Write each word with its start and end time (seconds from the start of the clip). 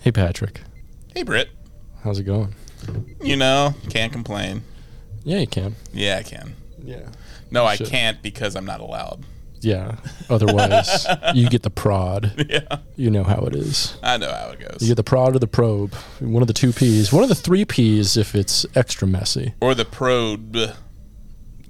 Hey, 0.00 0.12
Patrick. 0.12 0.62
Hey, 1.14 1.22
Britt. 1.22 1.50
How's 2.02 2.18
it 2.18 2.24
going? 2.24 2.54
You 3.22 3.36
know, 3.36 3.74
can't 3.90 4.12
complain. 4.12 4.62
Yeah, 5.24 5.38
you 5.38 5.46
can. 5.46 5.76
Yeah, 5.92 6.16
I 6.18 6.22
can. 6.22 6.54
Yeah. 6.82 7.08
No, 7.50 7.66
I 7.66 7.76
Should. 7.76 7.88
can't 7.88 8.22
because 8.22 8.56
I'm 8.56 8.64
not 8.64 8.80
allowed. 8.80 9.24
Yeah. 9.60 9.96
Otherwise, 10.30 11.06
you 11.34 11.50
get 11.50 11.62
the 11.62 11.70
prod. 11.70 12.46
Yeah, 12.48 12.78
You 12.96 13.10
know 13.10 13.24
how 13.24 13.40
it 13.42 13.54
is. 13.54 13.98
I 14.02 14.16
know 14.16 14.32
how 14.32 14.50
it 14.52 14.60
goes. 14.60 14.78
You 14.80 14.88
get 14.88 14.94
the 14.94 15.02
prod 15.04 15.36
or 15.36 15.38
the 15.38 15.46
probe. 15.46 15.92
One 16.20 16.42
of 16.42 16.46
the 16.48 16.54
two 16.54 16.72
P's. 16.72 17.12
One 17.12 17.22
of 17.22 17.28
the 17.28 17.34
three 17.34 17.66
P's 17.66 18.16
if 18.16 18.34
it's 18.34 18.64
extra 18.74 19.06
messy. 19.06 19.52
or 19.60 19.74
the 19.74 19.84
probe. 19.84 20.56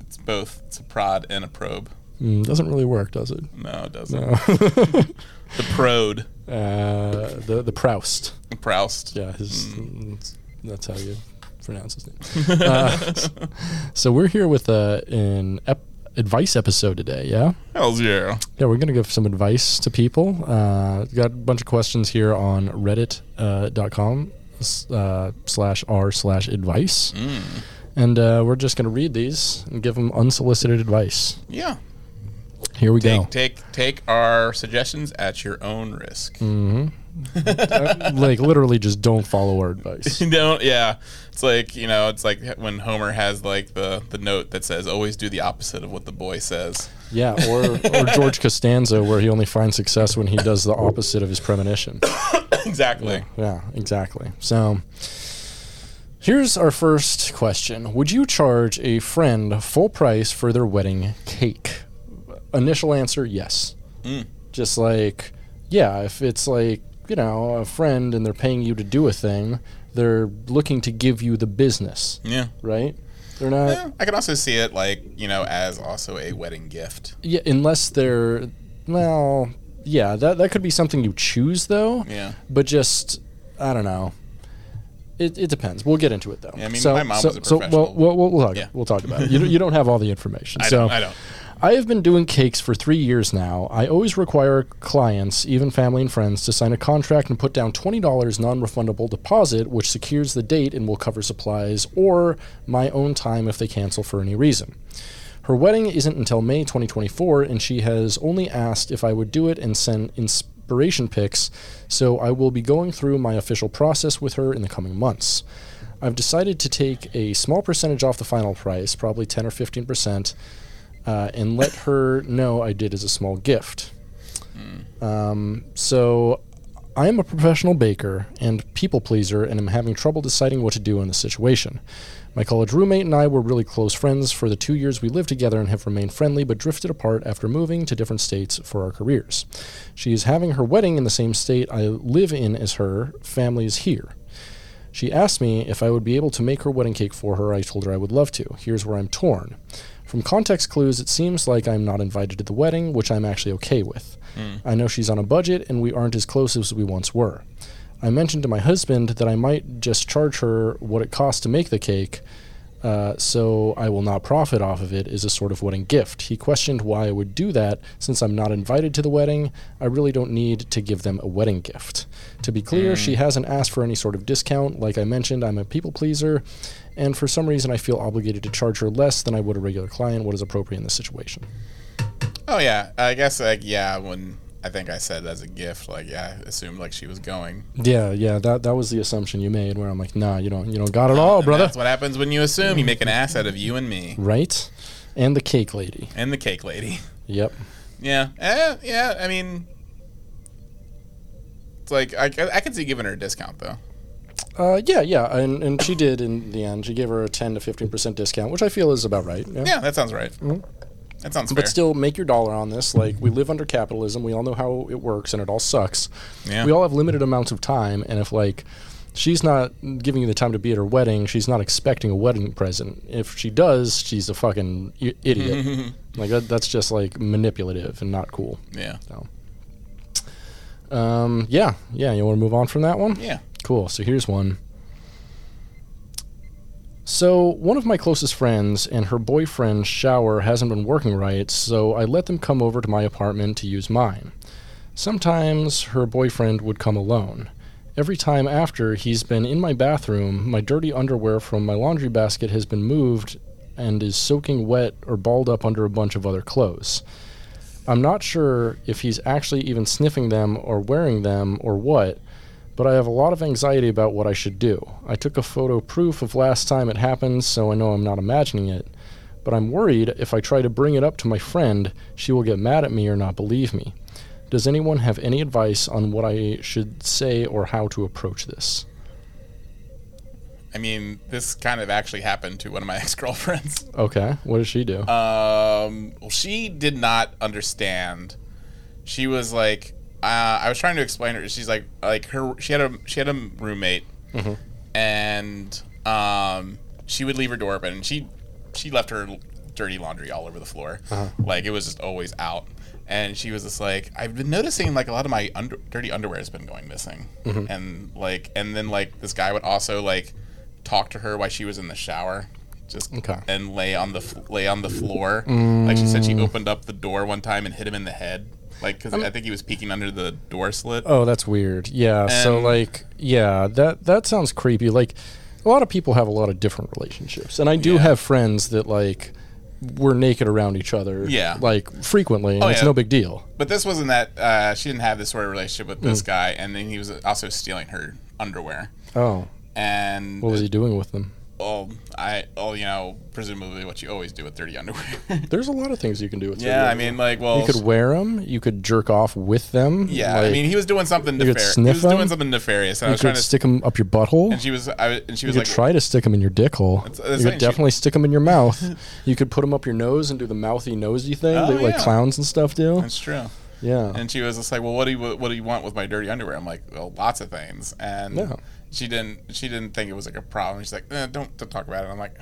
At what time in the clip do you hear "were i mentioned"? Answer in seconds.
157.15-158.43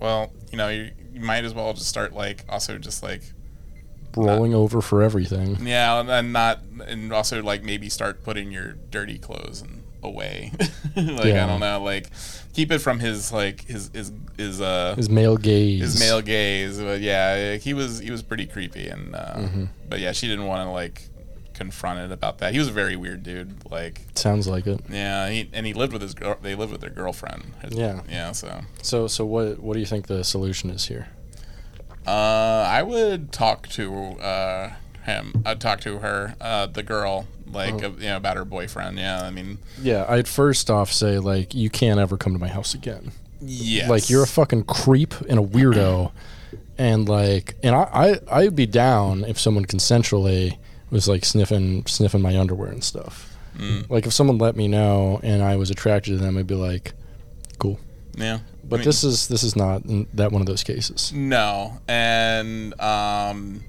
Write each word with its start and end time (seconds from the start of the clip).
"Well, 0.00 0.32
you 0.52 0.58
know, 0.58 0.68
you, 0.68 0.90
you 1.12 1.20
might 1.20 1.44
as 1.44 1.54
well 1.54 1.72
just 1.74 1.88
start 1.88 2.12
like 2.14 2.44
also 2.48 2.78
just 2.78 3.02
like 3.02 3.22
rolling 4.16 4.54
over 4.54 4.80
for 4.80 5.02
everything. 5.02 5.56
yeah, 5.66 6.00
and 6.00 6.08
then 6.08 6.32
not 6.32 6.60
and 6.86 7.12
also 7.12 7.42
like 7.42 7.62
maybe 7.62 7.88
start 7.88 8.22
putting 8.24 8.50
your 8.50 8.72
dirty 8.90 9.18
clothes 9.18 9.60
and 9.62 9.82
away. 10.02 10.52
like 10.96 11.24
Yeah. 11.26 11.44
I 11.44 11.46
don't 11.48 11.60
know, 11.60 11.82
like 11.82 12.08
keep 12.52 12.70
it 12.72 12.78
from 12.78 13.00
his 13.00 13.32
like 13.32 13.64
his 13.66 13.90
his 13.92 14.12
his 14.36 14.60
uh 14.60 14.94
His 14.96 15.10
male 15.10 15.36
gaze. 15.36 15.80
his 15.80 16.00
male 16.00 16.22
gaze. 16.22 16.80
But 16.80 17.00
yeah, 17.00 17.56
he 17.56 17.74
was 17.74 17.98
he 17.98 18.10
was 18.10 18.22
pretty 18.22 18.46
creepy, 18.46 18.88
and 18.88 19.14
uh, 19.14 19.34
Mm-hmm. 19.36 19.64
but 19.88 20.00
yeah, 20.00 20.12
she 20.12 20.26
didn't 20.28 20.46
want 20.46 20.66
to 20.66 20.70
like 20.70 21.02
confront 21.58 21.98
it 22.00 22.12
about 22.12 22.38
that. 22.38 22.52
He 22.52 22.58
was 22.58 22.68
a 22.68 22.72
very 22.72 22.96
weird 22.96 23.22
dude. 23.22 23.54
Like 23.70 24.00
Sounds 24.14 24.46
like 24.48 24.66
it. 24.66 24.80
yeah, 24.90 25.28
he, 25.28 25.48
and 25.52 25.66
he 25.66 25.72
lived 25.74 25.92
with 25.92 26.02
his 26.02 26.14
girl. 26.14 26.36
They 26.40 26.54
lived 26.54 26.72
with 26.72 26.80
their 26.80 26.90
girlfriend. 26.90 27.52
Yeah. 27.70 28.00
yeah. 28.08 28.32
So 28.32 28.60
So 28.82 29.06
so 29.08 29.24
what 29.26 29.58
what 29.60 29.74
do 29.74 29.80
you 29.80 29.86
think 29.86 30.06
the 30.06 30.22
solution 30.24 30.70
is 30.70 30.86
here? 30.86 31.08
uh, 32.06 32.10
I 32.68 32.82
would 32.82 33.32
talk 33.32 33.68
to 33.70 33.94
uh, 34.20 34.72
him. 35.04 35.42
I'd 35.44 35.60
talk 35.60 35.80
to 35.82 35.98
her, 35.98 36.34
uh, 36.40 36.66
the 36.66 36.82
girl, 36.82 37.26
like 37.52 37.74
Oh. 37.82 37.88
uh, 37.88 37.90
you 37.98 38.06
know 38.08 38.16
about 38.16 38.36
her 38.36 38.44
boyfriend. 38.44 38.98
Yeah, 38.98 39.22
I 39.22 39.30
mean, 39.30 39.58
Yeah, 39.82 40.06
I'd 40.08 40.28
first 40.28 40.70
off 40.70 40.92
say 40.92 41.18
like 41.18 41.54
you 41.54 41.70
can't 41.70 42.00
ever 42.00 42.16
come 42.16 42.32
to 42.32 42.38
my 42.38 42.48
house 42.48 42.74
again. 42.74 43.12
yes, 43.40 43.88
Like 43.90 44.08
you're 44.08 44.22
a 44.24 44.26
fucking 44.26 44.64
creep 44.64 45.14
and 45.28 45.38
a 45.38 45.42
weirdo, 45.42 46.12
and 46.78 47.08
like 47.08 47.56
and 47.62 47.74
I 47.74 47.82
I 48.30 48.40
I'd 48.40 48.56
be 48.56 48.66
down 48.66 49.24
if 49.24 49.38
someone 49.38 49.66
consensually 49.66 50.56
was 50.90 51.08
like 51.08 51.24
sniffing 51.24 51.86
sniffing 51.86 52.22
my 52.22 52.36
underwear 52.38 52.70
and 52.70 52.82
stuff. 52.82 53.36
Mm. 53.56 53.88
Like 53.90 54.06
if 54.06 54.12
someone 54.12 54.38
let 54.38 54.56
me 54.56 54.68
know 54.68 55.20
and 55.22 55.42
I 55.42 55.56
was 55.56 55.70
attracted 55.70 56.12
to 56.12 56.16
them, 56.18 56.38
I'd 56.38 56.46
be 56.46 56.54
like, 56.54 56.92
cool. 57.58 57.78
yeah. 58.16 58.40
But 58.64 58.76
I 58.76 58.78
mean, 58.78 58.84
this 58.84 59.04
is 59.04 59.28
this 59.28 59.42
is 59.42 59.56
not 59.56 59.82
that 60.14 60.30
one 60.30 60.42
of 60.42 60.46
those 60.46 60.62
cases. 60.62 61.12
No, 61.12 61.80
and 61.88 62.78
um, 62.80 63.64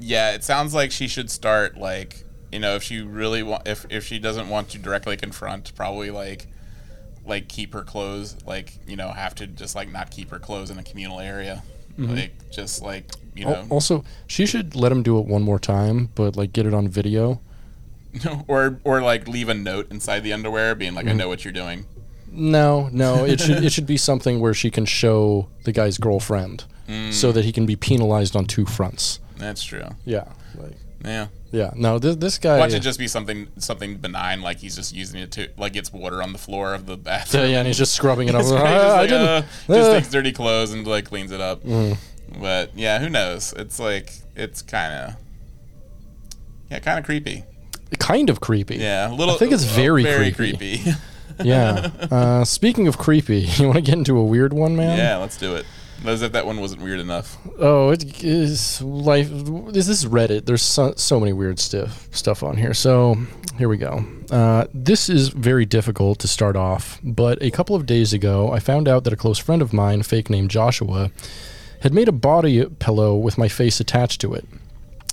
yeah, 0.00 0.32
it 0.32 0.42
sounds 0.42 0.72
like 0.72 0.90
she 0.90 1.06
should 1.06 1.30
start 1.30 1.76
like 1.76 2.24
you 2.50 2.58
know 2.58 2.74
if 2.74 2.82
she 2.82 3.02
really 3.02 3.42
want 3.42 3.68
if 3.68 3.84
if 3.90 4.04
she 4.06 4.18
doesn't 4.18 4.48
want 4.48 4.70
to 4.70 4.78
directly 4.78 5.16
confront, 5.16 5.74
probably 5.74 6.10
like 6.10 6.46
like 7.26 7.46
keep 7.46 7.74
her 7.74 7.82
clothes 7.82 8.36
like 8.46 8.78
you 8.86 8.96
know 8.96 9.10
have 9.10 9.34
to 9.34 9.46
just 9.46 9.74
like 9.74 9.92
not 9.92 10.10
keep 10.10 10.30
her 10.30 10.38
clothes 10.38 10.70
in 10.70 10.78
a 10.78 10.82
communal 10.82 11.20
area, 11.20 11.62
Mm-hmm. 11.98 12.14
like 12.14 12.50
just 12.50 12.82
like 12.82 13.04
you 13.34 13.44
know 13.44 13.66
Also, 13.68 14.04
she 14.26 14.46
should 14.46 14.74
let 14.74 14.92
him 14.92 15.02
do 15.02 15.18
it 15.18 15.26
one 15.26 15.42
more 15.42 15.58
time, 15.58 16.10
but 16.14 16.36
like 16.36 16.52
get 16.52 16.66
it 16.66 16.74
on 16.74 16.88
video. 16.88 17.40
or 18.48 18.80
or 18.84 19.02
like 19.02 19.28
leave 19.28 19.48
a 19.48 19.54
note 19.54 19.90
inside 19.90 20.20
the 20.20 20.32
underwear 20.32 20.74
being 20.74 20.94
like 20.94 21.06
I 21.06 21.10
mm-hmm. 21.10 21.18
know 21.18 21.28
what 21.28 21.44
you're 21.44 21.52
doing. 21.52 21.86
No, 22.30 22.88
no, 22.92 23.24
it 23.24 23.40
should 23.40 23.64
it 23.64 23.72
should 23.72 23.86
be 23.86 23.96
something 23.96 24.40
where 24.40 24.54
she 24.54 24.70
can 24.70 24.84
show 24.84 25.48
the 25.64 25.72
guy's 25.72 25.98
girlfriend, 25.98 26.64
so 26.86 27.30
mm. 27.30 27.34
that 27.34 27.44
he 27.44 27.52
can 27.52 27.66
be 27.66 27.76
penalized 27.76 28.36
on 28.36 28.46
two 28.46 28.64
fronts. 28.64 29.20
That's 29.36 29.62
true. 29.62 29.88
Yeah, 30.04 30.24
like 30.56 30.76
Yeah. 31.04 31.28
yeah. 31.52 31.70
No, 31.76 31.98
this 31.98 32.16
this 32.16 32.38
guy. 32.38 32.58
Watch 32.58 32.72
it 32.72 32.80
just 32.80 32.98
be 32.98 33.06
something 33.08 33.48
something 33.58 33.96
benign, 33.96 34.42
like 34.42 34.58
he's 34.58 34.74
just 34.76 34.94
using 34.94 35.20
it 35.20 35.30
to 35.32 35.48
like 35.56 35.72
gets 35.72 35.92
water 35.92 36.22
on 36.22 36.32
the 36.32 36.38
floor 36.38 36.74
of 36.74 36.86
the 36.86 36.96
bathroom. 36.96 37.44
yeah, 37.44 37.50
yeah, 37.50 37.58
and 37.58 37.66
he's 37.66 37.78
just 37.78 37.94
scrubbing 37.94 38.28
it 38.28 38.34
guy 38.34 38.50
"Ah, 38.52 38.64
just, 38.64 38.96
I 38.96 39.06
didn't. 39.06 39.28
uh, 39.28 39.30
uh." 39.30 39.42
Mm. 39.88 39.94
takes 39.94 40.10
dirty 40.10 40.32
clothes 40.32 40.72
and 40.72 40.86
like 40.86 41.04
cleans 41.04 41.30
it 41.30 41.40
up. 41.40 41.62
But 42.40 42.76
yeah, 42.76 42.98
who 42.98 43.08
knows? 43.08 43.52
It's 43.56 43.78
like 43.78 44.12
it's 44.36 44.60
kind 44.62 44.92
of 44.92 45.16
yeah, 46.70 46.78
kind 46.80 46.98
of 46.98 47.04
creepy. 47.04 47.44
kind 47.98 48.28
of 48.30 48.40
creepy. 48.40 48.76
Yeah, 48.76 49.10
a 49.10 49.14
little. 49.14 49.34
I 49.34 49.38
think 49.38 49.52
it's 49.52 49.64
very 49.64 50.02
very 50.02 50.32
creepy. 50.32 50.78
creepy. 50.78 50.98
yeah. 51.42 51.90
Uh, 52.10 52.44
speaking 52.44 52.88
of 52.88 52.98
creepy, 52.98 53.40
you 53.58 53.66
want 53.66 53.76
to 53.76 53.82
get 53.82 53.94
into 53.94 54.18
a 54.18 54.24
weird 54.24 54.52
one, 54.52 54.74
man? 54.74 54.98
yeah, 54.98 55.16
let's 55.16 55.36
do 55.36 55.54
it. 55.54 55.64
As 56.04 56.22
if 56.22 56.32
that 56.32 56.46
one 56.46 56.60
wasn't 56.60 56.82
weird 56.82 57.00
enough. 57.00 57.36
Oh, 57.58 57.90
it 57.90 58.22
is 58.22 58.80
life. 58.80 59.28
This 59.30 59.88
is 59.88 60.04
Reddit. 60.06 60.46
There's 60.46 60.62
so, 60.62 60.94
so 60.96 61.18
many 61.18 61.32
weird 61.32 61.58
stuff 61.58 62.08
stuff 62.12 62.42
on 62.42 62.56
here. 62.56 62.72
So 62.72 63.16
here 63.58 63.68
we 63.68 63.76
go. 63.76 64.04
Uh, 64.30 64.66
this 64.72 65.08
is 65.08 65.30
very 65.30 65.66
difficult 65.66 66.20
to 66.20 66.28
start 66.28 66.56
off, 66.56 67.00
but 67.02 67.42
a 67.42 67.50
couple 67.50 67.74
of 67.74 67.86
days 67.86 68.12
ago, 68.12 68.52
I 68.52 68.60
found 68.60 68.86
out 68.86 69.04
that 69.04 69.12
a 69.12 69.16
close 69.16 69.38
friend 69.38 69.60
of 69.60 69.72
mine, 69.72 70.02
fake 70.02 70.30
name 70.30 70.48
Joshua, 70.48 71.10
had 71.80 71.92
made 71.92 72.08
a 72.08 72.12
body 72.12 72.64
pillow 72.64 73.16
with 73.16 73.36
my 73.36 73.48
face 73.48 73.80
attached 73.80 74.20
to 74.20 74.34
it. 74.34 74.46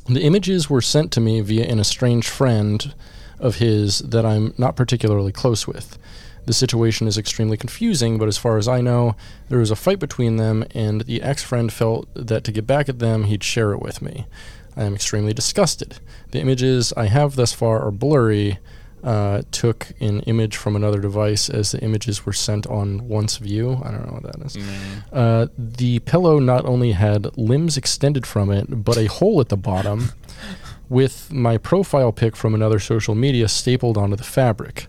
The 0.07 0.21
images 0.21 0.69
were 0.69 0.81
sent 0.81 1.11
to 1.13 1.19
me 1.19 1.41
via 1.41 1.65
an 1.65 1.79
estranged 1.79 2.27
friend 2.27 2.93
of 3.39 3.55
his 3.55 3.99
that 3.99 4.25
I'm 4.25 4.53
not 4.57 4.75
particularly 4.75 5.31
close 5.31 5.67
with. 5.67 5.97
The 6.45 6.53
situation 6.53 7.07
is 7.07 7.17
extremely 7.17 7.57
confusing, 7.57 8.17
but 8.17 8.27
as 8.27 8.37
far 8.37 8.57
as 8.57 8.67
I 8.67 8.81
know, 8.81 9.15
there 9.49 9.59
was 9.59 9.71
a 9.71 9.75
fight 9.75 9.99
between 9.99 10.37
them, 10.37 10.65
and 10.73 11.01
the 11.01 11.21
ex 11.21 11.43
friend 11.43 11.71
felt 11.71 12.07
that 12.13 12.43
to 12.43 12.51
get 12.51 12.67
back 12.67 12.87
at 12.87 12.99
them, 12.99 13.23
he'd 13.23 13.43
share 13.43 13.71
it 13.73 13.81
with 13.81 14.01
me. 14.01 14.25
I 14.77 14.83
am 14.83 14.93
extremely 14.93 15.33
disgusted. 15.33 15.99
The 16.31 16.39
images 16.41 16.93
I 16.97 17.05
have 17.05 17.35
thus 17.35 17.53
far 17.53 17.81
are 17.81 17.91
blurry. 17.91 18.59
Uh, 19.03 19.43
took 19.51 19.91
an 19.99 20.21
image 20.21 20.57
from 20.57 20.75
another 20.75 20.99
device 20.99 21.47
as 21.47 21.71
the 21.71 21.79
images 21.81 22.25
were 22.25 22.33
sent 22.33 22.65
on 22.65 23.07
once 23.07 23.37
view. 23.37 23.79
I 23.83 23.91
don't 23.91 24.07
know 24.07 24.13
what 24.13 24.23
that 24.23 24.43
is. 24.43 24.57
Uh, 25.13 25.45
the 25.59 25.99
pillow 25.99 26.39
not 26.39 26.65
only 26.65 26.93
had 26.93 27.37
limbs 27.37 27.77
extended 27.77 28.25
from 28.25 28.49
it, 28.49 28.83
but 28.83 28.97
a 28.97 29.05
hole 29.05 29.39
at 29.39 29.49
the 29.49 29.57
bottom 29.57 30.13
with 30.89 31.31
my 31.31 31.59
profile 31.59 32.11
pic 32.11 32.35
from 32.35 32.55
another 32.55 32.79
social 32.79 33.13
media 33.13 33.47
stapled 33.47 33.95
onto 33.95 34.15
the 34.15 34.23
fabric. 34.23 34.87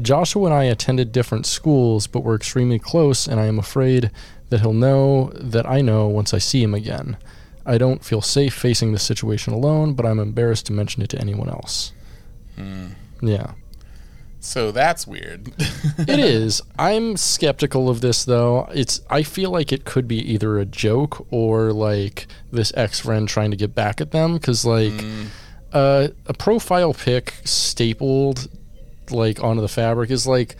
Joshua 0.00 0.46
and 0.46 0.54
I 0.54 0.64
attended 0.64 1.12
different 1.12 1.46
schools, 1.46 2.06
but 2.06 2.20
were 2.20 2.34
extremely 2.34 2.78
close, 2.78 3.26
and 3.26 3.40
I 3.40 3.46
am 3.46 3.58
afraid 3.58 4.10
that 4.50 4.60
he'll 4.60 4.72
know 4.72 5.30
that 5.34 5.68
I 5.68 5.80
know 5.80 6.06
once 6.08 6.34
I 6.34 6.38
see 6.38 6.62
him 6.62 6.74
again. 6.74 7.16
I 7.66 7.78
don't 7.78 8.04
feel 8.04 8.20
safe 8.20 8.54
facing 8.54 8.92
this 8.92 9.02
situation 9.02 9.52
alone, 9.52 9.94
but 9.94 10.04
I'm 10.04 10.18
embarrassed 10.18 10.66
to 10.66 10.72
mention 10.72 11.02
it 11.02 11.08
to 11.10 11.20
anyone 11.20 11.48
else. 11.48 11.92
Yeah. 13.22 13.52
So 14.40 14.70
that's 14.72 15.06
weird. 15.06 15.52
It 15.96 16.18
is. 16.18 16.60
I'm 16.78 17.16
skeptical 17.16 17.88
of 17.88 18.00
this 18.02 18.24
though. 18.24 18.68
It's 18.74 19.00
I 19.08 19.22
feel 19.22 19.50
like 19.50 19.72
it 19.72 19.84
could 19.84 20.06
be 20.06 20.18
either 20.32 20.58
a 20.58 20.66
joke 20.66 21.26
or 21.30 21.72
like 21.72 22.26
this 22.50 22.72
ex 22.76 23.00
friend 23.00 23.26
trying 23.26 23.52
to 23.52 23.56
get 23.56 23.74
back 23.74 24.00
at 24.00 24.10
them 24.10 24.34
because 24.34 24.64
like 24.66 24.92
uh, 25.72 26.08
a 26.26 26.34
profile 26.34 26.92
pic 26.92 27.34
stapled 27.44 28.48
like 29.14 29.42
onto 29.42 29.62
the 29.62 29.68
fabric 29.68 30.10
is 30.10 30.26
like 30.26 30.56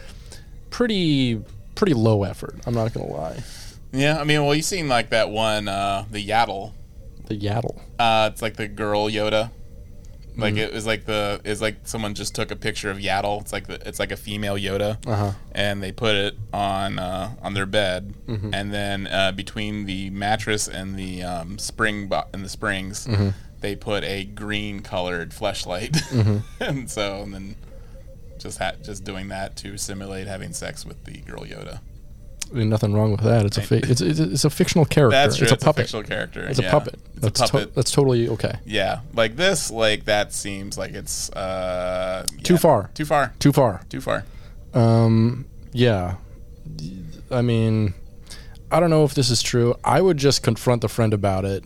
pretty 0.70 1.42
pretty 1.74 1.94
low 1.94 2.22
effort. 2.24 2.56
I'm 2.66 2.74
not 2.74 2.92
gonna 2.92 3.06
lie. 3.10 3.42
Yeah, 3.92 4.18
I 4.20 4.24
mean, 4.24 4.44
well, 4.44 4.54
you've 4.54 4.64
seen 4.64 4.88
like 4.88 5.10
that 5.10 5.30
one, 5.30 5.68
uh, 5.68 6.04
the 6.10 6.26
Yaddle. 6.26 6.72
The 7.26 7.38
Yaddle. 7.38 7.80
Uh, 7.98 8.30
it's 8.32 8.42
like 8.42 8.56
the 8.56 8.66
girl 8.68 9.08
Yoda. 9.08 9.50
Like 10.36 10.56
it 10.56 10.72
was 10.72 10.84
like 10.84 11.04
the 11.04 11.40
it's 11.44 11.60
like 11.60 11.76
someone 11.84 12.14
just 12.14 12.34
took 12.34 12.50
a 12.50 12.56
picture 12.56 12.90
of 12.90 12.98
Yaddle. 12.98 13.40
It's 13.42 13.52
like 13.52 13.68
the, 13.68 13.74
it's 13.86 14.00
like 14.00 14.10
a 14.10 14.16
female 14.16 14.56
Yoda, 14.56 14.98
Uh-huh. 15.06 15.30
and 15.52 15.80
they 15.80 15.92
put 15.92 16.16
it 16.16 16.34
on 16.52 16.98
uh, 16.98 17.30
on 17.40 17.54
their 17.54 17.66
bed, 17.66 18.14
Mm-hmm. 18.26 18.52
and 18.52 18.74
then 18.74 19.06
uh, 19.06 19.30
between 19.30 19.86
the 19.86 20.10
mattress 20.10 20.66
and 20.66 20.96
the 20.96 21.22
um, 21.22 21.56
spring 21.58 22.08
bo- 22.08 22.24
and 22.32 22.44
the 22.44 22.48
springs, 22.48 23.06
Mm-hmm. 23.06 23.28
they 23.60 23.76
put 23.76 24.02
a 24.02 24.24
green 24.24 24.80
colored 24.80 25.30
fleshlight, 25.30 25.92
Mm-hmm. 26.08 26.38
and 26.64 26.90
so 26.90 27.22
and 27.22 27.32
then 27.32 27.54
just 28.44 28.58
ha- 28.58 28.74
just 28.82 29.02
doing 29.02 29.28
that 29.28 29.56
to 29.56 29.76
simulate 29.76 30.28
having 30.28 30.52
sex 30.52 30.86
with 30.86 31.02
the 31.04 31.18
girl 31.18 31.40
Yoda. 31.40 31.80
I 32.52 32.56
mean, 32.56 32.68
nothing 32.68 32.92
wrong 32.92 33.10
with 33.10 33.22
that. 33.22 33.44
It's 33.46 33.56
a 33.58 33.62
fi- 33.62 33.76
it's, 33.82 34.00
it's 34.00 34.20
it's 34.20 34.44
a 34.44 34.50
fictional 34.50 34.84
character. 34.84 35.16
That's 35.16 35.36
true. 35.36 35.44
It's 35.46 35.52
a 35.52 35.56
puppet. 35.56 35.84
fictional 35.84 36.04
character. 36.04 36.42
it's 36.46 36.58
a 36.60 36.62
puppet. 36.64 36.94
It's 37.16 37.20
that's 37.20 37.40
a 37.40 37.46
to- 37.46 37.52
puppet. 37.52 37.74
that's 37.74 37.90
totally 37.90 38.28
okay. 38.28 38.54
Yeah, 38.64 39.00
like 39.14 39.34
this, 39.36 39.70
like 39.70 40.04
that 40.04 40.32
seems 40.32 40.78
like 40.78 40.92
it's 40.92 41.30
uh, 41.32 42.26
Too 42.44 42.56
far. 42.58 42.90
Too 42.94 43.04
far. 43.06 43.32
Too 43.40 43.52
far. 43.52 43.80
Too 43.88 44.00
far. 44.00 44.24
Um, 44.74 45.46
yeah. 45.72 46.16
I 47.30 47.42
mean, 47.42 47.94
I 48.70 48.78
don't 48.78 48.90
know 48.90 49.04
if 49.04 49.14
this 49.14 49.30
is 49.30 49.42
true. 49.42 49.74
I 49.82 50.00
would 50.00 50.18
just 50.18 50.42
confront 50.42 50.82
the 50.82 50.88
friend 50.88 51.12
about 51.14 51.44
it. 51.44 51.64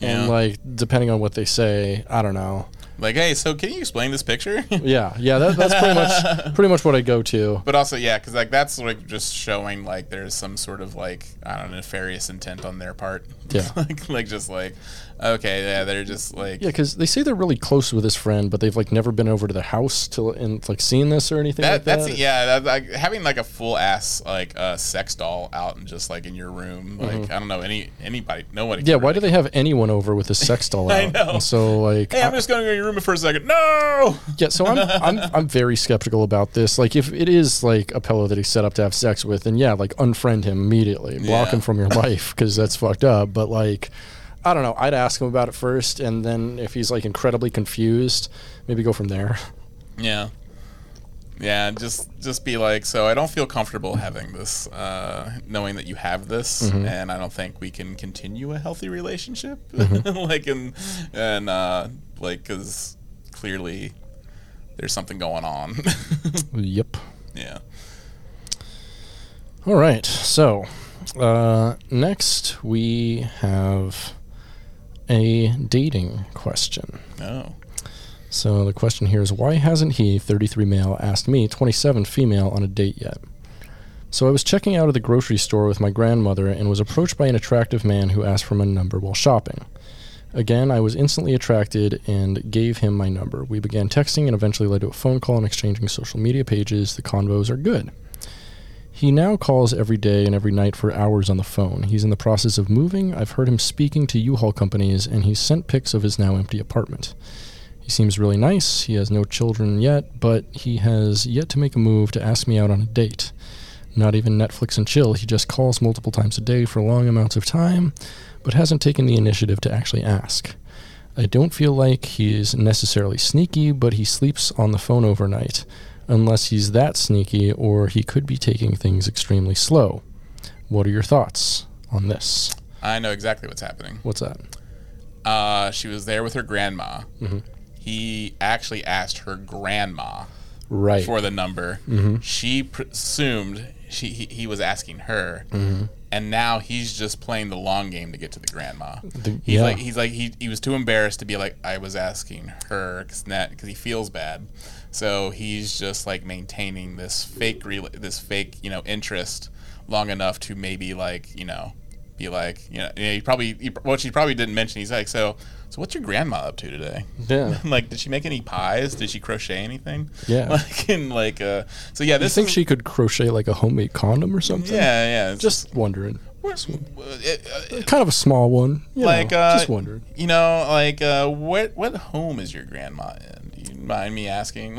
Yeah. 0.00 0.20
And, 0.20 0.28
like, 0.28 0.58
depending 0.76 1.10
on 1.10 1.18
what 1.20 1.34
they 1.34 1.44
say, 1.44 2.04
I 2.08 2.22
don't 2.22 2.34
know. 2.34 2.68
Like, 3.00 3.14
hey, 3.14 3.34
so 3.34 3.54
can 3.54 3.72
you 3.72 3.78
explain 3.78 4.10
this 4.10 4.22
picture? 4.22 4.64
Yeah, 4.78 5.14
yeah, 5.18 5.38
that, 5.38 5.56
that's 5.56 5.74
pretty 5.74 5.94
much 5.94 6.54
pretty 6.54 6.68
much 6.68 6.84
what 6.84 6.94
I 6.94 7.00
go 7.00 7.22
to. 7.22 7.60
but 7.64 7.74
also, 7.74 7.96
yeah, 7.96 8.18
because 8.18 8.34
like 8.34 8.50
that's 8.50 8.78
like 8.78 9.06
just 9.06 9.34
showing 9.34 9.84
like 9.84 10.08
there's 10.08 10.34
some 10.34 10.56
sort 10.56 10.80
of 10.80 10.94
like 10.94 11.26
I 11.44 11.58
don't 11.58 11.70
know 11.70 11.76
nefarious 11.76 12.30
intent 12.30 12.64
on 12.64 12.78
their 12.78 12.94
part. 12.94 13.24
Yeah. 13.50 13.68
like 13.76 14.08
like 14.08 14.26
just 14.28 14.48
like 14.48 14.74
okay, 15.22 15.62
yeah, 15.64 15.84
they're 15.84 16.04
just 16.04 16.34
like 16.34 16.60
Yeah, 16.62 16.68
because 16.68 16.96
they 16.96 17.06
say 17.06 17.22
they're 17.22 17.34
really 17.34 17.56
close 17.56 17.92
with 17.92 18.04
this 18.04 18.16
friend, 18.16 18.50
but 18.50 18.60
they've 18.60 18.76
like 18.76 18.92
never 18.92 19.12
been 19.12 19.28
over 19.28 19.46
to 19.46 19.54
the 19.54 19.62
house 19.62 20.08
to 20.08 20.30
and 20.30 20.66
like 20.68 20.80
seen 20.80 21.08
this 21.08 21.30
or 21.32 21.38
anything 21.40 21.62
that. 21.62 21.72
like 21.72 21.84
that. 21.84 21.98
that's 22.06 22.18
yeah, 22.18 22.46
that, 22.60 22.64
like 22.64 22.90
having 22.90 23.22
like 23.22 23.36
a 23.36 23.44
full 23.44 23.76
ass 23.78 24.22
like 24.24 24.52
uh, 24.58 24.76
sex 24.76 25.14
doll 25.14 25.48
out 25.52 25.76
and 25.76 25.86
just 25.86 26.10
like 26.10 26.26
in 26.26 26.34
your 26.34 26.50
room. 26.50 26.98
Like 26.98 27.30
I 27.30 27.38
don't 27.38 27.48
know 27.48 27.60
any 27.60 27.90
anybody, 28.02 28.44
nobody. 28.52 28.82
Mm-hmm. 28.82 28.88
Yeah, 28.90 28.96
why 28.96 29.12
do 29.12 29.20
they 29.20 29.30
have 29.30 29.48
anyone 29.52 29.90
over 29.90 30.14
with 30.14 30.30
a 30.30 30.34
sex 30.34 30.68
doll 30.68 30.90
out? 30.92 30.98
I 31.00 31.06
know. 31.06 31.30
And 31.34 31.42
so 31.42 31.80
like, 31.80 32.12
Hey, 32.12 32.22
I'm 32.22 32.32
I- 32.32 32.36
just 32.36 32.48
gonna 32.48 32.62
go 32.64 32.70
in 32.70 32.76
your 32.76 32.86
room 32.86 33.00
for 33.00 33.14
a 33.14 33.18
second. 33.18 33.46
No. 33.46 34.16
yeah, 34.38 34.48
so 34.48 34.66
I'm 34.66 34.78
I'm 35.02 35.30
I'm 35.34 35.48
very 35.48 35.76
skeptical 35.76 36.22
about 36.22 36.52
this. 36.52 36.78
Like, 36.78 36.96
if 36.96 37.12
it 37.12 37.28
is 37.28 37.62
like 37.62 37.92
a 37.94 38.00
pillow 38.00 38.26
that 38.26 38.38
he's 38.38 38.48
set 38.48 38.64
up 38.64 38.74
to 38.74 38.82
have 38.82 38.94
sex 38.94 39.24
with, 39.24 39.44
then 39.44 39.56
yeah, 39.56 39.72
like 39.72 39.94
unfriend 39.96 40.44
him 40.44 40.58
immediately, 40.62 41.18
block 41.18 41.48
Yeah. 41.48 41.52
him 41.56 41.60
from 41.60 41.78
your 41.78 41.88
life 42.04 42.34
because 42.34 42.56
that's 42.56 42.76
fucked 42.76 43.04
up. 43.04 43.32
But 43.32 43.48
like, 43.48 43.90
I 44.50 44.54
don't 44.54 44.62
know. 44.62 44.74
I'd 44.76 44.94
ask 44.94 45.20
him 45.20 45.26
about 45.28 45.48
it 45.48 45.54
first, 45.54 46.00
and 46.00 46.24
then 46.24 46.58
if 46.58 46.74
he's 46.74 46.90
like 46.90 47.04
incredibly 47.04 47.50
confused, 47.50 48.30
maybe 48.66 48.82
go 48.82 48.92
from 48.92 49.08
there. 49.08 49.38
Yeah. 49.98 50.28
Yeah, 51.40 51.70
just 51.70 52.08
just 52.20 52.44
be 52.44 52.56
like, 52.56 52.84
so 52.84 53.06
I 53.06 53.14
don't 53.14 53.30
feel 53.30 53.46
comfortable 53.46 53.94
having 53.94 54.32
this, 54.32 54.66
uh, 54.68 55.38
knowing 55.46 55.76
that 55.76 55.86
you 55.86 55.94
have 55.94 56.26
this, 56.26 56.62
Mm-hmm. 56.62 56.84
and 56.86 57.12
I 57.12 57.16
don't 57.18 57.32
think 57.32 57.60
we 57.60 57.70
can 57.70 57.94
continue 57.94 58.52
a 58.52 58.58
healthy 58.58 58.88
relationship, 58.88 59.60
Mm-hmm. 59.70 60.18
like 60.28 60.48
and 60.48 60.72
and 61.12 61.48
uh, 61.48 61.88
like 62.18 62.42
because 62.42 62.96
clearly 63.30 63.92
there's 64.78 64.92
something 64.92 65.18
going 65.18 65.44
on. 65.44 65.76
yep. 66.54 66.96
yeah. 67.36 67.58
All 69.64 69.74
right. 69.76 70.04
So, 70.06 70.64
uh, 71.18 71.74
next 71.90 72.64
we 72.64 73.20
have 73.40 74.14
a 75.08 75.48
dating 75.56 76.24
question. 76.34 76.98
Oh. 77.20 77.54
So 78.30 78.64
the 78.64 78.72
question 78.72 79.06
here 79.06 79.22
is 79.22 79.32
why 79.32 79.54
hasn't 79.54 79.94
he, 79.94 80.18
33 80.18 80.64
male, 80.64 80.96
asked 81.00 81.28
me, 81.28 81.48
27 81.48 82.04
female, 82.04 82.48
on 82.48 82.62
a 82.62 82.68
date 82.68 82.98
yet? 82.98 83.18
So 84.10 84.26
I 84.26 84.30
was 84.30 84.44
checking 84.44 84.76
out 84.76 84.88
at 84.88 84.94
the 84.94 85.00
grocery 85.00 85.36
store 85.36 85.66
with 85.66 85.80
my 85.80 85.90
grandmother 85.90 86.48
and 86.48 86.68
was 86.68 86.80
approached 86.80 87.18
by 87.18 87.26
an 87.26 87.34
attractive 87.34 87.84
man 87.84 88.10
who 88.10 88.24
asked 88.24 88.44
for 88.44 88.54
my 88.54 88.64
number 88.64 88.98
while 88.98 89.14
shopping. 89.14 89.64
Again, 90.34 90.70
I 90.70 90.80
was 90.80 90.94
instantly 90.94 91.34
attracted 91.34 92.02
and 92.06 92.50
gave 92.50 92.78
him 92.78 92.94
my 92.94 93.08
number. 93.08 93.44
We 93.44 93.60
began 93.60 93.88
texting 93.88 94.26
and 94.26 94.34
eventually 94.34 94.68
led 94.68 94.82
to 94.82 94.88
a 94.88 94.92
phone 94.92 95.20
call 95.20 95.38
and 95.38 95.46
exchanging 95.46 95.88
social 95.88 96.20
media 96.20 96.44
pages. 96.44 96.96
The 96.96 97.02
convos 97.02 97.48
are 97.50 97.56
good. 97.56 97.90
He 98.98 99.12
now 99.12 99.36
calls 99.36 99.72
every 99.72 99.96
day 99.96 100.26
and 100.26 100.34
every 100.34 100.50
night 100.50 100.74
for 100.74 100.92
hours 100.92 101.30
on 101.30 101.36
the 101.36 101.44
phone. 101.44 101.84
He's 101.84 102.02
in 102.02 102.10
the 102.10 102.16
process 102.16 102.58
of 102.58 102.68
moving. 102.68 103.14
I've 103.14 103.30
heard 103.30 103.46
him 103.46 103.60
speaking 103.60 104.08
to 104.08 104.18
U-Haul 104.18 104.52
companies 104.52 105.06
and 105.06 105.24
he's 105.24 105.38
sent 105.38 105.68
pics 105.68 105.94
of 105.94 106.02
his 106.02 106.18
now 106.18 106.34
empty 106.34 106.58
apartment. 106.58 107.14
He 107.78 107.90
seems 107.90 108.18
really 108.18 108.36
nice. 108.36 108.82
He 108.82 108.94
has 108.94 109.08
no 109.08 109.22
children 109.22 109.80
yet, 109.80 110.18
but 110.18 110.46
he 110.50 110.78
has 110.78 111.26
yet 111.28 111.48
to 111.50 111.60
make 111.60 111.76
a 111.76 111.78
move 111.78 112.10
to 112.10 112.20
ask 112.20 112.48
me 112.48 112.58
out 112.58 112.72
on 112.72 112.80
a 112.80 112.86
date. 112.86 113.30
Not 113.94 114.16
even 114.16 114.36
Netflix 114.36 114.76
and 114.76 114.84
chill. 114.84 115.12
He 115.12 115.26
just 115.26 115.46
calls 115.46 115.80
multiple 115.80 116.10
times 116.10 116.36
a 116.36 116.40
day 116.40 116.64
for 116.64 116.82
long 116.82 117.06
amounts 117.06 117.36
of 117.36 117.44
time, 117.44 117.92
but 118.42 118.54
hasn't 118.54 118.82
taken 118.82 119.06
the 119.06 119.14
initiative 119.16 119.60
to 119.60 119.72
actually 119.72 120.02
ask. 120.02 120.56
I 121.16 121.26
don't 121.26 121.54
feel 121.54 121.72
like 121.72 122.04
he's 122.04 122.56
necessarily 122.56 123.18
sneaky, 123.18 123.70
but 123.70 123.92
he 123.92 124.04
sleeps 124.04 124.50
on 124.58 124.72
the 124.72 124.76
phone 124.78 125.04
overnight, 125.04 125.64
unless 126.08 126.46
he's 126.46 126.72
that 126.72 126.96
sneaky 126.96 127.52
or 127.52 127.86
he 127.88 128.02
could 128.02 128.26
be 128.26 128.36
taking 128.36 128.74
things 128.74 129.06
extremely 129.06 129.54
slow. 129.54 130.02
What 130.68 130.86
are 130.86 130.90
your 130.90 131.02
thoughts 131.02 131.66
on 131.92 132.08
this? 132.08 132.54
I 132.82 132.98
know 132.98 133.12
exactly 133.12 133.48
what's 133.48 133.60
happening. 133.62 133.98
What's 134.02 134.20
that? 134.20 134.38
Uh, 135.24 135.70
she 135.70 135.88
was 135.88 136.04
there 136.06 136.22
with 136.22 136.34
her 136.34 136.42
grandma. 136.42 137.02
Mm-hmm. 137.20 137.38
He 137.78 138.34
actually 138.40 138.84
asked 138.84 139.18
her 139.18 139.36
grandma 139.36 140.24
Right. 140.70 141.04
for 141.04 141.20
the 141.22 141.30
number. 141.30 141.80
Mm-hmm. 141.88 142.18
She 142.20 142.62
presumed 142.62 143.68
she 143.88 144.08
he, 144.08 144.26
he 144.26 144.46
was 144.46 144.60
asking 144.60 144.98
her, 145.00 145.46
Mm-hmm. 145.50 145.84
and 146.12 146.30
now 146.30 146.58
he's 146.58 146.92
just 146.92 147.22
playing 147.22 147.48
the 147.48 147.56
long 147.56 147.88
game 147.88 148.12
to 148.12 148.18
get 148.18 148.32
to 148.32 148.38
the 148.38 148.48
grandma. 148.48 148.96
The- 149.02 149.40
he's 149.44 149.54
yeah. 149.56 149.62
like 149.62 149.78
he's 149.78 149.96
like 149.96 150.10
he, 150.10 150.34
he 150.38 150.48
was 150.50 150.60
too 150.60 150.74
embarrassed 150.74 151.20
to 151.20 151.24
be 151.24 151.38
like 151.38 151.56
I 151.64 151.78
was 151.78 151.96
asking 151.96 152.52
her 152.68 153.04
because 153.06 153.62
he 153.66 153.72
feels 153.74 154.10
bad, 154.10 154.46
so 154.90 155.30
he's 155.30 155.78
just 155.78 156.06
like 156.06 156.24
maintaining 156.24 156.96
this 156.96 157.24
fake 157.24 157.62
rela- 157.64 157.92
this 157.92 158.18
fake 158.18 158.56
you 158.62 158.70
know 158.70 158.82
interest 158.86 159.50
long 159.88 160.10
enough 160.10 160.38
to 160.40 160.54
maybe 160.54 160.94
like 160.94 161.28
you 161.38 161.44
know 161.44 161.72
be 162.16 162.28
like 162.28 162.60
you 162.70 162.78
know 162.78 162.90
he 162.96 163.20
probably 163.20 163.54
he, 163.54 163.68
what 163.82 164.00
she 164.00 164.10
probably 164.10 164.34
didn't 164.34 164.54
mention 164.54 164.80
he's 164.80 164.90
like 164.90 165.06
so 165.08 165.36
so 165.70 165.80
what's 165.80 165.94
your 165.94 166.02
grandma 166.02 166.36
up 166.38 166.56
to 166.56 166.68
today 166.70 167.04
Yeah. 167.28 167.58
like 167.64 167.88
did 167.90 168.00
she 168.00 168.08
make 168.08 168.26
any 168.26 168.40
pies 168.40 168.94
did 168.96 169.08
she 169.10 169.20
crochet 169.20 169.58
anything 169.58 170.10
Yeah. 170.26 170.48
like 170.50 170.88
and 170.88 171.10
like 171.10 171.40
uh 171.40 171.64
so 171.92 172.02
yeah 172.04 172.14
You 172.14 172.20
this 172.20 172.34
think 172.34 172.48
is, 172.48 172.54
she 172.54 172.64
could 172.64 172.84
crochet 172.84 173.30
like 173.30 173.46
a 173.46 173.54
homemade 173.54 173.92
condom 173.92 174.34
or 174.34 174.40
something? 174.40 174.74
yeah 174.74 175.30
yeah 175.30 175.34
Just 175.36 175.74
wondering. 175.74 176.18
it- 176.44 177.46
uh, 177.72 177.82
Kind 177.82 178.02
of 178.02 178.08
a 178.08 178.12
small 178.12 178.50
one. 178.50 178.82
you 178.94 179.04
like 179.04 179.30
know, 179.30 179.38
uh 179.38 179.52
just 179.58 179.68
wondering. 179.68 180.02
you 180.16 180.26
know 180.26 180.66
like 180.68 181.00
uh 181.02 181.28
what 181.28 181.76
what 181.76 181.94
home 181.94 182.40
is 182.40 182.52
your 182.52 182.64
grandma 182.64 183.12
in 183.36 183.52
you 183.56 183.57
mind 183.88 184.14
me 184.14 184.28
asking 184.28 184.78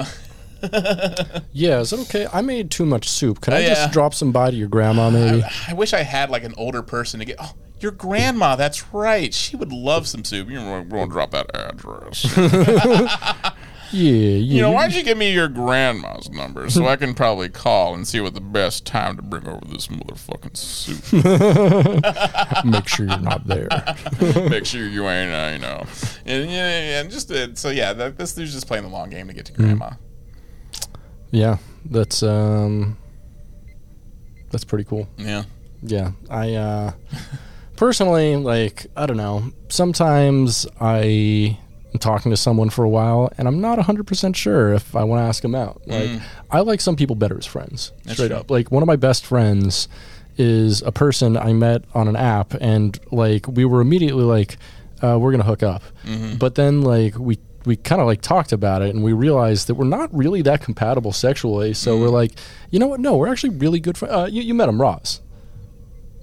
Yeah, 1.51 1.79
is 1.79 1.93
it 1.93 1.99
okay? 2.01 2.27
I 2.33 2.41
made 2.41 2.69
too 2.69 2.85
much 2.85 3.09
soup. 3.09 3.41
Can 3.41 3.53
oh, 3.53 3.57
I 3.57 3.59
Oh, 3.59 3.63
yeah. 3.63 3.69
just 3.75 3.91
drop 3.93 4.13
some 4.13 4.31
by 4.31 4.51
to 4.51 4.57
your 4.57 4.67
grandma, 4.67 5.09
maybe? 5.09 5.43
I, 5.43 5.51
I 5.69 5.73
wish 5.73 5.93
I 5.93 6.03
had 6.03 6.29
like 6.29 6.43
an 6.43 6.53
older 6.57 6.81
person 6.81 7.19
to 7.19 7.25
get 7.25 7.37
oh 7.39 7.53
your 7.81 7.91
grandma 7.91 8.57
that's 8.57 8.93
right 8.93 9.33
she 9.33 9.55
would 9.55 9.71
love 9.71 10.05
some 10.05 10.25
soup 10.25 10.49
you're 10.49 10.83
going 10.83 11.07
to 11.09 11.13
drop 11.13 11.31
that 11.31 11.49
address 11.55 12.25
yeah, 13.91 14.11
yeah. 14.11 14.37
you 14.37 14.61
know 14.61 14.71
why'd 14.71 14.93
you 14.93 15.03
give 15.03 15.17
me 15.17 15.31
your 15.31 15.47
grandma's 15.47 16.29
number 16.29 16.69
so 16.69 16.87
i 16.87 16.95
can 16.95 17.13
probably 17.13 17.49
call 17.49 17.93
and 17.93 18.07
see 18.07 18.19
what 18.19 18.33
the 18.33 18.41
best 18.41 18.85
time 18.85 19.15
to 19.15 19.21
bring 19.21 19.47
over 19.47 19.65
this 19.65 19.87
motherfucking 19.87 20.55
soup 20.55 20.99
make 22.65 22.87
sure 22.87 23.07
you're 23.07 23.19
not 23.19 23.45
there. 23.45 23.67
make 24.49 24.65
sure 24.65 24.87
you 24.87 25.07
ain't, 25.07 25.31
uh, 25.31 25.51
you 25.53 25.59
know, 25.59 25.85
and 26.25 26.49
yeah, 26.49 27.01
and 27.01 27.11
just 27.11 27.31
uh, 27.31 27.53
so 27.55 27.69
yeah, 27.69 27.93
that, 27.93 28.17
this 28.17 28.33
dude's 28.33 28.53
just 28.53 28.67
playing 28.67 28.83
the 28.83 28.89
long 28.89 29.09
game 29.09 29.27
to 29.27 29.33
get 29.33 29.45
to 29.45 29.53
grandma. 29.53 29.91
yeah, 31.31 31.57
that's 31.85 32.23
um, 32.23 32.97
that's 34.51 34.63
pretty 34.63 34.83
cool. 34.83 35.07
Yeah, 35.17 35.43
Yeah, 35.81 36.11
I 36.29 36.53
uh, 36.53 36.91
personally 37.75 38.35
like 38.35 38.87
I 38.95 39.05
don't 39.05 39.17
know. 39.17 39.51
Sometimes 39.69 40.67
I 40.79 41.57
talking 41.97 42.29
to 42.31 42.37
someone 42.37 42.69
for 42.69 42.83
a 42.83 42.89
while 42.89 43.31
and 43.37 43.47
I'm 43.47 43.59
not 43.61 43.79
100% 43.79 44.35
sure 44.35 44.73
if 44.73 44.95
I 44.95 45.03
want 45.03 45.21
to 45.21 45.23
ask 45.23 45.41
them 45.41 45.55
out. 45.55 45.81
Like 45.87 46.21
I 46.51 46.59
like 46.59 46.81
some 46.81 46.95
people 46.95 47.15
better 47.15 47.37
as 47.37 47.45
friends. 47.47 47.91
That's 48.03 48.17
straight 48.17 48.27
true. 48.29 48.37
up. 48.37 48.51
Like 48.51 48.71
one 48.71 48.83
of 48.83 48.87
my 48.87 48.95
best 48.95 49.25
friends 49.25 49.87
is 50.37 50.81
a 50.83 50.91
person 50.91 51.35
I 51.35 51.51
met 51.53 51.83
on 51.93 52.07
an 52.07 52.15
app 52.15 52.53
and 52.61 52.97
like 53.11 53.47
we 53.47 53.65
were 53.65 53.81
immediately 53.81 54.23
like 54.23 54.57
uh, 55.01 55.17
we're 55.19 55.31
going 55.31 55.41
to 55.41 55.47
hook 55.47 55.63
up. 55.63 55.81
Mm-hmm. 56.05 56.35
But 56.37 56.55
then 56.55 56.81
like 56.81 57.17
we 57.17 57.39
we 57.65 57.75
kind 57.75 57.99
of 58.01 58.07
like 58.07 58.21
talked 58.21 58.51
about 58.53 58.81
it 58.81 58.93
and 58.95 59.03
we 59.03 59.11
realized 59.11 59.67
that 59.67 59.75
we're 59.75 59.85
not 59.85 60.13
really 60.15 60.41
that 60.43 60.61
compatible 60.61 61.11
sexually. 61.11 61.73
So 61.73 61.97
Mm. 61.97 62.01
we're 62.01 62.09
like, 62.09 62.31
you 62.69 62.79
know 62.79 62.87
what? 62.87 62.99
No, 63.01 63.17
we're 63.17 63.27
actually 63.27 63.55
really 63.57 63.79
good 63.81 63.97
friends. 63.97 64.13
Uh, 64.15 64.29
you, 64.31 64.41
you 64.41 64.53
met 64.53 64.69
him, 64.69 64.79
Ross, 64.79 65.19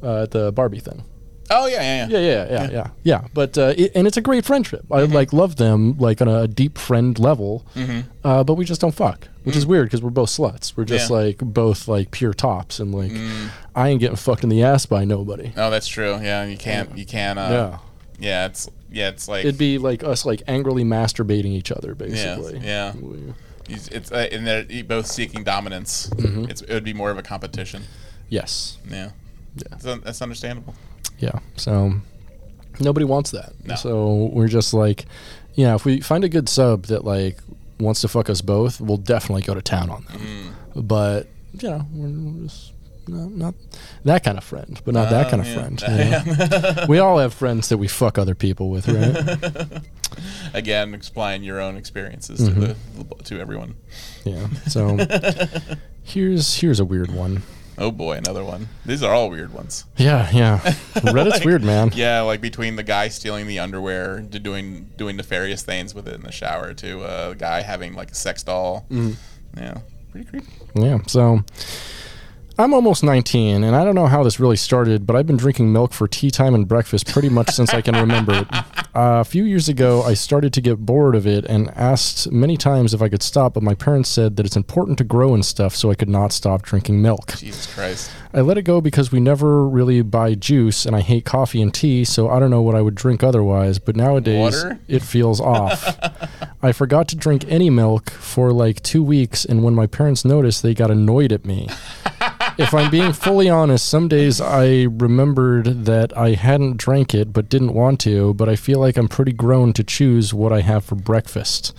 uh, 0.03 0.23
at 0.23 0.31
the 0.31 0.51
Barbie 0.53 0.81
thing. 0.81 1.05
Oh 1.51 1.67
yeah, 1.67 1.81
yeah, 1.81 2.09
Yeah, 2.09 2.19
yeah. 2.19 2.29
yeah, 2.29 2.47
yeah, 2.65 2.71
yeah, 2.71 2.87
yeah. 3.05 3.29
But 3.35 3.57
uh, 3.57 3.75
it, 3.77 3.93
and 3.95 4.07
it's 4.07 4.17
a 4.17 4.21
great 4.21 4.45
friendship. 4.45 4.85
I 4.91 5.01
Mm-hmm. 5.03 5.13
like 5.13 5.33
love 5.33 5.57
them 5.57 5.97
like 5.99 6.21
on 6.21 6.29
a 6.29 6.49
deep 6.49 6.77
friend 6.79 7.19
level. 7.19 7.65
Uh, 8.25 8.43
but 8.45 8.55
we 8.55 8.65
just 8.65 8.81
don't 8.81 8.95
fuck, 8.95 9.29
which 9.45 9.55
is 9.57 9.65
weird 9.65 9.87
because 9.87 10.03
we're 10.03 10.11
both 10.11 10.31
sluts. 10.31 10.77
We're 10.77 10.85
just 10.85 11.07
Mm. 11.07 11.11
Yeah. 11.11 11.17
like 11.17 11.39
both 11.39 11.87
like 11.89 12.11
pure 12.11 12.35
tops, 12.35 12.81
and 12.81 12.93
like 12.95 13.13
I 13.75 13.89
ain't 13.91 14.01
getting 14.01 14.17
fucked 14.17 14.43
in 14.43 14.49
the 14.51 14.63
ass 14.63 14.87
by 14.87 15.05
nobody. 15.05 15.53
Oh, 15.57 15.71
that's 15.71 15.87
true. 15.89 16.19
Yeah, 16.21 16.45
you 16.47 16.57
can't. 16.57 16.97
You 16.99 17.07
can't. 17.07 17.39
Uh, 17.39 17.49
yeah, 17.51 17.79
yeah. 18.19 18.47
It's 18.47 18.69
yeah. 18.91 19.09
It's 19.11 19.29
like 19.29 19.45
it'd 19.45 19.59
be 19.59 19.79
like 19.79 20.03
us 20.03 20.25
like 20.27 20.43
angrily 20.49 20.83
masturbating 20.85 21.47
each 21.53 21.71
other, 21.71 21.95
basically. 21.95 22.59
yeah. 22.59 22.93
We- 22.95 23.35
It's, 23.69 23.89
it's 23.89 24.13
uh, 24.13 24.29
and 24.31 24.47
they're 24.47 24.85
both 24.85 25.07
seeking 25.09 25.43
dominance. 25.43 26.09
Mm-hmm. 26.11 26.45
It's 26.51 26.63
it 26.63 26.73
would 26.73 26.85
be 26.85 26.95
more 26.95 27.11
of 27.11 27.19
a 27.19 27.23
competition. 27.23 27.83
Yes. 28.29 28.79
Yeah. 28.89 29.11
Yeah. 29.57 29.97
That's 30.05 30.21
understandable. 30.23 30.75
Yeah. 31.19 31.39
So 31.57 31.95
nobody 32.81 33.05
wants 33.07 33.31
that. 33.33 33.53
No. 33.65 33.75
So 33.77 34.31
we're 34.33 34.49
just 34.49 34.75
like, 34.75 35.07
you 35.55 35.65
know, 35.65 35.75
if 35.75 35.85
we 35.85 36.01
find 36.01 36.25
a 36.25 36.29
good 36.29 36.49
sub 36.49 36.87
that 36.87 37.05
like 37.05 37.39
wants 37.81 38.01
to 38.03 38.09
fuck 38.09 38.29
us 38.31 38.41
both, 38.41 38.81
we'll 38.81 38.97
definitely 38.99 39.43
go 39.43 39.55
to 39.55 39.63
town 39.63 39.91
on 39.91 40.05
them. 40.05 40.55
Mm. 40.75 40.87
But 40.89 41.27
you 41.61 41.71
know, 41.71 41.87
we're 41.93 42.45
just 42.47 42.73
not, 43.09 43.31
not 43.31 43.55
that 44.05 44.25
kind 44.25 44.37
of 44.37 44.45
friend, 44.45 44.81
but 44.85 44.93
not 44.93 45.11
that 45.11 45.27
Uh, 45.27 45.31
kind 45.31 45.41
of 45.43 45.49
yeah. 45.49 45.55
friend. 45.55 45.83
you 45.89 46.75
know? 46.77 46.87
we 46.89 46.99
all 46.99 47.19
have 47.19 47.33
friends 47.33 47.69
that 47.71 47.79
we 47.79 47.87
fuck 47.89 48.19
other 48.19 48.35
people 48.35 48.69
with, 48.69 48.89
right? 48.89 49.83
Again, 50.55 50.93
explain 50.95 51.43
your 51.43 51.61
own 51.61 51.77
experiences 51.77 52.41
Mm-hmm. 52.41 52.61
to 52.63 52.77
the 53.17 53.25
to 53.25 53.41
everyone. 53.41 53.75
yeah. 54.25 54.49
So 54.69 54.97
here's 56.05 56.57
here's 56.57 56.81
a 56.81 56.85
weird 56.85 57.11
one. 57.13 57.43
Oh 57.79 57.91
boy, 57.91 58.17
another 58.17 58.43
one. 58.45 58.69
These 58.87 59.03
are 59.03 59.13
all 59.13 59.29
weird 59.29 59.53
ones. 59.53 59.85
Yeah, 59.97 60.31
yeah. 60.33 60.59
Reddit's 60.95 61.31
Like, 61.37 61.45
weird, 61.45 61.63
man. 61.63 61.91
Yeah, 61.95 62.23
like 62.23 62.41
between 62.41 62.77
the 62.77 62.83
guy 62.83 63.09
stealing 63.09 63.47
the 63.47 63.59
underwear 63.59 64.25
to 64.31 64.39
doing 64.39 64.91
doing 64.97 65.17
nefarious 65.17 65.63
things 65.63 65.95
with 65.95 66.09
it 66.09 66.15
in 66.15 66.23
the 66.23 66.33
shower 66.33 66.73
to 66.75 67.03
uh, 67.03 67.29
a 67.33 67.35
guy 67.35 67.61
having 67.63 67.95
like 67.95 68.11
a 68.11 68.15
sex 68.15 68.43
doll. 68.43 68.87
Mm. 68.91 69.17
Yeah, 69.57 69.79
pretty 70.11 70.27
creepy. 70.29 70.47
Yeah. 70.75 70.99
So 71.07 71.41
I'm 72.59 72.73
almost 72.73 73.05
19, 73.05 73.65
and 73.65 73.77
I 73.77 73.85
don't 73.85 73.95
know 73.95 74.07
how 74.07 74.23
this 74.23 74.41
really 74.41 74.57
started, 74.57 75.07
but 75.07 75.15
I've 75.15 75.27
been 75.27 75.37
drinking 75.37 75.75
milk 75.75 75.93
for 75.93 76.09
tea 76.09 76.31
time 76.31 76.55
and 76.55 76.67
breakfast 76.67 77.07
pretty 77.13 77.29
much 77.29 77.51
since 77.51 77.75
I 77.75 77.83
can 77.83 77.95
remember 77.95 78.33
it. 78.35 78.47
Uh, 78.97 79.21
a 79.21 79.25
few 79.25 79.45
years 79.45 79.69
ago, 79.69 80.03
I 80.05 80.15
started 80.15 80.55
to 80.55 80.63
get 80.63 80.87
bored 80.87 81.15
of 81.15 81.27
it 81.27 81.45
and 81.45 81.69
asked 81.77 82.33
many 82.33 82.57
times 82.57 82.95
if 82.95 83.03
I 83.03 83.11
could 83.11 83.23
stop, 83.23 83.53
but 83.53 83.63
my 83.63 83.75
parents 83.75 84.09
said 84.09 84.37
that 84.37 84.47
it's 84.47 84.57
important 84.57 84.97
to 84.97 85.05
grow 85.05 85.35
and 85.35 85.45
stuff, 85.45 85.77
so 85.77 85.91
I 85.91 85.95
could 85.95 86.09
not 86.09 86.33
stop 86.33 86.63
drinking 86.63 87.03
milk. 87.03 87.37
Jesus 87.37 87.75
Christ. 87.75 88.11
I 88.33 88.41
let 88.41 88.57
it 88.57 88.63
go 88.63 88.81
because 88.81 89.13
we 89.13 89.21
never 89.21 89.69
really 89.69 90.01
buy 90.01 90.35
juice, 90.35 90.87
and 90.87 90.97
I 90.97 91.03
hate 91.03 91.27
coffee 91.27 91.61
and 91.61 91.75
tea, 91.75 92.07
so 92.07 92.31
I 92.31 92.41
don't 92.41 92.49
know 92.49 92.63
what 92.63 92.75
I 92.75 92.81
would 92.81 92.95
drink 92.95 93.23
otherwise. 93.23 93.79
But 93.79 93.97
nowadays, 93.97 94.65
Water? 94.65 94.79
it 94.89 95.03
feels 95.03 95.43
off. 95.43 95.99
I 96.63 96.73
forgot 96.73 97.07
to 97.09 97.17
drink 97.17 97.45
any 97.49 97.69
milk 97.69 98.09
for 98.09 98.51
like 98.51 98.83
two 98.83 99.03
weeks, 99.03 99.45
and 99.45 99.63
when 99.63 99.75
my 99.75 99.87
parents 99.87 100.25
noticed, 100.25 100.63
they 100.63 100.73
got 100.73 100.91
annoyed 100.91 101.33
at 101.33 101.45
me. 101.45 101.69
if 102.59 102.73
I'm 102.75 102.91
being 102.91 103.13
fully 103.13 103.49
honest, 103.49 103.89
some 103.89 104.09
days 104.09 104.41
I 104.41 104.85
remembered 104.85 105.85
that 105.85 106.17
I 106.17 106.31
hadn't 106.31 106.77
drank 106.77 107.15
it 107.15 107.33
but 107.33 107.49
didn't 107.49 107.75
want 107.75 108.01
to, 108.01 108.35
but 108.35 108.49
I 108.49 108.57
feel 108.57 108.81
like 108.81 108.97
I'm 108.97 109.09
pretty 109.09 109.33
grown 109.33 109.73
to 109.75 109.85
choose 109.85 110.33
what 110.33 110.53
I 110.53 110.61
have 110.61 110.85
for 110.85 110.95
breakfast. 110.95 111.77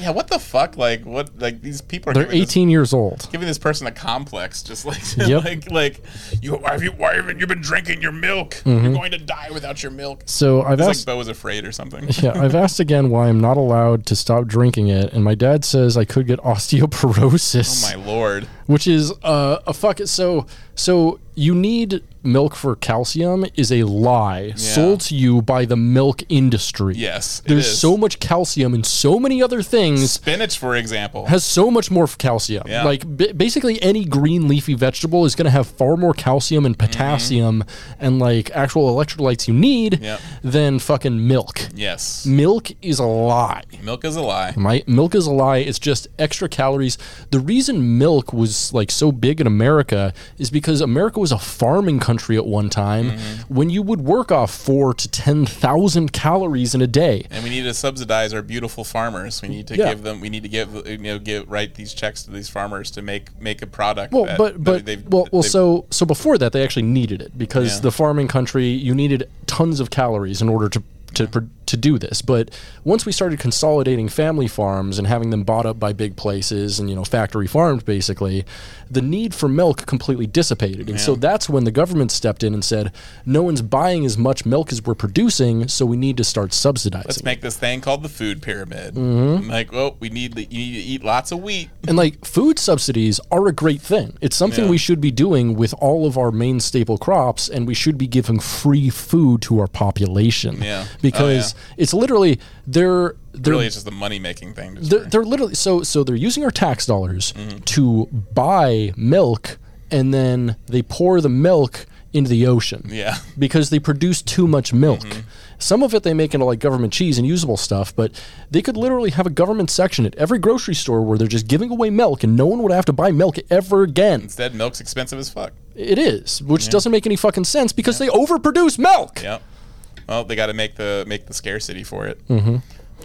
Yeah, 0.00 0.10
what 0.10 0.28
the 0.28 0.38
fuck? 0.38 0.76
Like 0.76 1.04
what? 1.04 1.30
Like 1.38 1.60
these 1.62 1.80
people 1.80 2.10
are 2.10 2.14
They're 2.14 2.24
giving 2.24 2.40
this- 2.40 2.50
18 2.50 2.70
years 2.70 2.92
old. 2.92 3.28
giving 3.30 3.46
this 3.46 3.58
person 3.58 3.86
a 3.86 3.92
complex, 3.92 4.62
just 4.62 4.84
like 4.86 5.00
Yep. 5.16 5.44
like 5.44 5.70
like 5.70 6.02
you 6.40 6.54
why 6.54 6.72
have 6.72 6.82
you 6.82 6.92
why 6.92 7.14
haven't 7.14 7.38
you 7.38 7.46
been 7.46 7.60
drinking 7.60 8.00
your 8.02 8.12
milk? 8.12 8.50
Mm-hmm. 8.64 8.84
You're 8.84 8.94
going 8.94 9.10
to 9.12 9.18
die 9.18 9.48
without 9.52 9.82
your 9.82 9.92
milk. 9.92 10.22
So 10.26 10.62
I've 10.62 10.80
It's 10.80 10.88
asked. 10.88 11.06
like 11.06 11.14
Bo 11.14 11.18
was 11.18 11.28
afraid 11.28 11.64
or 11.66 11.72
something. 11.72 12.08
yeah, 12.22 12.32
I've 12.40 12.54
asked 12.54 12.80
again 12.80 13.10
why 13.10 13.28
I'm 13.28 13.40
not 13.40 13.56
allowed 13.56 14.06
to 14.06 14.16
stop 14.16 14.46
drinking 14.46 14.88
it, 14.88 15.12
and 15.12 15.22
my 15.22 15.34
dad 15.34 15.64
says 15.64 15.96
I 15.96 16.04
could 16.04 16.26
get 16.26 16.38
osteoporosis, 16.40 17.84
Oh 17.94 17.98
my 17.98 18.04
lord. 18.04 18.44
which 18.66 18.86
is 18.86 19.12
uh, 19.22 19.58
a 19.66 19.72
fuck. 19.74 20.00
It, 20.00 20.08
So, 20.08 20.46
so 20.74 21.18
you 21.40 21.54
need 21.54 22.02
milk 22.22 22.54
for 22.54 22.76
calcium 22.76 23.46
is 23.56 23.72
a 23.72 23.82
lie 23.84 24.52
sold 24.54 25.00
to 25.00 25.14
you 25.16 25.40
by 25.40 25.64
the 25.64 25.76
milk 25.76 26.22
industry. 26.28 26.94
Yes, 26.94 27.40
it 27.40 27.48
there's 27.48 27.66
is. 27.66 27.80
so 27.80 27.96
much 27.96 28.20
calcium 28.20 28.74
in 28.74 28.84
so 28.84 29.18
many 29.18 29.42
other 29.42 29.62
things. 29.62 30.12
Spinach, 30.12 30.58
for 30.58 30.76
example. 30.76 31.24
Has 31.26 31.42
so 31.46 31.70
much 31.70 31.90
more 31.90 32.06
calcium. 32.06 32.64
Yeah. 32.68 32.84
Like 32.84 33.02
b- 33.16 33.32
basically 33.32 33.80
any 33.80 34.04
green 34.04 34.48
leafy 34.48 34.74
vegetable 34.74 35.24
is 35.24 35.34
going 35.34 35.46
to 35.46 35.50
have 35.50 35.66
far 35.66 35.96
more 35.96 36.12
calcium 36.12 36.66
and 36.66 36.78
potassium 36.78 37.64
and 37.98 38.18
like 38.18 38.50
actual 38.50 38.94
electrolytes 38.94 39.48
you 39.48 39.54
need 39.54 39.92
Mm-hmm. 39.94 40.04
Yep. 40.04 40.20
than 40.42 40.78
fucking 40.78 41.26
milk. 41.26 41.68
yes. 41.74 42.26
Milk 42.26 42.68
is 42.82 42.98
a 42.98 43.04
lie. 43.06 43.62
Milk 43.82 44.04
is 44.04 44.16
a 44.16 44.20
lie. 44.22 44.52
My 44.58 44.82
milk 44.86 45.14
is 45.14 45.26
a 45.26 45.30
lie. 45.32 45.58
It's 45.58 45.78
just 45.78 46.06
extra 46.18 46.48
calories. 46.50 46.98
The 47.30 47.40
reason 47.40 47.96
milk 47.98 48.34
was 48.34 48.74
like 48.74 48.90
so 48.90 49.10
big 49.10 49.40
in 49.40 49.46
America 49.46 50.12
is 50.36 50.50
because 50.50 50.82
America 50.82 51.18
was 51.18 51.29
a 51.32 51.38
farming 51.38 52.00
country 52.00 52.36
at 52.36 52.46
one 52.46 52.68
time 52.70 53.10
Mm-hmm. 53.12 53.54
when 53.54 53.70
you 53.70 53.82
would 53.82 54.00
work 54.02 54.30
off 54.32 54.52
four 54.54 54.92
to 54.94 55.08
ten 55.08 55.46
thousand 55.46 56.12
calories 56.12 56.74
in 56.74 56.82
a 56.82 56.86
day. 56.86 57.26
And 57.30 57.42
we 57.44 57.50
need 57.50 57.62
to 57.62 57.74
subsidize 57.74 58.32
our 58.34 58.42
beautiful 58.42 58.84
farmers. 58.84 59.40
We 59.42 59.48
need 59.48 59.66
to 59.68 59.76
Yeah. 59.76 59.90
give 59.90 60.02
them. 60.02 60.20
We 60.20 60.28
need 60.28 60.42
to 60.42 60.48
give 60.48 60.86
you 60.86 60.98
know 60.98 61.18
give 61.18 61.50
write 61.50 61.74
these 61.74 61.94
checks 61.94 62.22
to 62.24 62.30
these 62.30 62.48
farmers 62.48 62.90
to 62.92 63.02
make 63.02 63.40
make 63.40 63.62
a 63.62 63.66
product. 63.66 64.12
Well, 64.12 64.26
that- 64.26 64.38
but 64.38 64.62
but 64.62 64.84
they've- 64.86 65.02
well, 65.08 65.28
well, 65.32 65.42
they've- 65.42 65.50
so 65.50 65.86
so 65.90 66.04
before 66.06 66.38
that 66.38 66.52
they 66.52 66.62
actually 66.62 66.82
needed 66.82 67.20
it 67.22 67.36
because 67.38 67.74
Yeah. 67.76 67.80
the 67.80 67.92
farming 67.92 68.28
country 68.28 68.68
you 68.68 68.94
needed 68.94 69.28
tons 69.46 69.80
of 69.80 69.90
calories 69.90 70.40
in 70.42 70.48
order 70.48 70.68
to 70.68 70.82
to 71.14 71.26
pr- 71.26 71.40
to 71.70 71.76
do 71.76 71.98
this. 71.98 72.22
But 72.22 72.50
once 72.84 73.04
we 73.06 73.12
started 73.12 73.38
consolidating 73.40 74.08
family 74.08 74.46
farms 74.48 74.98
and 74.98 75.06
having 75.06 75.30
them 75.30 75.42
bought 75.42 75.66
up 75.66 75.78
by 75.78 75.92
big 75.92 76.16
places 76.16 76.78
and 76.78 76.88
you 76.88 76.96
know 76.96 77.04
factory 77.04 77.46
farmed 77.46 77.84
basically, 77.84 78.44
the 78.90 79.02
need 79.02 79.34
for 79.34 79.48
milk 79.48 79.86
completely 79.86 80.26
dissipated. 80.26 80.88
And 80.90 81.00
so 81.00 81.14
that's 81.14 81.48
when 81.48 81.64
the 81.64 81.70
government 81.70 82.10
stepped 82.12 82.42
in 82.42 82.54
and 82.54 82.64
said, 82.64 82.92
"No 83.24 83.42
one's 83.42 83.62
buying 83.62 84.04
as 84.04 84.18
much 84.18 84.44
milk 84.44 84.72
as 84.72 84.82
we're 84.84 84.94
producing, 84.94 85.68
so 85.68 85.86
we 85.86 85.96
need 85.96 86.16
to 86.18 86.24
start 86.24 86.52
subsidizing." 86.52 87.08
let's 87.08 87.24
make 87.24 87.40
this 87.40 87.56
thing 87.56 87.80
called 87.80 88.02
the 88.02 88.08
food 88.08 88.42
pyramid. 88.42 88.94
Mm-hmm. 88.94 89.48
Like, 89.50 89.72
well, 89.72 89.96
we 90.00 90.08
need 90.10 90.34
the, 90.34 90.44
you 90.44 90.58
need 90.58 90.72
to 90.74 90.80
eat 90.92 91.04
lots 91.04 91.32
of 91.32 91.40
wheat. 91.42 91.70
And 91.88 91.96
like 91.96 92.24
food 92.24 92.58
subsidies 92.58 93.20
are 93.30 93.46
a 93.46 93.52
great 93.52 93.80
thing. 93.80 94.16
It's 94.20 94.36
something 94.36 94.64
Yeah. 94.64 94.70
we 94.70 94.78
should 94.78 95.00
be 95.00 95.10
doing 95.10 95.54
with 95.54 95.72
all 95.74 96.06
of 96.06 96.18
our 96.18 96.30
main 96.30 96.60
staple 96.60 96.98
crops, 96.98 97.48
and 97.48 97.66
we 97.66 97.74
should 97.74 97.96
be 97.98 98.06
giving 98.06 98.38
free 98.40 98.90
food 98.90 99.42
to 99.42 99.60
our 99.60 99.66
population. 99.68 100.62
Yeah. 100.62 100.84
Oh, 100.86 100.96
Because 101.02 101.54
it's 101.76 101.92
literally 101.94 102.38
they're 102.66 103.14
they're 103.32 103.52
Really, 103.52 103.66
it's 103.66 103.76
just 103.76 103.84
the 103.86 103.90
money 103.92 104.18
making 104.18 104.54
thing. 104.54 104.76
They're, 104.80 105.00
they're 105.00 105.24
literally 105.24 105.54
so 105.54 105.82
so 105.82 106.02
they're 106.04 106.16
using 106.16 106.44
our 106.44 106.50
tax 106.50 106.86
dollars 106.86 107.32
Mm-hmm. 107.32 107.58
to 107.60 108.06
buy 108.34 108.92
milk, 108.96 109.58
and 109.90 110.12
then 110.12 110.56
they 110.66 110.82
pour 110.82 111.20
the 111.20 111.28
milk 111.28 111.86
into 112.12 112.28
the 112.28 112.44
ocean 112.46 112.82
yeah. 112.88 113.18
because 113.38 113.70
they 113.70 113.78
produce 113.78 114.20
too 114.20 114.48
much 114.48 114.72
milk. 114.72 115.00
Mm-hmm. 115.00 115.20
Some 115.60 115.82
of 115.82 115.94
it 115.94 116.02
they 116.02 116.12
make 116.14 116.34
into 116.34 116.44
like 116.44 116.58
government 116.58 116.92
cheese 116.92 117.18
and 117.18 117.26
usable 117.26 117.56
stuff, 117.56 117.94
but 117.94 118.10
they 118.50 118.62
could 118.62 118.76
literally 118.76 119.10
have 119.10 119.26
a 119.26 119.30
government 119.30 119.70
section 119.70 120.04
at 120.06 120.14
every 120.16 120.38
grocery 120.38 120.74
store 120.74 121.02
where 121.02 121.16
they're 121.18 121.28
just 121.28 121.46
giving 121.46 121.70
away 121.70 121.88
milk 121.90 122.24
and 122.24 122.36
no 122.36 122.46
one 122.46 122.62
would 122.62 122.72
have 122.72 122.84
to 122.86 122.92
buy 122.92 123.12
milk 123.12 123.36
ever 123.48 123.82
again. 123.84 124.22
Instead, 124.22 124.54
milk's 124.54 124.80
expensive 124.80 125.18
as 125.20 125.30
fuck. 125.30 125.52
It 125.76 125.98
is, 125.98 126.42
which 126.42 126.68
doesn't 126.68 126.90
make 126.90 127.06
any 127.06 127.16
fucking 127.16 127.44
sense 127.44 127.72
because 127.72 127.98
they 127.98 128.08
overproduce 128.08 128.76
milk. 128.78 129.22
Yep. 129.22 129.42
Well, 130.10 130.24
they 130.24 130.34
got 130.36 130.46
to 130.46 130.54
make 130.54 130.74
the 130.74 131.04
make 131.06 131.24
the 131.26 131.32
scarcity 131.34 131.84
for 131.84 132.06
it. 132.06 132.26
Mm-hmm. 132.28 132.56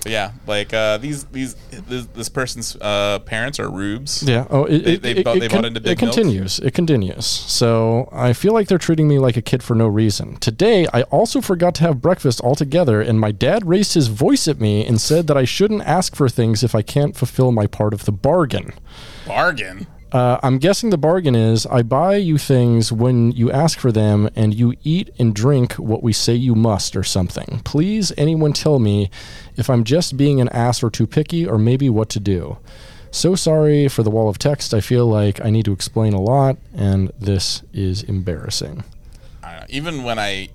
But 0.04 0.12
yeah, 0.12 0.32
like 0.48 0.74
uh, 0.74 0.98
these 0.98 1.24
these 1.26 1.54
this, 1.70 2.06
this 2.08 2.30
person's 2.30 2.76
uh, 2.82 3.20
parents 3.20 3.60
are 3.60 3.70
rubes. 3.70 4.24
Yeah. 4.24 4.46
Oh, 4.50 4.66
it, 4.66 4.80
They- 4.84 4.94
it, 4.94 5.02
they 5.04 5.12
it, 5.18 5.24
bought- 5.24 5.38
it 5.38 5.40
they 5.42 5.48
con- 5.48 5.58
bought 5.62 5.66
into 5.66 5.80
it 5.80 5.84
Big 5.84 6.02
Milk? 6.02 6.14
continues. 6.16 6.60
It 6.60 6.74
continues. 6.74 7.26
So 7.26 8.10
I 8.12 8.34
feel 8.34 8.54
like 8.54 8.68
they're 8.68 8.78
treating 8.80 9.08
me 9.08 9.20
like 9.20 9.38
a 9.38 9.42
kid 9.42 9.62
for 9.64 9.74
no 9.76 9.88
reason. 9.88 10.36
Today, 10.38 10.86
I 10.94 11.04
also 11.04 11.42
forgot 11.42 11.76
to 11.76 11.84
have 11.84 12.02
breakfast 12.02 12.42
altogether, 12.42 13.02
and 13.02 13.20
my 13.20 13.32
dad 13.32 13.68
raised 13.68 13.94
his 13.94 14.08
voice 14.08 14.48
at 14.48 14.60
me 14.60 14.86
and 14.86 15.00
said 15.00 15.28
that 15.28 15.38
I 15.38 15.46
shouldn't 15.46 15.84
ask 15.84 16.16
for 16.16 16.28
things 16.28 16.64
if 16.64 16.74
I 16.76 16.82
can't 16.82 17.16
fulfill 17.16 17.52
my 17.52 17.68
part 17.68 17.94
of 17.94 18.06
the 18.06 18.12
bargain. 18.12 18.74
Bargain. 19.28 19.88
Uh, 20.16 20.40
I'm 20.44 20.60
guessing 20.60 20.92
the 20.92 20.98
bargain 20.98 21.36
is 21.36 21.66
I 21.66 21.82
buy 21.82 22.16
you 22.16 22.38
things 22.38 22.90
when 22.90 23.34
you 23.34 23.52
ask 23.52 23.78
for 23.78 23.92
them, 23.92 24.30
and 24.34 24.54
you 24.54 24.74
eat 24.82 25.10
and 25.20 25.36
drink 25.36 25.74
what 25.74 26.04
we 26.04 26.14
say 26.14 26.34
you 26.34 26.56
must, 26.56 26.96
or 26.96 27.04
something. 27.04 27.60
Please, 27.66 28.14
anyone 28.18 28.54
tell 28.54 28.80
me 28.80 29.12
if 29.58 29.70
I'm 29.70 29.84
just 29.84 30.16
being 30.16 30.40
an 30.40 30.48
ass 30.50 30.82
or 30.82 30.90
too 30.90 31.06
picky, 31.06 31.46
or 31.46 31.58
maybe 31.58 31.90
what 31.90 32.08
to 32.12 32.22
do. 32.22 32.60
So 33.12 33.36
sorry 33.36 33.90
for 33.90 34.04
the 34.04 34.10
wall 34.10 34.30
of 34.30 34.40
text. 34.40 34.74
I 34.74 34.80
feel 34.80 35.06
like 35.06 35.44
I 35.44 35.50
need 35.50 35.66
to 35.66 35.74
explain 35.74 36.14
a 36.14 36.22
lot, 36.22 36.56
and 36.74 37.12
this 37.20 37.64
is 37.74 38.02
embarrassing. 38.02 38.86
I. 39.44 39.66
Even 39.68 40.06
when 40.06 40.18
I 40.18 40.48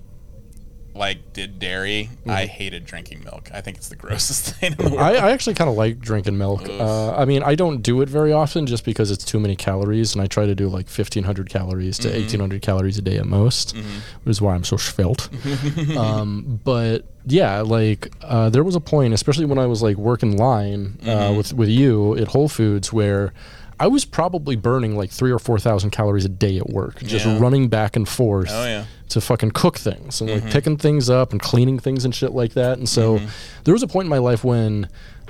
like 0.93 1.33
did 1.33 1.59
dairy, 1.59 2.09
I 2.27 2.45
hated 2.45 2.85
drinking 2.85 3.23
milk. 3.23 3.49
I 3.53 3.61
think 3.61 3.77
it's 3.77 3.89
the 3.89 3.95
grossest 3.95 4.55
thing 4.55 4.73
in 4.73 4.77
the 4.77 4.83
world. 4.83 4.99
I, 4.99 5.27
I 5.27 5.31
actually 5.31 5.53
kind 5.53 5.69
of 5.69 5.75
like 5.75 5.99
drinking 5.99 6.37
milk. 6.37 6.67
Uh, 6.67 7.15
I 7.15 7.25
mean, 7.25 7.43
I 7.43 7.55
don't 7.55 7.81
do 7.81 8.01
it 8.01 8.09
very 8.09 8.33
often 8.33 8.65
just 8.65 8.83
because 8.83 9.11
it's 9.11 9.23
too 9.23 9.39
many 9.39 9.55
calories, 9.55 10.13
and 10.13 10.21
I 10.21 10.27
try 10.27 10.45
to 10.45 10.55
do 10.55 10.67
like 10.67 10.87
1,500 10.87 11.49
calories 11.49 11.97
to 11.99 12.09
1,800 12.09 12.61
calories 12.61 12.97
a 12.97 13.01
day 13.01 13.17
at 13.17 13.25
most, 13.25 13.75
which 13.75 14.31
is 14.31 14.41
why 14.41 14.53
I'm 14.53 14.63
so 14.63 14.77
svelte. 14.77 15.29
um, 15.97 16.59
but 16.63 17.05
yeah, 17.25 17.61
like 17.61 18.11
uh, 18.21 18.49
there 18.49 18.63
was 18.63 18.75
a 18.75 18.81
point, 18.81 19.13
especially 19.13 19.45
when 19.45 19.59
I 19.59 19.65
was 19.67 19.81
like 19.81 19.97
working 19.97 20.37
line 20.37 20.97
uh, 21.05 21.33
with 21.35 21.53
with 21.53 21.69
you 21.69 22.17
at 22.17 22.29
Whole 22.29 22.49
Foods, 22.49 22.91
where 22.91 23.33
I 23.81 23.87
was 23.87 24.05
probably 24.05 24.55
burning 24.55 24.95
like 24.95 25.09
three 25.11 25.31
or 25.31 25.39
four 25.39 25.57
thousand 25.59 25.89
calories 25.91 26.25
a 26.25 26.29
day 26.29 26.57
at 26.57 26.69
work, 26.69 27.01
just 27.03 27.25
Yeah. 27.25 27.39
running 27.39 27.67
back 27.67 27.95
and 27.95 28.07
forth 28.07 28.49
Oh, 28.51 28.65
yeah. 28.65 28.85
to 29.09 29.19
fucking 29.21 29.51
cook 29.51 29.77
things 29.79 30.21
and 30.21 30.29
Mm-hmm. 30.29 30.45
like 30.45 30.53
picking 30.53 30.77
things 30.77 31.09
up 31.09 31.31
and 31.31 31.41
cleaning 31.41 31.79
things 31.79 32.05
and 32.05 32.13
shit 32.13 32.31
like 32.31 32.53
that. 32.53 32.77
And 32.77 32.87
so 32.87 33.17
Mm-hmm. 33.17 33.25
there 33.63 33.73
was 33.73 33.83
a 33.83 33.87
point 33.87 34.05
in 34.05 34.09
my 34.09 34.19
life 34.19 34.43
when 34.43 34.87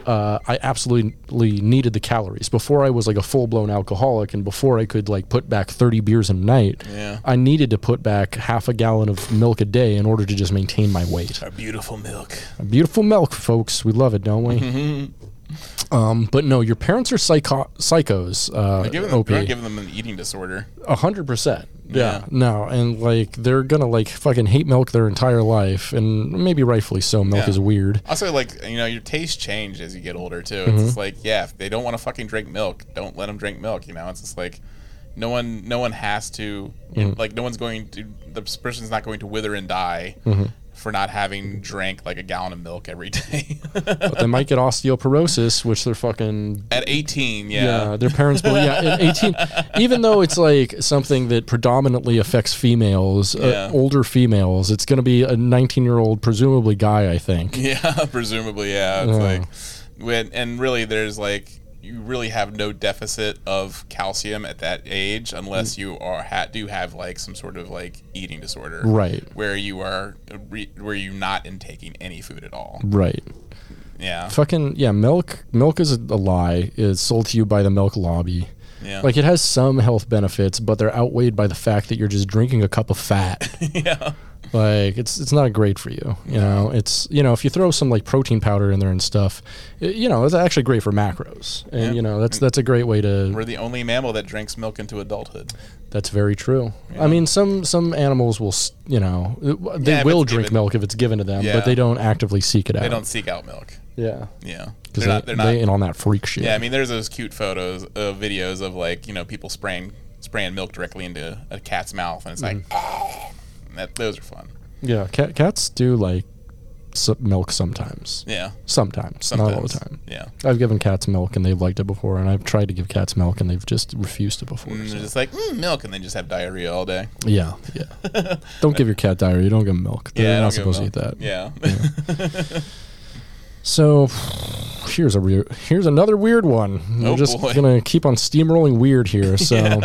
uh, 0.07 0.39
I 0.47 0.57
absolutely 0.63 1.61
needed 1.61 1.93
the 1.93 1.99
calories. 1.99 2.49
Before 2.49 2.83
I 2.83 2.89
was 2.89 3.05
like 3.05 3.17
a 3.17 3.21
full 3.21 3.45
blown 3.45 3.69
alcoholic 3.69 4.33
and 4.33 4.43
before 4.43 4.79
I 4.79 4.85
could 4.85 5.07
like 5.07 5.29
put 5.29 5.47
back 5.47 5.67
30 5.69 5.99
beers 5.99 6.29
a 6.31 6.33
night, 6.33 6.83
Yeah. 6.91 7.19
I 7.23 7.35
needed 7.35 7.69
to 7.69 7.77
put 7.77 8.01
back 8.01 8.33
half 8.35 8.67
a 8.67 8.73
gallon 8.73 9.09
of 9.09 9.31
milk 9.31 9.61
a 9.61 9.65
day 9.65 9.95
in 9.97 10.07
order 10.07 10.25
to 10.25 10.33
just 10.35 10.51
maintain 10.51 10.91
my 10.91 11.05
weight. 11.05 11.43
Our 11.43 11.51
beautiful 11.51 11.97
milk. 11.97 12.35
Beautiful 12.67 13.03
milk, 13.03 13.31
folks. 13.31 13.85
We 13.85 13.91
love 13.91 14.15
it, 14.15 14.23
don't 14.23 14.43
we? 14.43 15.11
Um, 15.91 16.29
but 16.31 16.45
no, 16.45 16.61
your 16.61 16.75
parents 16.75 17.11
are 17.11 17.17
psycho- 17.17 17.69
psychos. 17.77 18.49
Uh, 18.53 18.83
You're 18.83 18.91
giving 18.91 19.09
them, 19.09 19.19
OP. 19.19 19.29
you're 19.29 19.43
giving 19.45 19.63
them 19.63 19.77
an 19.77 19.89
eating 19.89 20.15
disorder. 20.15 20.67
A 20.87 20.95
hundred 20.95 21.27
percent. 21.27 21.67
Yeah. 21.89 22.23
No, 22.31 22.63
and 22.63 22.99
like 23.01 23.33
they're 23.33 23.63
gonna 23.63 23.87
like 23.87 24.07
fucking 24.07 24.45
hate 24.45 24.65
milk 24.65 24.91
their 24.91 25.07
entire 25.09 25.43
life, 25.43 25.91
and 25.91 26.31
maybe 26.31 26.63
rightfully 26.63 27.01
so. 27.01 27.23
Milk 27.25 27.43
Yeah. 27.43 27.49
is 27.49 27.59
weird. 27.59 28.01
Also, 28.07 28.31
like 28.31 28.63
you 28.65 28.77
know, 28.77 28.85
your 28.85 29.01
tastes 29.01 29.35
change 29.35 29.81
as 29.81 29.93
you 29.93 30.01
get 30.01 30.15
older 30.15 30.41
too. 30.41 30.55
It's 30.55 30.67
Mm-hmm. 30.69 30.77
just 30.85 30.97
like, 30.97 31.15
yeah, 31.23 31.43
if 31.43 31.57
they 31.57 31.67
don't 31.67 31.83
want 31.83 31.95
to 31.97 32.01
fucking 32.01 32.27
drink 32.27 32.47
milk, 32.47 32.85
don't 32.95 33.17
let 33.17 33.25
them 33.25 33.35
drink 33.37 33.59
milk. 33.59 33.87
You 33.87 33.93
know, 33.93 34.07
it's 34.07 34.21
just 34.21 34.37
like, 34.37 34.61
no 35.17 35.27
one, 35.29 35.67
no 35.67 35.79
one 35.79 35.91
has 35.91 36.29
to, 36.31 36.71
Mm-hmm. 36.95 37.19
like, 37.19 37.33
no 37.33 37.43
one's 37.43 37.57
going 37.57 37.89
to. 37.89 38.05
The 38.33 38.41
person's 38.63 38.89
not 38.89 39.03
going 39.03 39.19
to 39.19 39.27
wither 39.27 39.53
and 39.55 39.67
die 39.67 40.15
Mm-hmm. 40.25 40.45
For 40.81 40.91
not 40.91 41.09
having 41.09 41.61
drank 41.61 42.05
like 42.05 42.17
a 42.17 42.23
gallon 42.23 42.51
of 42.53 42.59
milk 42.59 42.89
every 42.89 43.09
day. 43.09 43.59
But 43.73 44.19
they 44.19 44.25
might 44.25 44.47
get 44.47 44.57
osteoporosis, 44.57 45.63
which 45.63 45.83
they're 45.83 45.95
fucking 45.95 46.63
At 46.71 46.83
18, 46.87 47.49
yeah. 47.51 47.63
yeah, 47.91 47.97
their 47.97 48.09
parents. 48.09 48.41
But 48.41 48.53
yeah, 48.63 48.93
at 48.93 49.01
eighteen, 49.01 49.35
even 49.77 50.01
though 50.01 50.21
it's 50.21 50.37
like 50.37 50.75
something 50.79 51.27
that 51.29 51.45
predominantly 51.45 52.17
affects 52.17 52.53
females, 52.53 53.35
Yeah. 53.35 53.45
uh, 53.45 53.71
older 53.71 54.03
females, 54.03 54.71
it's 54.71 54.85
gonna 54.85 55.01
be 55.01 55.23
a 55.23 55.37
nineteen-year-old, 55.37 56.21
presumably 56.21 56.75
guy, 56.75 57.11
I 57.11 57.17
think. 57.17 57.57
Yeah, 57.61 58.05
presumably, 58.11 58.73
yeah. 58.73 59.03
It's 59.03 59.11
Yeah. 59.11 59.23
like 59.23 59.43
when 59.99 60.29
and 60.33 60.59
really 60.59 60.83
there's 60.85 61.17
like 61.19 61.47
you 61.81 61.99
really 61.99 62.29
have 62.29 62.55
no 62.55 62.71
deficit 62.71 63.39
of 63.45 63.87
calcium 63.89 64.45
at 64.45 64.59
that 64.59 64.81
age 64.85 65.33
unless 65.33 65.75
mm. 65.75 65.79
you 65.79 65.99
are 65.99 66.23
ha- 66.23 66.47
do 66.51 66.67
have 66.67 66.93
like 66.93 67.19
some 67.19 67.35
sort 67.35 67.57
of 67.57 67.69
like 67.69 68.03
eating 68.13 68.39
disorder. 68.39 68.81
Right. 68.83 69.23
Where 69.33 69.55
you 69.55 69.79
are 69.79 70.15
re- 70.49 70.71
where 70.79 70.95
you're 70.95 71.13
not 71.13 71.45
intaking 71.45 71.95
any 71.99 72.21
food 72.21 72.43
at 72.43 72.53
all. 72.53 72.81
Right. 72.83 73.23
Yeah. 73.99 74.29
Fucking 74.29 74.75
yeah, 74.77 74.91
milk. 74.91 75.43
Milk 75.51 75.79
is 75.79 75.91
a, 75.91 75.95
a 75.95 76.17
lie. 76.17 76.71
It's 76.75 77.01
sold 77.01 77.27
to 77.27 77.37
you 77.37 77.45
by 77.45 77.63
the 77.63 77.69
milk 77.69 77.95
lobby. 77.95 78.47
Yeah. 78.83 79.01
Like 79.01 79.17
it 79.17 79.23
has 79.23 79.41
some 79.41 79.79
health 79.79 80.09
benefits, 80.09 80.59
but 80.59 80.79
they're 80.79 80.95
outweighed 80.95 81.35
by 81.35 81.47
the 81.47 81.55
fact 81.55 81.89
that 81.89 81.97
you're 81.97 82.07
just 82.07 82.27
drinking 82.27 82.63
a 82.63 82.67
cup 82.67 82.89
of 82.89 82.97
fat. 82.97 83.55
yeah. 83.73 84.13
Like 84.53 84.97
it's 84.97 85.19
it's 85.19 85.31
not 85.31 85.53
great 85.53 85.79
for 85.79 85.89
you. 85.89 86.15
You 86.25 86.39
know, 86.39 86.71
it's 86.71 87.07
you 87.11 87.23
know 87.23 87.33
if 87.33 87.43
you 87.43 87.49
throw 87.49 87.71
some 87.71 87.89
like 87.89 88.05
protein 88.05 88.39
powder 88.41 88.71
in 88.71 88.79
there 88.79 88.89
and 88.91 89.01
stuff, 89.01 89.41
it, 89.79 89.95
you 89.95 90.09
know 90.09 90.25
it's 90.25 90.33
actually 90.33 90.63
great 90.63 90.83
for 90.83 90.91
macros, 90.91 91.65
and 91.71 91.81
Yeah. 91.81 91.91
you 91.91 92.01
know 92.01 92.19
that's 92.19 92.39
that's 92.39 92.57
a 92.57 92.63
great 92.63 92.83
way 92.87 93.01
to. 93.01 93.31
We're 93.33 93.45
the 93.45 93.57
only 93.57 93.83
mammal 93.83 94.13
that 94.13 94.25
drinks 94.25 94.57
milk 94.57 94.79
into 94.79 94.99
adulthood. 94.99 95.53
That's 95.91 96.07
very 96.09 96.35
true. 96.35 96.71
I 96.99 97.07
mean, 97.07 97.27
some 97.27 97.65
some 97.65 97.93
animals 97.93 98.39
will 98.39 98.53
you 98.87 98.99
know 98.99 99.37
they 99.77 99.91
Yeah, 99.91 100.03
will 100.03 100.23
drink 100.23 100.47
given. 100.47 100.53
milk 100.55 100.75
if 100.75 100.83
it's 100.83 100.95
given 100.95 101.17
to 101.17 101.23
them, 101.23 101.43
Yeah. 101.43 101.53
but 101.53 101.65
they 101.65 101.75
don't 101.75 101.97
actively 101.97 102.41
seek 102.41 102.69
it 102.69 102.75
out. 102.75 102.81
They 102.83 102.89
don't 102.89 103.07
seek 103.07 103.27
out 103.27 103.45
milk. 103.45 103.73
Yeah, 103.97 104.27
Yeah. 104.41 104.69
because 104.83 105.03
They're 105.03 105.07
they, 105.07 105.13
not 105.13 105.25
they're 105.25 105.35
not 105.35 105.43
they 105.45 105.59
in 105.59 105.67
on 105.69 105.81
that 105.81 105.97
freak 105.97 106.25
shit. 106.25 106.45
Yeah, 106.45 106.55
I 106.55 106.59
mean, 106.59 106.71
there's 106.71 106.87
those 106.89 107.09
cute 107.09 107.33
photos, 107.33 107.83
uh, 107.83 108.13
videos 108.17 108.61
of 108.61 108.73
like 108.73 109.05
you 109.07 109.13
know 109.13 109.25
people 109.25 109.49
spraying 109.49 109.91
spraying 110.21 110.53
milk 110.55 110.71
directly 110.71 111.03
into 111.03 111.37
a 111.49 111.59
cat's 111.59 111.93
mouth, 111.93 112.25
and 112.25 112.33
it's 112.33 112.41
like, 112.41 112.57
Mm-hmm. 112.57 112.71
oh, 112.71 113.31
that 113.75 113.95
those 113.95 114.17
are 114.17 114.21
fun. 114.23 114.47
yeah. 114.81 115.07
Cat, 115.11 115.35
cats 115.35 115.69
do 115.69 115.95
like 115.95 116.25
milk 117.21 117.51
sometimes. 117.53 118.25
Yeah, 118.27 118.51
Sometimes, 118.65 119.25
sometimes. 119.27 119.49
not 119.49 119.55
all 119.57 119.61
the 119.61 119.69
time. 119.69 119.99
Yeah, 120.07 120.25
I've 120.43 120.59
given 120.59 120.77
cats 120.77 121.07
milk 121.07 121.37
and 121.37 121.45
they've 121.45 121.59
liked 121.59 121.79
it 121.79 121.85
before, 121.85 122.19
and 122.19 122.29
I've 122.29 122.43
tried 122.43 122.67
to 122.67 122.73
give 122.73 122.89
cats 122.89 123.15
milk 123.15 123.39
and 123.39 123.49
they've 123.49 123.65
just 123.65 123.93
refused 123.97 124.41
it 124.41 124.47
before. 124.49 124.73
and 124.73 124.85
so- 124.87 124.93
they're 124.95 125.03
just 125.03 125.15
like 125.15 125.31
mm, 125.31 125.55
milk, 125.57 125.85
and 125.85 125.93
they 125.93 125.99
just 125.99 126.15
have 126.15 126.27
diarrhea 126.27 126.71
all 126.73 126.85
day. 126.85 127.07
Yeah, 127.25 127.53
yeah. 127.73 128.35
don't 128.61 128.75
give 128.75 128.87
your 128.87 128.95
cat 128.95 129.17
diarrhea. 129.19 129.49
Don't 129.49 129.63
give 129.63 129.73
them 129.75 129.83
milk. 129.83 130.11
They're 130.15 130.25
yeah, 130.35 130.41
not 130.41 130.51
supposed 130.53 130.79
to 130.79 130.85
eat 130.87 130.93
that. 130.93 131.15
Yeah, 131.21 131.51
So 133.63 134.07
here's 134.87 135.15
a 135.15 135.45
here's 135.67 135.85
another 135.85 136.17
weird 136.17 136.45
one. 136.45 136.81
We're 137.01 137.09
Oh, 137.09 137.15
just 137.15 137.39
boy. 137.39 137.53
gonna 137.53 137.79
keep 137.79 138.05
on 138.05 138.15
steamrolling 138.15 138.77
weird 138.79 139.07
here. 139.07 139.37
So 139.51 139.79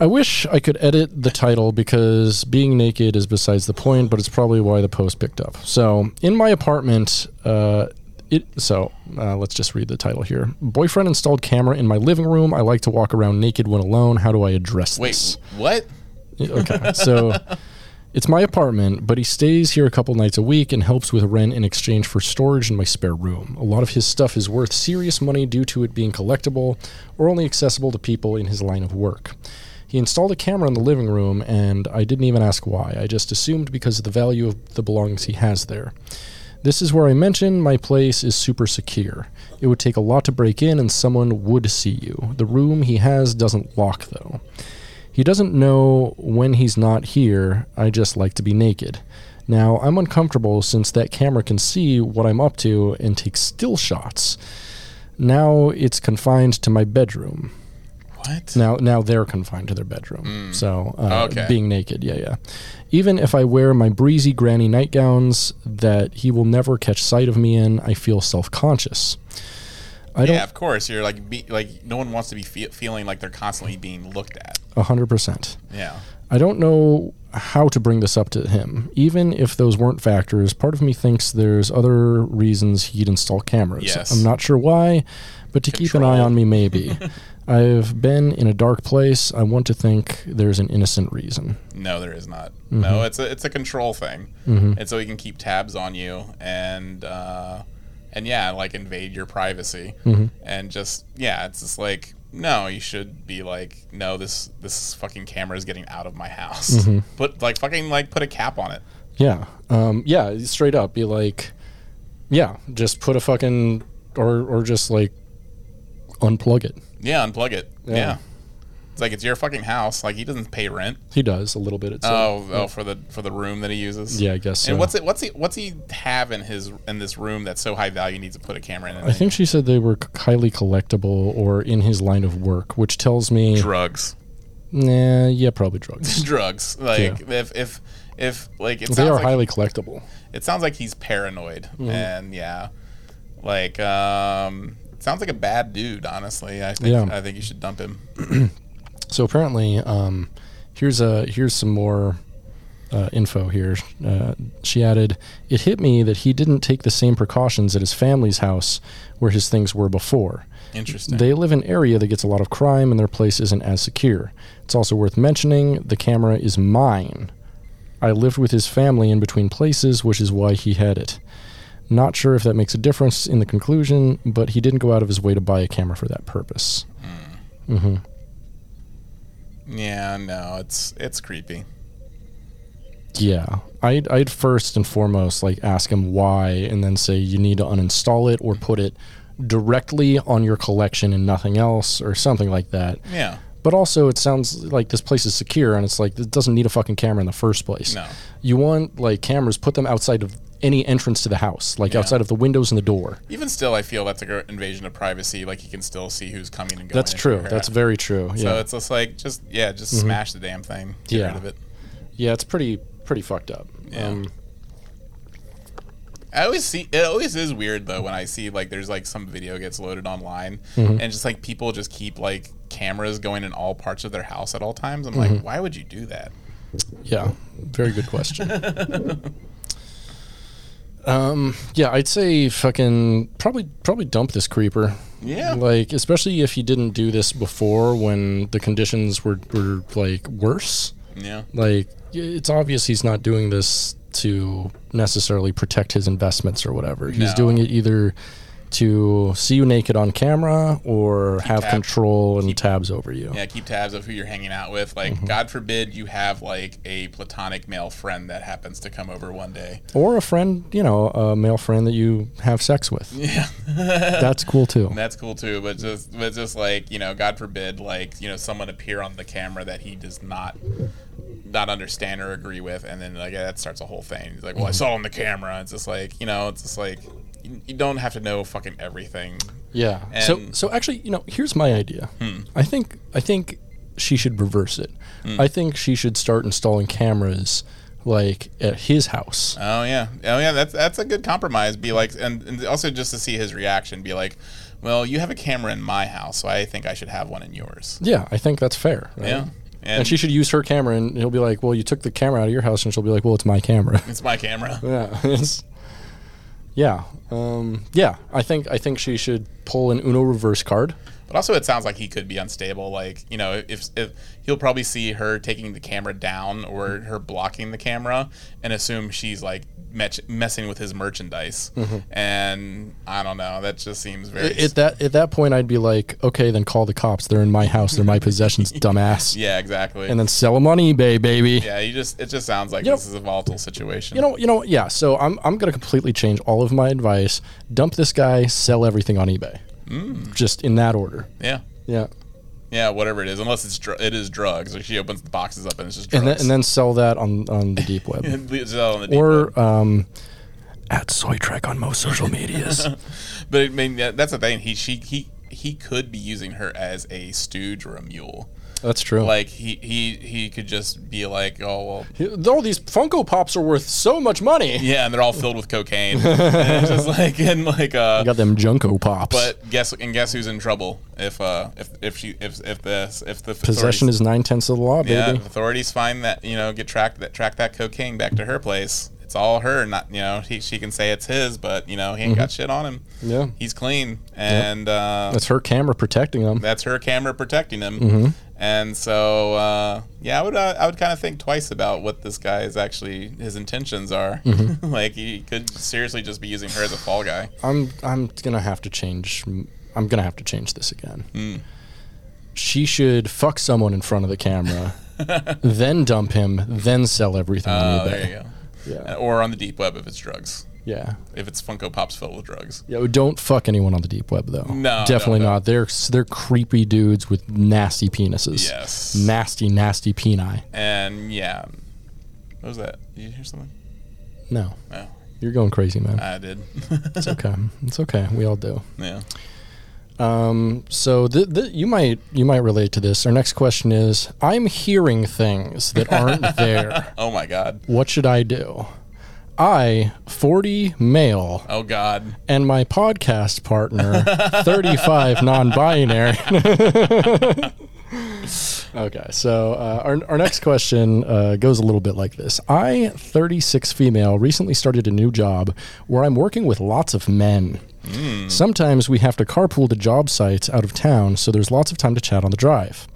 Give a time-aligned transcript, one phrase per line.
[0.00, 4.18] I wish I could edit the title because being naked is besides the point, but
[4.18, 5.56] it's probably why the post picked up.
[5.58, 7.86] So in my apartment, uh,
[8.30, 10.50] it so uh, let's just read the title here.
[10.60, 12.52] Boyfriend installed camera in my living room.
[12.52, 14.16] I like to walk around naked when alone.
[14.16, 15.36] How do I address this?
[15.56, 15.86] wait,
[16.38, 16.48] this?
[16.48, 16.50] what?
[16.50, 17.32] Okay, so
[18.14, 21.22] it's my apartment, but he stays here a couple nights a week and helps with
[21.24, 23.56] rent in exchange for storage in my spare room.
[23.58, 26.76] A lot of his stuff is worth serious money due to it being collectible
[27.18, 29.36] or only accessible to people in his line of work.
[29.86, 32.96] He installed a camera in the living room, and I didn't even ask why.
[32.98, 35.92] I just assumed because of the value of the belongings he has there.
[36.62, 39.28] This is where I mentioned my place is super secure.
[39.60, 42.34] It would take a lot to break in, and someone would see you.
[42.36, 44.40] The room he has doesn't lock, though.
[45.12, 47.66] He doesn't know when he's not here.
[47.76, 49.00] I just like to be naked.
[49.46, 53.76] Now, I'm uncomfortable since that camera can see what I'm up to and take still
[53.76, 54.38] shots.
[55.18, 57.52] Now it's confined to my bedroom.
[58.26, 58.56] What?
[58.56, 60.52] Now, now they're confined to their bedroom.
[60.52, 61.46] So, uh, Okay.
[61.48, 62.36] being naked, yeah, yeah.
[62.90, 67.36] Even if I wear my breezy granny nightgowns that he will never catch sight of
[67.36, 69.18] me in, I feel self-conscious.
[70.16, 70.88] I don't yeah, of course.
[70.88, 74.10] You're like, be, like no one wants to be fe- feeling like they're constantly being
[74.12, 74.58] looked at.
[74.76, 75.56] a hundred percent.
[75.72, 75.98] Yeah.
[76.30, 78.90] I don't know how to bring this up to him.
[78.94, 83.84] Even if those weren't factors, part of me thinks there's other reasons he'd install cameras.
[83.84, 84.12] Yes.
[84.12, 85.02] I'm not sure why,
[85.52, 86.96] but to keep an eye on me, maybe.
[87.46, 89.32] I've been in a dark place.
[89.34, 91.56] I want to think there's an innocent reason.
[91.74, 92.52] No, there is not.
[92.66, 92.80] Mm-hmm.
[92.80, 96.24] No, it's a it's a control thing, and so he can keep tabs on you
[96.40, 97.62] and uh,
[98.12, 100.26] and yeah, like invade your privacy, Mm-hmm.
[100.42, 105.26] and just yeah, it's just like no, you should be like no, this this fucking
[105.26, 106.70] camera is getting out of my house.
[106.70, 106.98] Mm-hmm.
[107.16, 108.82] Put like fucking like put a cap on it.
[109.16, 109.44] Yeah.
[109.70, 110.94] Um, yeah, straight up.
[110.94, 111.52] Be like,
[112.30, 113.82] yeah, just put a fucking,
[114.16, 115.12] or, or just like
[116.20, 116.76] unplug it.
[117.04, 117.70] Yeah, unplug it.
[117.86, 117.94] Yeah.
[117.96, 118.16] Yeah.
[118.92, 120.04] It's like it's your fucking house.
[120.04, 120.98] Like he doesn't pay rent.
[121.12, 121.92] He does a little bit.
[121.92, 124.22] It's Oh, oh, for the for the room that he uses.
[124.22, 124.70] Yeah, I guess so.
[124.70, 125.04] And what's it?
[125.04, 125.30] What's he?
[125.30, 128.14] What's he have in his in this room that's so high value?
[128.14, 128.96] He needs to put a camera in.
[128.98, 129.02] it?
[129.04, 132.96] I think she said they were highly collectible or in his line of work, which
[132.96, 134.14] tells me, drugs,
[134.70, 136.22] nah, yeah, probably drugs.
[136.22, 136.78] drugs.
[136.80, 137.80] Like if if
[138.16, 140.02] if like it they sounds are like highly collectible.
[140.32, 141.90] it sounds like he's paranoid Mm-hmm.
[141.90, 142.68] and yeah,
[143.42, 146.06] like um, sounds like a bad dude.
[146.06, 147.16] Honestly, I think Yeah.
[147.16, 148.00] I think you should dump him.
[149.08, 150.28] So apparently, um,
[150.72, 152.16] here's a here's some more
[152.90, 153.76] uh, info here.
[154.04, 155.16] Uh, she added,
[155.48, 158.80] "It hit me that he didn't take the same precautions at his family's house
[159.20, 160.46] where his things were before.
[160.72, 161.18] Interesting.
[161.18, 163.62] They live in an area that gets a lot of crime, and their place isn't
[163.62, 164.32] as secure.
[164.64, 167.30] It's also worth mentioning the camera is mine.
[168.02, 171.20] I lived with his family in between places, which is why he had it."
[171.90, 175.02] Not sure if that makes a difference in the conclusion, but he didn't go out
[175.02, 176.86] of his way to buy a camera for that purpose.
[177.66, 177.96] hmm
[179.66, 181.64] yeah, no, it's it's creepy.
[183.14, 187.58] Yeah, I'd I'd first and foremost like ask him why, and then say you need
[187.58, 188.96] to uninstall it or put it
[189.46, 192.98] directly on your collection and nothing else, or something like that.
[193.10, 193.38] Yeah.
[193.62, 196.66] But also, it sounds like this place is secure, and it's like it doesn't need
[196.66, 197.94] a fucking camera in the first place.
[197.94, 198.06] No.
[198.42, 202.00] You want like cameras, put them outside of any entrance to the house, like Yeah.
[202.00, 203.18] outside of the windows and the door.
[203.28, 205.44] Even still, I feel that's like an invasion of privacy.
[205.44, 206.96] Like you can still see who's coming and going.
[206.98, 207.44] That's true.
[207.48, 208.30] That's very true.
[208.30, 208.60] So Yeah, Mm-hmm.
[208.60, 210.96] it's just like just yeah, just smash the damn thing.
[211.06, 211.26] Get Yeah.
[211.28, 211.56] rid of it.
[212.16, 213.68] yeah, it's pretty pretty fucked up.
[213.90, 214.08] Yeah.
[214.08, 214.24] Um,
[216.32, 219.26] I always see it always is weird though when I see like there's like some
[219.26, 221.00] video gets loaded online Mm-hmm.
[221.00, 224.54] and just like people just keep like cameras going in all parts of their house
[224.54, 225.06] at all times.
[225.06, 225.34] I'm Mm-hmm.
[225.34, 226.32] like, why would you do that?
[227.04, 228.48] Yeah, very good question.
[231.06, 234.94] um, yeah, I'd say fucking probably probably dump this creeper.
[235.22, 235.54] Yeah.
[235.54, 240.92] Like, especially if he didn't do this before when the conditions were, were like worse.
[241.16, 241.42] Yeah.
[241.54, 247.10] Like, it's obvious he's not doing this to necessarily protect his investments or whatever.
[247.10, 247.34] He's No.
[247.36, 248.14] doing it either
[248.74, 253.32] to see you naked on camera or have tab- control and tabs over you.
[253.34, 254.94] Yeah, keep tabs of who you're hanging out with.
[254.96, 255.26] Like, Mm-hmm.
[255.26, 259.52] God forbid you have like a platonic male friend that happens to come over one
[259.52, 259.82] day.
[259.94, 263.12] Or a friend, you know, a male friend that you have sex with.
[263.24, 263.48] Yeah,
[264.20, 264.90] That's cool too.
[264.94, 265.60] that's cool too.
[265.60, 269.16] But just, but just like you know, God forbid, like you know, someone appear on
[269.16, 270.56] the camera that he does not,
[271.44, 274.32] not understand or agree with, and then like that starts a whole thing.
[274.34, 274.74] He's like, "Well, I Mm-hmm.
[274.74, 276.98] saw on the camera." It's just like you know, it's just like
[277.66, 279.38] you, don't have to know fucking everything.
[279.72, 280.00] Yeah.
[280.20, 282.08] so And- so actually, you know, here's my idea.
[282.20, 282.40] Hmm.
[282.54, 283.58] I think I think
[283.96, 284.90] she should reverse it.
[285.24, 285.40] Hmm.
[285.40, 287.64] I think she should start installing cameras
[288.04, 289.56] like at his house.
[289.60, 290.52] Oh yeah, oh yeah.
[290.52, 291.76] That's that's a good compromise.
[291.76, 294.02] Be like, and, and also just to see his reaction.
[294.02, 294.36] Be like,
[294.82, 297.42] well, you have a camera in my house, so I think I should have one
[297.42, 297.98] in yours.
[298.02, 299.10] Yeah, I think that's fair.
[299.16, 299.28] right?
[299.28, 299.44] Yeah,
[299.82, 302.40] And, she should use her camera, and he'll be like, "Well, you took the camera
[302.42, 304.78] out of your house," and she'll be like, "Well, it's my camera." It's my camera.
[304.82, 305.64] yeah, it's,
[306.74, 308.16] yeah, um, yeah.
[308.32, 310.94] I think I think she should pull an Uno reverse card.
[311.26, 312.90] But also, it sounds like he could be unstable.
[312.90, 317.06] Like you know, if if he'll probably see her taking the camera down or mm-hmm.
[317.06, 318.28] her blocking the camera
[318.62, 319.62] and assume she's like
[320.28, 321.70] messing with his merchandise.
[321.76, 321.98] Mm-hmm.
[322.10, 323.60] And I don't know.
[323.60, 324.58] That just seems very.
[324.58, 327.28] At that at that point, I'd be like, "Okay, then call the cops.
[327.28, 327.94] They're in my house.
[327.94, 330.08] They're my possessions, dumbass." yeah, exactly.
[330.08, 331.62] And then sell them on eBay, baby.
[331.64, 334.16] yeah, you just it just sounds like You know- this is a volatile situation.
[334.16, 334.88] You know, you know, yeah.
[334.88, 337.40] So I'm I'm gonna completely change all of my advice.
[337.72, 339.58] Dump this guy, sell everything on eBay.
[340.34, 341.26] Just in that order.
[341.40, 341.60] yeah.
[341.86, 342.06] Yeah,
[342.70, 344.74] Yeah, whatever it is, unless it's dr- it is drugs.
[344.74, 346.20] Like she opens the boxes up and it's just drugs.
[346.22, 349.06] and then and then sell that on on the deep web It's all on the
[349.08, 349.22] deep web.
[349.22, 350.06] or um,
[350.90, 352.86] at Soy Trek on most social medias.
[353.50, 354.60] But I mean, that's the thing.
[354.60, 358.48] He she he he could be using her as a stooge or a mule.
[358.84, 359.22] That's true.
[359.22, 363.62] Like he he he could just be like, oh well, all these Funko Pops are
[363.62, 364.76] worth so much money.
[364.78, 366.18] yeah, and they're all filled with cocaine.
[366.24, 368.18] and just like and like uh.
[368.20, 369.34] I got them Junko Pops.
[369.34, 373.24] But guess and guess who's in trouble if uh if if she if if the
[373.26, 375.38] if the possession is nine tenths of the law, yeah baby.
[375.38, 378.58] if authorities find that you know get track that track that cocaine back to her
[378.58, 379.10] place.
[379.22, 380.42] It's all her, not you know.
[380.46, 383.00] He, she can say it's his, but you know he ain't got shit on him.
[383.20, 383.30] Mm-hmm.
[383.30, 383.46] Yeah.
[383.58, 386.58] he's clean, and uh, That's her camera protecting them.
[386.58, 387.98] that's her camera protecting him.
[388.00, 388.26] Mm-hmm.
[388.56, 392.22] And so, uh, yeah, I would uh, I would kind of think twice about what
[392.22, 394.40] this guy is actually his intentions are.
[394.44, 394.86] Mm-hmm.
[394.92, 397.48] like he could seriously just be using her as a fall guy.
[397.62, 399.44] I'm I'm gonna have to change.
[399.96, 401.24] I'm gonna have to change this again.
[401.32, 401.56] Hmm.
[402.54, 404.94] She should fuck someone in front of the camera,
[405.62, 408.10] then dump him, then sell everything on Oh, eBay.
[408.10, 408.46] there you go.
[408.86, 409.14] Yeah.
[409.16, 410.66] Or on the deep web if it's drugs.
[410.86, 411.14] Yeah.
[411.34, 412.84] if it's Funko Pops filled with drugs.
[412.86, 414.64] Yeah, don't fuck anyone on the deep web though.
[414.72, 415.52] No, definitely no, no.
[415.54, 415.64] not.
[415.64, 418.68] They're they're creepy dudes with nasty penises.
[418.68, 419.14] Yes.
[419.14, 420.62] nasty, nasty peni.
[420.72, 421.64] And yeah,
[422.60, 422.98] what was that?
[423.14, 423.70] Did you hear something?
[424.50, 425.08] No, No,
[425.40, 426.20] you're going crazy, man.
[426.20, 426.60] I did.
[426.90, 427.54] It's okay.
[427.86, 428.28] It's okay.
[428.32, 428.82] We all do.
[428.98, 429.22] yeah.
[430.18, 433.26] Um, so th- th- you might you might relate to this.
[433.26, 437.12] Our next question is: I'm hearing things that aren't there.
[437.18, 437.80] Oh my god.
[437.86, 438.86] What should I do?
[439.58, 442.36] I, 40 male, Oh god.
[442.48, 444.22] and my podcast partner,
[444.64, 446.36] 35 non-binary.
[448.94, 452.60] okay, so uh, our, our next question uh, goes a little bit like this.
[452.68, 457.80] I, 36 female, recently started a new job where I'm working with lots of men.
[458.48, 461.96] Sometimes we have to carpool to job sites out of town, so there's lots of
[461.96, 463.08] time to chat on the drive.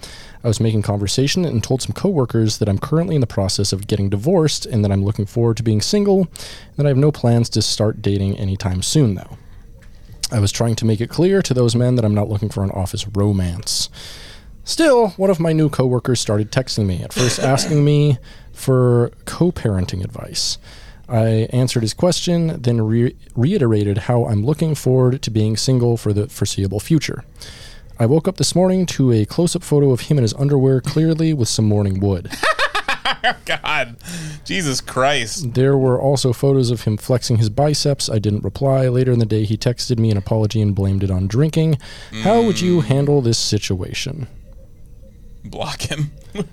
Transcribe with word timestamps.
I 0.42 0.48
was 0.48 0.60
making 0.60 0.82
conversation 0.82 1.44
and 1.44 1.62
told 1.62 1.82
some 1.82 1.92
coworkers 1.92 2.58
that 2.58 2.68
I'm 2.68 2.78
currently 2.78 3.16
in 3.16 3.20
the 3.20 3.26
process 3.26 3.72
of 3.72 3.86
getting 3.86 4.08
divorced 4.08 4.66
and 4.66 4.84
that 4.84 4.92
I'm 4.92 5.04
looking 5.04 5.26
forward 5.26 5.56
to 5.56 5.62
being 5.62 5.80
single, 5.80 6.20
and 6.20 6.76
that 6.76 6.86
I 6.86 6.90
have 6.90 6.96
no 6.96 7.10
plans 7.10 7.48
to 7.50 7.62
start 7.62 8.02
dating 8.02 8.38
anytime 8.38 8.82
soon, 8.82 9.14
though. 9.14 9.36
I 10.30 10.40
was 10.40 10.52
trying 10.52 10.76
to 10.76 10.84
make 10.84 11.00
it 11.00 11.10
clear 11.10 11.42
to 11.42 11.54
those 11.54 11.74
men 11.74 11.96
that 11.96 12.04
I'm 12.04 12.14
not 12.14 12.28
looking 12.28 12.50
for 12.50 12.62
an 12.62 12.70
office 12.70 13.06
romance. 13.08 13.88
Still, 14.62 15.08
one 15.10 15.30
of 15.30 15.40
my 15.40 15.52
new 15.52 15.70
coworkers 15.70 16.20
started 16.20 16.52
texting 16.52 16.86
me, 16.86 17.02
at 17.02 17.12
first 17.12 17.38
asking 17.38 17.84
me 17.84 18.18
for 18.52 19.10
co 19.24 19.50
parenting 19.50 20.04
advice. 20.04 20.58
I 21.08 21.48
answered 21.50 21.82
his 21.82 21.94
question, 21.94 22.60
then 22.60 22.82
re- 22.82 23.16
reiterated 23.34 23.98
how 23.98 24.26
I'm 24.26 24.44
looking 24.44 24.74
forward 24.74 25.22
to 25.22 25.30
being 25.30 25.56
single 25.56 25.96
for 25.96 26.12
the 26.12 26.28
foreseeable 26.28 26.80
future. 26.80 27.24
I 28.00 28.06
woke 28.06 28.28
up 28.28 28.36
this 28.36 28.54
morning 28.54 28.86
to 28.86 29.10
a 29.10 29.24
close 29.24 29.56
up 29.56 29.62
photo 29.64 29.90
of 29.90 30.02
him 30.02 30.18
in 30.18 30.22
his 30.22 30.34
underwear, 30.34 30.80
clearly 30.80 31.32
with 31.34 31.48
some 31.48 31.64
morning 31.64 32.00
wood. 32.00 32.30
Oh, 33.24 33.34
God. 33.46 33.96
Jesus 34.44 34.80
Christ. 34.80 35.54
There 35.54 35.76
were 35.76 36.00
also 36.00 36.32
photos 36.32 36.70
of 36.70 36.82
him 36.82 36.96
flexing 36.96 37.38
his 37.38 37.50
biceps. 37.50 38.08
I 38.08 38.18
didn't 38.18 38.44
reply. 38.44 38.86
Later 38.88 39.10
in 39.10 39.18
the 39.18 39.26
day, 39.26 39.44
he 39.44 39.56
texted 39.56 39.98
me 39.98 40.10
an 40.10 40.16
apology 40.16 40.62
and 40.62 40.74
blamed 40.74 41.02
it 41.02 41.10
on 41.10 41.26
drinking. 41.26 41.78
How 42.22 42.42
would 42.42 42.60
you 42.60 42.80
mm. 42.80 42.84
handle 42.84 43.20
this 43.20 43.38
situation? 43.38 44.28
Block 45.42 45.82
him. 45.82 46.12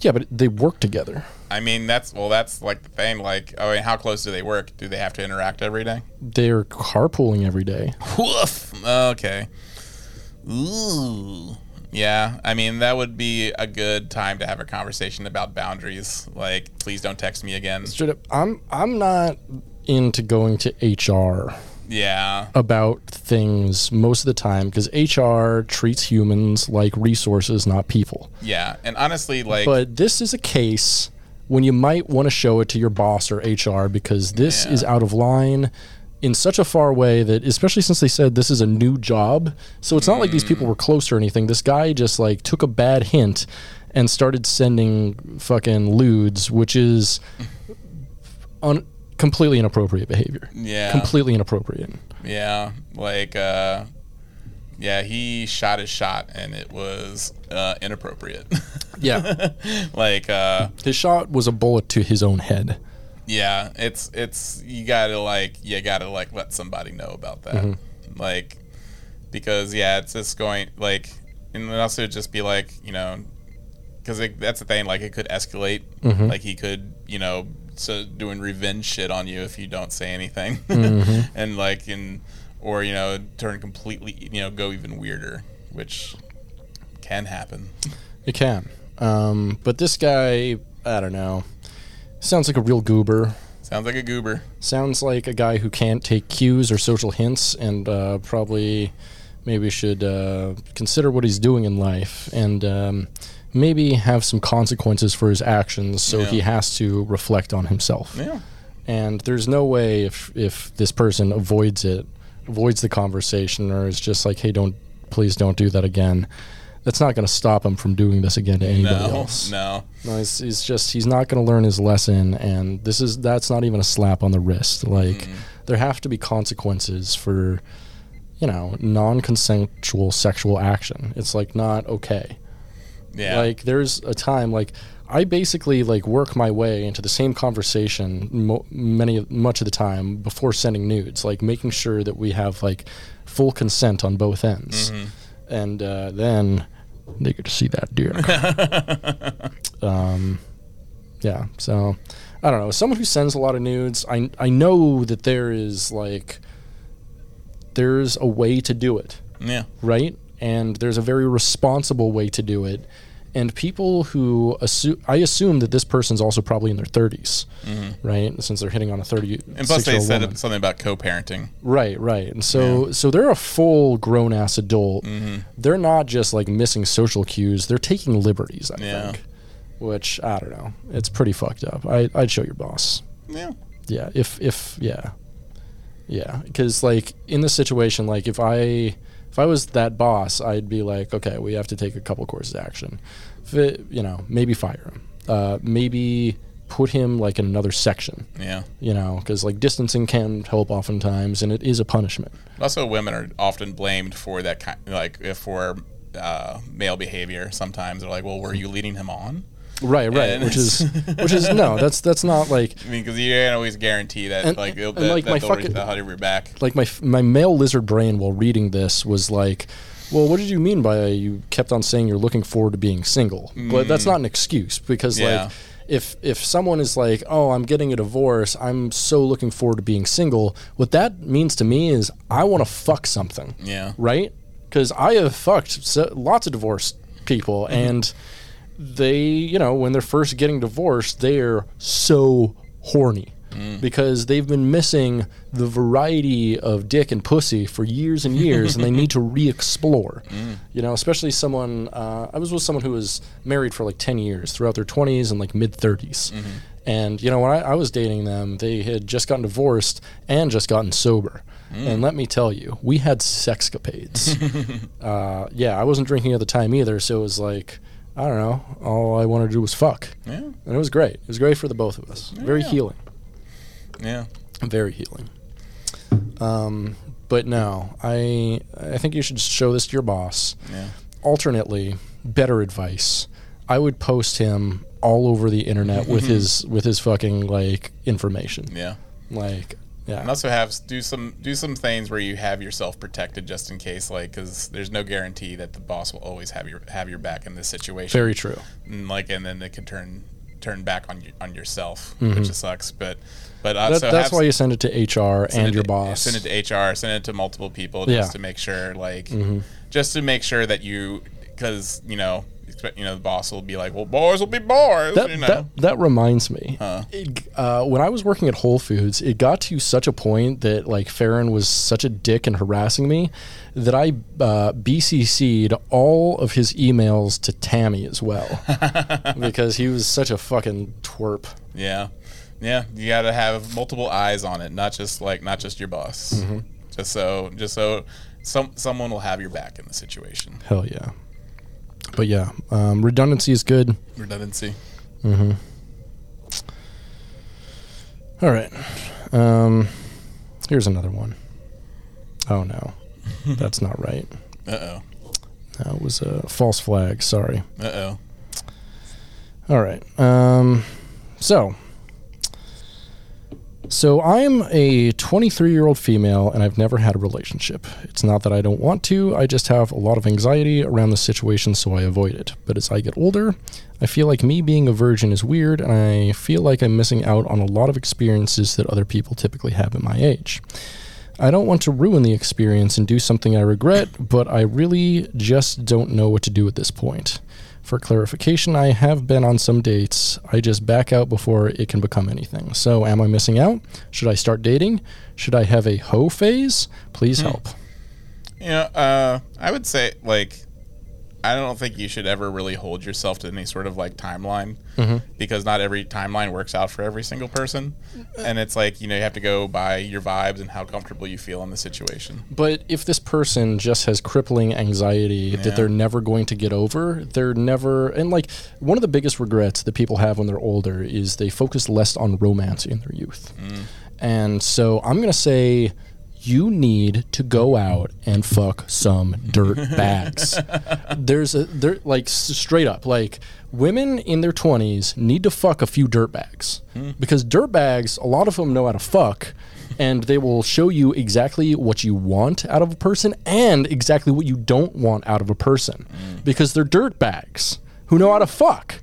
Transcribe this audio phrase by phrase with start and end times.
[0.00, 1.24] Yeah, but they work together.
[1.50, 3.20] I mean, that's well, that's like the thing.
[3.20, 4.76] Like, I mean, how close do they work?
[4.76, 6.02] Do they have to interact every day?
[6.20, 7.94] They're carpooling every day.
[8.18, 8.84] Woof.
[8.84, 9.48] Okay.
[10.50, 11.56] Ooh.
[11.92, 16.28] Yeah, I mean that would be a good time to have a conversation about boundaries.
[16.34, 17.86] Like, please don't text me again.
[17.86, 19.38] Straight up, I'm I'm not
[19.86, 21.54] into going to HR
[21.88, 28.28] Yeah, about things most of the time because HR treats humans like resources, not people.
[28.42, 31.10] yeah, and honestly, like, But this is a case
[31.46, 34.72] when you might want to show it to your boss or HR because this Yeah.
[34.72, 35.70] is out of line
[36.24, 39.54] in such a far way that especially since they said this is a new job.
[39.80, 40.48] So it's not like these Mm.
[40.48, 41.46] people were close or anything.
[41.46, 43.46] This guy just like took a bad hint
[43.96, 47.20] and started sending fucking lewds, which is
[48.62, 48.86] un-
[49.18, 50.48] completely inappropriate behavior.
[50.54, 51.90] yeah, Completely inappropriate.
[52.24, 53.84] yeah, like, uh,
[54.78, 58.46] yeah, he shot his shot and it was uh, inappropriate.
[59.00, 59.50] Yeah.
[59.94, 62.78] like, uh, His shot was a bullet to his own head.
[63.26, 68.20] Yeah, it's it's you gotta like you gotta like let somebody know about that, mm-hmm.
[68.20, 68.56] like
[69.30, 71.10] because yeah, it's just going like
[71.52, 73.18] and then also just be like you know
[73.98, 75.82] because that's the thing like it could escalate.
[76.02, 76.26] Mm-hmm.
[76.26, 80.12] Like he could you know so doing revenge shit on you if you don't say
[80.12, 80.56] anything.
[80.68, 81.20] Mm-hmm.
[81.34, 82.20] And like in
[82.60, 85.42] or you know turn completely you know go even weirder
[85.74, 86.14] which
[87.00, 87.68] can happen.
[88.24, 88.68] It can.
[88.98, 91.44] Um, but this guy, I don't know.
[92.24, 93.34] Sounds like a real goober.
[93.62, 97.54] sounds like a goober Sounds like a guy who can't take cues or social hints
[97.54, 98.92] and uh, probably
[99.44, 103.08] maybe should uh, consider what he's doing in life and um,
[103.52, 106.24] maybe have some consequences for his actions so Yeah.
[106.26, 108.14] he has to reflect on himself.
[108.16, 108.40] yeah
[108.86, 112.06] And there's no way if, if this person avoids it,
[112.48, 114.74] avoids the conversation or is just like, hey, don't,
[115.10, 116.26] please don't do that again.
[116.84, 119.50] That's not going to stop him from doing this again to anybody no else.
[119.50, 123.18] no No, he's, he's just he's not going to learn his lesson, and this is
[123.18, 124.86] that's not even a slap on the wrist.
[124.86, 125.32] Like Mm-hmm.
[125.66, 127.60] there have to be consequences for,
[128.38, 131.12] you know, non-consensual sexual action.
[131.16, 132.36] It's like not okay.
[133.14, 134.72] yeah Like there's a time like
[135.08, 139.70] I basically like work my way into the same conversation mo- many much of the
[139.70, 142.84] time before sending nudes, like making sure that we have like
[143.24, 144.90] full consent on both ends,
[145.48, 146.66] and uh, then
[147.20, 148.14] they get to see that dick.
[149.82, 150.38] um,
[151.20, 151.46] yeah.
[151.58, 151.96] So
[152.42, 152.68] I don't know.
[152.68, 156.38] As someone who sends a lot of nudes, I I know that there is like
[157.74, 160.16] there's a way to do it yeah right?
[160.40, 162.86] And there's a very responsible way to do it.
[163.36, 167.46] And people who assume, I assume that this person's also probably in their 30s,
[168.04, 168.40] right?
[168.40, 169.56] Since they're hitting on a 30 Mm-hmm.
[169.58, 170.36] And plus, they said woman.
[170.36, 171.48] something about co-parenting.
[171.62, 172.28] Right, right.
[172.28, 175.04] And so so they're a full grown ass adult.
[175.04, 175.40] Mm-hmm.
[175.58, 177.66] They're not just like missing social cues.
[177.66, 179.02] They're taking liberties, I Yeah.
[179.12, 179.24] think.
[179.80, 180.72] Which I don't know.
[180.92, 181.84] It's pretty fucked up.
[181.86, 183.02] I I'd show your boss.
[183.28, 183.50] Yeah,
[183.88, 185.10] Yeah, if if yeah.
[186.06, 188.94] Yeah, cuz like in this situation like if I
[189.34, 192.24] if I was that boss, I'd be like, okay, we have to take a couple
[192.24, 193.00] courses of action.
[193.52, 195.08] It, you know, maybe fire him.
[195.28, 196.36] Uh, maybe
[196.68, 198.28] put him like in another section.
[198.38, 198.62] Yeah.
[198.78, 202.30] You know, because like distancing can help oftentimes, and it is a punishment.
[202.60, 205.78] Also, women are often blamed for that kind, like for
[206.16, 207.50] uh, male behavior.
[207.50, 209.42] Sometimes they're like, "Well, were you leading him on?"
[209.82, 210.30] Right, right.
[210.30, 210.80] And which is,
[211.18, 214.44] which is no, that's that's not like I mean, because you can't always guarantee that,
[214.44, 216.50] And- like, that, like, that my fucking- the hundred your back.
[216.62, 219.66] like my my male lizard brain while reading this was like,
[220.12, 223.04] well, what did you mean by you kept on saying you're looking forward to being
[223.04, 223.52] single?
[223.56, 225.20] But that's not an excuse because Mm.
[225.20, 225.42] Yeah.
[225.44, 225.52] like
[225.86, 229.82] if if someone is like, oh, I'm getting a divorce, I'm so looking forward to
[229.82, 230.56] being single.
[230.76, 233.92] What that means to me is I want to fuck something, Yeah.
[233.98, 234.32] right?
[234.70, 236.96] Because I have fucked lots of divorced
[237.26, 237.74] people Mm-hmm.
[237.74, 238.12] and
[238.78, 243.80] they, you know, when they're first getting divorced, they're so horny Mm.
[243.80, 248.84] because they've been missing the variety of dick and pussy for years and years, and
[248.84, 250.24] they need to re-explore.
[250.28, 250.56] Mm.
[250.72, 251.88] You know, especially someone.
[251.92, 255.30] Uh, I was with someone who was married for like ten years throughout their twenties
[255.30, 256.48] and like mid 30s Mm-hmm.
[256.86, 260.50] And you know, when I, I was dating them, they had just gotten divorced and
[260.50, 261.44] just gotten sober.
[261.72, 261.86] Mm.
[261.86, 264.36] And let me tell you, we had sexcapades.
[265.00, 267.78] uh, yeah, I wasn't drinking at the time either, so it was like,
[268.16, 270.08] I don't know, all I wanted to do was fuck.
[270.26, 270.34] Yeah.
[270.34, 271.14] And it was great.
[271.14, 272.30] It was great for the both of us.
[272.30, 272.68] Very Yeah.
[272.70, 272.96] healing.
[274.00, 274.24] Yeah.
[274.62, 275.28] Very healing.
[276.40, 276.96] Um,
[277.28, 280.56] but no, I I think you should show this to your boss.
[280.70, 280.88] Yeah.
[281.22, 283.26] Alternately, better advice.
[283.68, 288.66] I would post him all over the internet with his with his fucking like information.
[288.74, 288.94] Yeah.
[289.30, 289.76] Like
[290.06, 293.78] And also have do some do some things where you have yourself protected just in
[293.78, 297.18] case, like, because there's no guarantee that the boss will always have your have your
[297.18, 298.18] back in this situation.
[298.18, 298.58] Very true.
[298.86, 300.24] and like, and then it can turn
[300.60, 302.90] turn back on you on yourself, which sucks.
[302.90, 303.18] But
[303.62, 304.88] but uh, That, that's why you send it to
[305.20, 306.20] HR and your to- boss.
[306.22, 306.94] Send it to HR.
[306.94, 308.20] Send it to multiple people just Yeah.
[308.22, 308.32] Mm-hmm.
[308.32, 309.30] to make sure, like,
[309.90, 311.22] just to make sure that you,
[311.54, 314.58] because you know, expect, you know, the boss will be like, "Well, boys will be
[314.58, 315.46] boys," that, you know.
[315.46, 316.76] that, that reminds me.
[316.78, 317.04] Huh.
[317.12, 320.60] It- uh, when I was working at Whole Foods, it got to such a point
[320.62, 323.30] that like Farron was such a dick and harassing me
[323.74, 324.08] that I
[324.40, 328.60] uh, BCC'd all of his emails to Tammy as well
[329.38, 331.46] because he was such a fucking twerp.
[331.74, 332.08] yeah,
[332.60, 332.84] yeah.
[332.94, 336.32] You got to have multiple eyes on it, not just like not just your boss.
[336.34, 336.58] Mm-hmm.
[336.96, 338.04] Just so, just so,
[338.42, 340.60] some someone will have your back in the situation.
[340.68, 341.10] Hell yeah.
[342.16, 343.96] But yeah, um, redundancy is good.
[344.16, 344.74] Redundancy.
[345.22, 345.56] Mhm.
[348.42, 348.72] All right.
[349.32, 349.88] Um,
[350.68, 351.34] here's another one.
[352.50, 352.92] Oh no,
[353.46, 354.26] that's not right.
[354.66, 355.02] Uh oh.
[355.78, 357.22] That was a false flag.
[357.22, 357.62] Sorry.
[357.80, 358.18] Uh oh.
[359.68, 360.02] All right.
[360.20, 360.84] Um,
[361.40, 361.74] so,
[363.88, 367.86] so I'm a 23 year old female, and I've never had a relationship.
[368.02, 369.36] It's not that I don't want to.
[369.36, 372.54] I just have a lot of anxiety around the situation, so I avoid it.
[372.66, 373.54] But as I get older,
[374.00, 377.24] I feel like me being a virgin is weird, and I feel like I'm missing
[377.24, 380.62] out on a lot of experiences that other people typically have at my age.
[381.38, 385.28] I don't want to ruin the experience and do something I regret, but I really
[385.36, 387.40] just don't know what to do at this point.
[387.84, 390.38] For clarification, I have been on some dates.
[390.50, 392.72] I just back out before it can become anything.
[392.72, 393.82] So, am I missing out?
[394.10, 395.02] Should I start dating?
[395.36, 396.88] Should I have a hoe phase?
[397.12, 397.68] Please help.
[398.58, 400.63] You know, uh, I would say like,
[401.44, 404.76] I don't think you should ever really hold yourself to any sort of like timeline
[404.96, 405.26] Mm-hmm.
[405.38, 407.96] because not every timeline works out for every single person,
[408.38, 411.26] and it's like you know you have to go by your vibes and how comfortable
[411.26, 412.44] you feel in the situation.
[412.48, 415.62] But if this person just has crippling anxiety Yeah.
[415.62, 418.08] that they're never going to get over, they're never.
[418.10, 421.50] And like, one of the biggest regrets that people have when they're older is they
[421.50, 423.52] focus less on romance in their youth.
[424.20, 425.90] And so I'm going to say
[426.46, 430.58] you need to go out and fuck some dirt bags.
[431.16, 433.40] There's a there like straight up like
[433.72, 437.10] women in their 20s need to fuck a few dirt bags hmm.
[437.18, 439.52] because dirt bags a lot of them know how to fuck
[439.98, 444.32] and they will show you exactly what you want out of a person and exactly
[444.32, 446.36] what you don't want out of a person hmm.
[446.44, 449.00] because they're dirt bags who know how to fuck.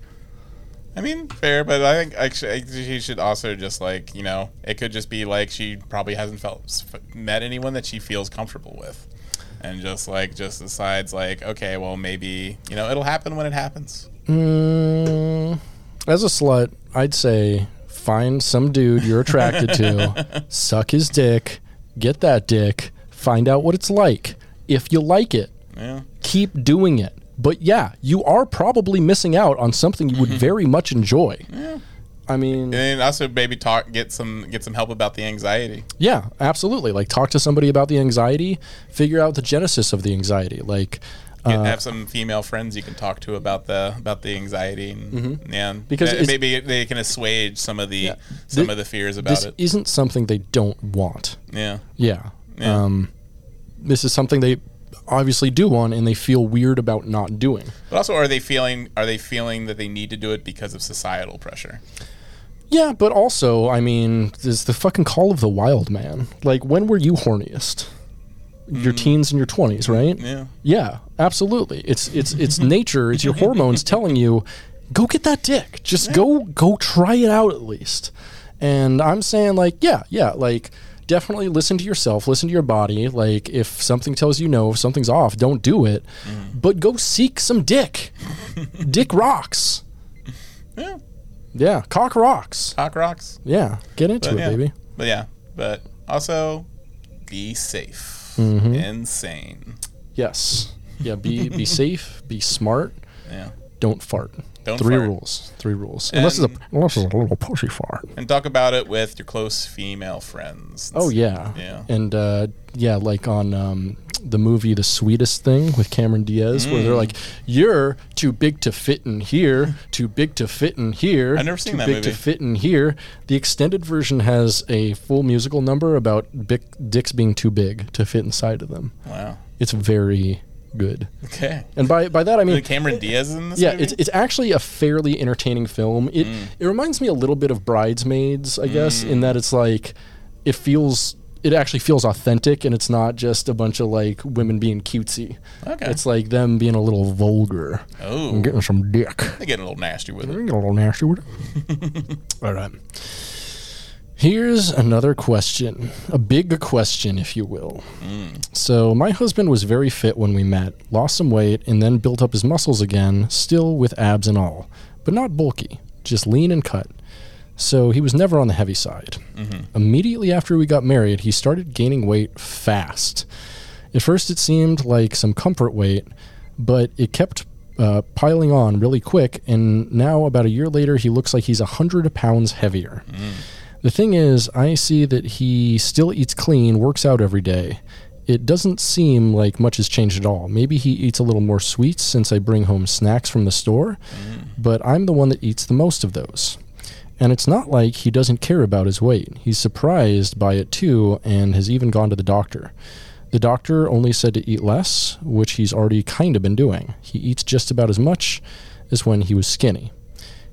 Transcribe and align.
I 0.95 1.01
mean, 1.01 1.27
fair, 1.29 1.63
but 1.63 1.81
I 1.81 1.95
think 2.03 2.13
actually 2.15 2.65
she 2.67 2.99
should 2.99 3.17
also 3.19 3.55
just 3.55 3.79
like 3.81 4.13
you 4.13 4.23
know 4.23 4.49
it 4.63 4.75
could 4.77 4.91
just 4.91 5.09
be 5.09 5.23
like 5.25 5.49
she 5.49 5.77
probably 5.77 6.15
hasn't 6.15 6.39
felt 6.41 6.83
met 7.15 7.43
anyone 7.43 7.73
that 7.73 7.85
she 7.85 7.99
feels 7.99 8.29
comfortable 8.29 8.75
with, 8.79 9.07
and 9.61 9.79
just 9.81 10.07
like 10.07 10.35
just 10.35 10.59
decides 10.59 11.13
like 11.13 11.41
okay, 11.43 11.77
well 11.77 11.95
maybe 11.97 12.57
you 12.69 12.75
know 12.75 12.89
it'll 12.91 13.03
happen 13.03 13.35
when 13.35 13.45
it 13.45 13.53
happens. 13.53 14.09
Mm, 14.27 15.59
as 16.07 16.23
a 16.23 16.27
slut, 16.27 16.71
I'd 16.93 17.13
say 17.13 17.67
find 17.87 18.41
some 18.41 18.71
dude 18.71 19.03
you're 19.03 19.21
attracted 19.21 19.73
to, 19.75 20.43
suck 20.49 20.91
his 20.91 21.07
dick, 21.09 21.59
get 21.99 22.19
that 22.21 22.47
dick, 22.47 22.91
find 23.11 23.47
out 23.47 23.63
what 23.63 23.75
it's 23.75 23.89
like. 23.89 24.35
If 24.67 24.91
you 24.91 25.01
like 25.01 25.33
it, 25.35 25.51
Yeah. 25.77 26.01
keep 26.21 26.63
doing 26.63 26.99
it. 26.99 27.13
But 27.41 27.61
yeah, 27.61 27.93
you 28.01 28.23
are 28.23 28.45
probably 28.45 28.99
missing 28.99 29.35
out 29.35 29.57
on 29.57 29.73
something 29.73 30.09
you 30.09 30.19
would 30.19 30.29
very 30.29 30.65
much 30.65 30.91
enjoy. 30.91 31.37
I 32.27 32.37
mean, 32.37 32.65
And 32.65 32.73
then 32.73 33.01
also 33.01 33.27
maybe 33.27 33.55
talk 33.57 33.91
get 33.91 34.11
some 34.11 34.45
get 34.49 34.63
some 34.63 34.73
help 34.75 34.89
about 34.89 35.15
the 35.15 35.23
anxiety. 35.23 35.83
Yeah, 35.97 36.29
absolutely. 36.39 36.91
Like 36.91 37.07
talk 37.09 37.29
to 37.31 37.39
somebody 37.39 37.67
about 37.67 37.87
the 37.89 37.97
anxiety, 37.97 38.59
figure 38.89 39.19
out 39.19 39.35
the 39.35 39.41
genesis 39.41 39.91
of 39.91 40.03
the 40.03 40.13
anxiety. 40.13 40.61
Like 40.61 40.99
Get, 41.43 41.65
have 41.65 41.81
some 41.81 42.05
female 42.05 42.43
friends 42.43 42.77
you 42.77 42.83
can 42.83 42.93
talk 42.93 43.19
to 43.21 43.33
about 43.35 43.65
the 43.65 43.95
about 43.97 44.21
the 44.21 44.35
anxiety 44.35 44.91
and 44.91 45.11
yeah, 45.51 45.73
Mm-hmm. 45.73 45.79
Because 45.89 46.09
uh, 46.11 46.17
it's- 46.17 46.27
maybe 46.27 46.59
they 46.59 46.85
can 46.85 46.97
assuage 46.99 47.57
some 47.57 47.79
of 47.79 47.89
the 47.89 48.11
some 48.47 48.65
Thi- 48.67 48.71
of 48.71 48.77
the 48.77 48.85
fears 48.85 49.17
about 49.17 49.31
This 49.31 49.45
it. 49.45 49.55
isn't 49.57 49.87
something 49.87 50.27
they 50.27 50.37
don't 50.51 50.81
want. 50.83 51.37
Yeah, 51.51 51.79
Yeah. 51.97 52.29
Yeah. 52.57 52.83
Um, 52.83 53.09
this 53.79 54.03
is 54.03 54.13
something 54.13 54.39
they 54.41 54.57
obviously 55.11 55.51
do 55.51 55.67
want 55.67 55.93
and 55.93 56.07
they 56.07 56.13
feel 56.13 56.47
weird 56.47 56.79
about 56.79 57.07
not 57.07 57.37
doing. 57.37 57.65
but 57.89 57.97
also 57.97 58.15
are 58.15 58.27
they 58.27 58.39
feeling 58.39 58.89
are 58.97 59.05
they 59.05 59.17
feeling 59.17 59.65
that 59.67 59.77
they 59.77 59.87
need 59.87 60.09
to 60.09 60.17
do 60.17 60.31
it 60.31 60.43
because 60.43 60.73
of 60.73 60.81
societal 60.81 61.37
pressure? 61.37 61.81
Yeah, 62.69 62.93
but 62.93 63.11
also, 63.11 63.67
I 63.67 63.81
mean, 63.81 64.31
there's 64.41 64.63
the 64.63 64.73
fucking 64.73 65.03
call 65.03 65.31
of 65.31 65.41
the 65.41 65.49
wild 65.49 65.89
man. 65.89 66.27
Like, 66.41 66.63
when 66.63 66.87
were 66.87 66.97
you 66.97 67.13
horniest? 67.13 67.89
Your 68.71 68.93
mm. 68.93 68.97
teens 68.97 69.29
and 69.29 69.37
your 69.37 69.45
20s, 69.45 69.89
right? 69.89 70.17
Yeah. 70.17 70.45
Yeah, 70.63 70.99
absolutely. 71.19 71.81
It's 71.81 72.07
it's 72.15 72.31
it's 72.33 72.59
nature, 72.75 73.11
it's 73.11 73.25
your 73.25 73.33
hormones 73.33 73.83
telling 73.83 74.15
you, 74.15 74.45
go 74.93 75.05
get 75.05 75.23
that 75.23 75.43
dick. 75.43 75.83
Just 75.83 76.13
go 76.13 76.45
go 76.45 76.77
try 76.77 77.15
it 77.15 77.29
out 77.29 77.51
at 77.51 77.61
least. 77.61 78.11
And 78.61 79.01
I'm 79.01 79.21
saying 79.21 79.55
like, 79.55 79.83
yeah, 79.83 80.03
yeah, 80.09 80.31
like 80.31 80.71
definitely 81.11 81.49
listen 81.49 81.77
to 81.77 81.83
yourself, 81.83 82.25
listen 82.27 82.47
to 82.47 82.53
your 82.53 82.61
body. 82.61 83.07
Like 83.09 83.49
if 83.49 83.67
something 83.81 84.15
tells 84.15 84.39
you 84.39 84.47
no, 84.47 84.71
if 84.71 84.77
something's 84.77 85.09
off, 85.09 85.35
don't 85.35 85.61
do 85.61 85.85
it. 85.85 86.03
But 86.55 86.79
go 86.79 86.95
seek 86.95 87.39
some 87.39 87.63
dick. 87.63 88.11
dick 88.89 89.13
rocks. 89.13 89.83
Yeah, 90.77 90.97
Yeah, 91.53 91.81
cock 91.89 92.15
rocks. 92.15 92.73
cock 92.73 92.95
rocks. 92.95 93.39
Yeah, 93.43 93.79
get 93.97 94.09
into 94.09 94.29
But 94.29 94.37
it, 94.37 94.39
yeah. 94.41 94.49
baby. 94.49 94.71
But 94.97 95.07
yeah, 95.07 95.25
but 95.55 95.81
also 96.07 96.65
be 97.29 97.53
safe. 97.53 98.33
Mm-hmm. 98.37 98.73
Insane. 98.73 99.75
Yes. 100.15 100.73
Yeah, 100.99 101.15
be 101.15 101.49
be 101.49 101.65
safe, 101.81 102.21
be 102.27 102.39
smart, 102.39 102.93
Yeah. 103.29 103.49
don't 103.81 104.01
fart. 104.01 104.31
Don't 104.63 104.77
Three 104.77 104.95
fart. 104.97 105.07
rules. 105.07 105.51
Three 105.57 105.73
rules. 105.73 106.11
Unless 106.13 106.37
it's 106.39 106.53
a 106.53 106.57
unless 106.71 106.95
it's 106.97 107.11
a 107.13 107.17
little 107.17 107.37
pushy 107.37 107.71
fart. 107.71 108.07
And 108.15 108.27
talk 108.27 108.45
about 108.45 108.73
it 108.73 108.87
with 108.87 109.17
your 109.17 109.25
close 109.25 109.65
female 109.65 110.19
friends. 110.19 110.91
Oh 110.95 111.09
yeah. 111.09 111.53
Yeah. 111.57 111.83
And 111.89 112.13
uh, 112.13 112.47
yeah, 112.75 112.97
like 112.97 113.27
on 113.27 113.53
um, 113.55 113.97
the 114.23 114.37
movie 114.37 114.75
The 114.75 114.83
Sweetest 114.83 115.43
Thing 115.43 115.73
with 115.77 115.89
Cameron 115.89 116.23
Diaz, 116.23 116.67
where 116.67 116.75
Mm. 116.79 116.83
they're 116.83 116.95
like, 116.95 117.13
"You're 117.47 117.97
too 118.13 118.31
big 118.31 118.61
to 118.61 118.71
fit 118.71 119.01
in 119.03 119.21
here, 119.21 119.75
too 119.89 120.07
big 120.07 120.35
to 120.35 120.47
fit 120.47 120.77
in 120.77 120.91
here, 120.93 121.37
I've 121.37 121.45
never 121.45 121.57
seen 121.57 121.73
too 121.73 121.77
that 121.79 121.87
big 121.87 122.03
to 122.03 122.11
fit 122.13 122.39
in 122.39 122.53
here." 122.55 122.95
The 123.27 123.35
extended 123.35 123.83
version 123.83 124.19
has 124.19 124.63
a 124.69 124.93
full 124.93 125.23
musical 125.23 125.61
number 125.61 125.95
about 125.95 126.27
big 126.47 126.61
dicks 126.89 127.11
being 127.11 127.33
too 127.33 127.49
big 127.49 127.91
to 127.93 128.05
fit 128.05 128.23
inside 128.23 128.61
of 128.61 128.69
them. 128.69 128.91
Wow. 129.07 129.37
It's 129.59 129.71
very 129.71 130.43
good. 130.77 131.07
Okay. 131.25 131.65
And 131.75 131.87
by 131.87 132.07
by 132.09 132.23
that 132.23 132.39
I 132.39 132.43
mean 132.43 132.61
Cameron 132.63 132.99
Diaz 132.99 133.33
in 133.33 133.49
this 133.49 133.59
yeah, 133.59 133.71
movie? 133.71 133.83
it's 133.83 133.93
it's 133.97 134.09
actually 134.13 134.51
a 134.51 134.59
fairly 134.59 135.19
entertaining 135.19 135.65
film. 135.67 136.09
It 136.13 136.27
Mm. 136.27 136.47
it 136.59 136.65
reminds 136.65 137.01
me 137.01 137.07
a 137.07 137.13
little 137.13 137.35
bit 137.35 137.51
of 137.51 137.65
Bridesmaids, 137.65 138.57
I 138.59 138.67
guess, 138.67 139.03
in 139.03 139.21
that 139.21 139.35
it's 139.35 139.51
like 139.53 139.93
it 140.45 140.55
feels 140.55 141.15
it 141.43 141.53
actually 141.53 141.79
feels 141.79 142.05
authentic 142.05 142.63
and 142.65 142.73
it's 142.75 142.87
not 142.87 143.15
just 143.15 143.49
a 143.49 143.53
bunch 143.55 143.79
of 143.79 143.87
like 143.87 144.21
women 144.23 144.59
being 144.59 144.79
cutesy. 144.79 145.37
Okay. 145.65 145.89
It's 145.89 146.05
like 146.05 146.29
them 146.29 146.59
being 146.59 146.75
a 146.75 146.81
little 146.81 147.13
vulgar. 147.13 147.81
Oh. 147.99 148.29
and 148.29 148.43
getting 148.43 148.61
some 148.61 148.91
dick. 148.91 149.17
They 149.39 149.47
get 149.47 149.59
a 149.59 149.63
little 149.63 149.75
nasty 149.79 150.11
with 150.11 150.29
it. 150.29 150.33
They 150.33 150.43
Get 150.45 150.53
a 150.53 150.55
little 150.55 150.73
nasty 150.73 151.05
with 151.05 151.23
it. 151.67 152.17
All 152.43 152.53
right. 152.53 152.71
Here's 154.21 154.69
another 154.69 155.15
question, 155.15 155.89
a 156.07 156.19
big 156.19 156.59
question, 156.59 157.17
if 157.17 157.35
you 157.35 157.43
will. 157.43 157.83
So, 158.53 158.93
my 158.93 159.09
husband 159.09 159.49
was 159.49 159.63
very 159.63 159.89
fit 159.89 160.15
when 160.15 160.35
we 160.35 160.43
met, 160.43 160.75
lost 160.91 161.17
some 161.17 161.31
weight, 161.31 161.63
and 161.67 161.81
then 161.81 161.97
built 161.97 162.21
up 162.21 162.33
his 162.33 162.43
muscles 162.43 162.81
again, 162.81 163.27
still 163.31 163.77
with 163.77 163.97
abs 163.97 164.27
and 164.27 164.37
all, 164.37 164.69
but 165.05 165.15
not 165.15 165.35
bulky, 165.35 165.79
just 166.03 166.27
lean 166.27 166.51
and 166.51 166.63
cut. 166.63 166.85
So, 167.55 167.89
he 167.89 167.99
was 167.99 168.13
never 168.13 168.37
on 168.37 168.47
the 168.47 168.53
heavy 168.53 168.75
side. 168.75 169.17
Immediately 169.73 170.31
after 170.31 170.55
we 170.55 170.67
got 170.67 170.83
married, 170.83 171.21
he 171.21 171.31
started 171.31 171.73
gaining 171.73 172.05
weight 172.05 172.39
fast. 172.39 173.25
At 173.91 174.03
first, 174.03 174.29
it 174.29 174.37
seemed 174.37 174.85
like 174.85 175.15
some 175.15 175.33
comfort 175.33 175.71
weight, 175.73 176.07
but 176.59 176.91
it 176.95 177.11
kept 177.11 177.47
uh, 177.79 178.03
piling 178.13 178.51
on 178.51 178.79
really 178.79 178.99
quick, 178.99 179.41
and 179.47 179.91
now, 179.91 180.25
about 180.25 180.45
a 180.45 180.49
year 180.49 180.69
later, 180.69 180.97
he 180.97 181.09
looks 181.09 181.33
like 181.33 181.45
he's 181.45 181.59
100 181.59 182.13
pounds 182.13 182.51
heavier. 182.51 183.03
The 183.81 183.91
thing 183.91 184.13
is, 184.13 184.49
I 184.53 184.75
see 184.75 185.05
that 185.05 185.25
he 185.25 185.77
still 185.77 186.13
eats 186.13 186.33
clean, 186.33 186.79
works 186.79 187.05
out 187.05 187.21
every 187.21 187.41
day. 187.41 187.79
It 188.27 188.45
doesn't 188.45 188.79
seem 188.79 189.33
like 189.33 189.59
much 189.59 189.77
has 189.77 189.89
changed 189.89 190.19
at 190.19 190.25
all. 190.25 190.47
Maybe 190.47 190.77
he 190.77 190.91
eats 190.91 191.17
a 191.19 191.23
little 191.23 191.41
more 191.41 191.59
sweets 191.59 192.03
since 192.03 192.31
I 192.31 192.39
bring 192.39 192.65
home 192.65 192.85
snacks 192.85 193.29
from 193.29 193.45
the 193.45 193.51
store, 193.51 193.97
mm. 194.15 194.47
but 194.57 194.85
I'm 194.85 195.07
the 195.07 195.13
one 195.13 195.29
that 195.29 195.43
eats 195.43 195.65
the 195.65 195.73
most 195.73 196.03
of 196.03 196.13
those. 196.13 196.59
And 197.19 197.31
it's 197.31 197.47
not 197.47 197.69
like 197.69 197.97
he 197.97 198.11
doesn't 198.11 198.41
care 198.41 198.61
about 198.61 198.85
his 198.85 199.01
weight. 199.01 199.37
He's 199.39 199.57
surprised 199.57 200.37
by 200.37 200.55
it 200.55 200.71
too 200.71 201.19
and 201.23 201.55
has 201.55 201.69
even 201.69 201.91
gone 201.91 202.09
to 202.11 202.15
the 202.15 202.23
doctor. 202.23 202.73
The 203.31 203.39
doctor 203.39 203.89
only 203.89 204.11
said 204.11 204.33
to 204.35 204.49
eat 204.49 204.61
less, 204.63 205.17
which 205.21 205.53
he's 205.53 205.73
already 205.73 206.03
kind 206.03 206.35
of 206.35 206.41
been 206.41 206.55
doing. 206.55 206.93
He 207.01 207.19
eats 207.19 207.43
just 207.43 207.71
about 207.71 207.89
as 207.89 207.99
much 207.99 208.41
as 208.91 209.05
when 209.05 209.21
he 209.21 209.33
was 209.33 209.47
skinny. 209.47 209.91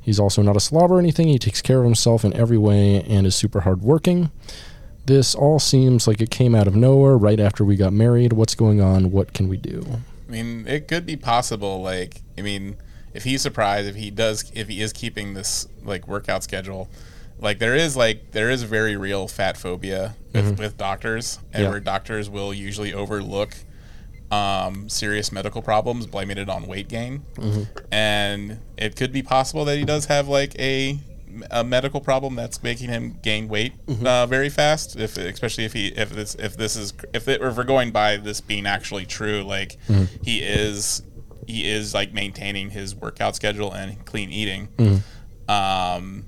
He's 0.09 0.19
also 0.19 0.41
not 0.41 0.57
a 0.57 0.61
slob 0.61 0.91
or 0.91 0.99
anything. 0.99 1.29
He 1.29 1.39
takes 1.39 1.61
care 1.61 1.81
of 1.81 1.85
himself 1.85 2.25
in 2.25 2.33
every 2.33 2.57
way 2.57 3.03
and 3.03 3.27
is 3.27 3.37
super 3.37 3.61
hardworking. 3.61 4.31
This 5.05 5.35
all 5.35 5.59
seems 5.59 6.09
like 6.09 6.23
it 6.23 6.31
came 6.31 6.55
out 6.55 6.67
of 6.67 6.75
nowhere 6.75 7.19
right 7.19 7.39
after 7.39 7.63
we 7.63 7.77
got 7.77 7.93
married. 7.93 8.33
What's 8.33 8.55
going 8.55 8.81
on? 8.81 9.11
What 9.11 9.35
can 9.35 9.49
we 9.49 9.59
do? 9.59 9.85
I 10.27 10.33
mean, 10.33 10.67
it 10.67 10.89
could 10.89 11.05
be 11.05 11.17
possible. 11.17 11.83
Like, 11.83 12.23
I 12.39 12.41
mean, 12.41 12.79
if 13.13 13.25
he's 13.25 13.43
surprised, 13.43 13.87
if 13.87 13.97
he 13.97 14.11
does, 14.11 14.51
if 14.55 14.69
he 14.69 14.81
is 14.81 14.95
keeping 14.95 15.35
this 15.35 15.69
like 15.85 16.09
workout 16.09 16.43
schedule, 16.43 16.89
like 17.39 17.59
there 17.59 17.75
is 17.77 17.95
like 17.95 18.31
there 18.31 18.49
is 18.49 18.63
very 18.63 18.97
real 18.97 19.29
fat 19.29 19.59
phobia 19.59 20.17
with, 20.33 20.53
mm-hmm. 20.53 20.63
with 20.63 20.79
doctors, 20.79 21.39
and 21.53 21.65
Yeah. 21.65 21.69
where 21.69 21.81
doctors 21.81 22.31
will 22.31 22.55
usually 22.55 22.95
overlook 22.95 23.57
um, 24.31 24.89
serious 24.89 25.33
medical 25.33 25.63
problems, 25.63 26.07
blaming 26.07 26.39
it 26.39 26.49
on 26.49 26.67
weight 26.67 26.89
gain, 26.89 27.23
and 27.91 28.59
it 28.77 28.97
could 28.97 29.13
be 29.13 29.23
possible 29.23 29.65
that 29.65 29.79
he 29.79 29.85
does 29.85 30.07
have 30.07 30.29
like 30.29 30.59
a 30.59 30.99
a 31.51 31.63
medical 31.63 32.01
problem 32.01 32.35
that's 32.35 32.63
making 32.63 32.89
him 32.89 33.19
gain 33.23 33.49
weight 33.49 33.73
uh, 34.05 34.27
very 34.27 34.49
fast. 34.49 34.97
If 34.97 35.17
especially 35.17 35.65
if 35.65 35.73
he 35.73 35.89
if 35.89 36.11
this 36.11 36.35
if 36.37 36.57
this 36.57 36.75
is 36.77 36.95
if, 37.15 37.29
it, 37.29 37.41
if 37.43 37.57
we're 37.57 37.65
going 37.65 37.91
by 37.91 38.17
this 38.17 38.41
being 38.41 38.67
actually 38.67 39.07
true, 39.07 39.43
like 39.43 39.77
he 40.23 40.41
is 40.41 41.03
he 41.47 41.69
is 41.69 41.95
like 41.95 42.13
maintaining 42.13 42.71
his 42.71 42.95
workout 42.95 43.35
schedule 43.37 43.73
and 43.73 44.05
clean 44.05 44.31
eating. 44.31 44.69
Um, 45.49 46.27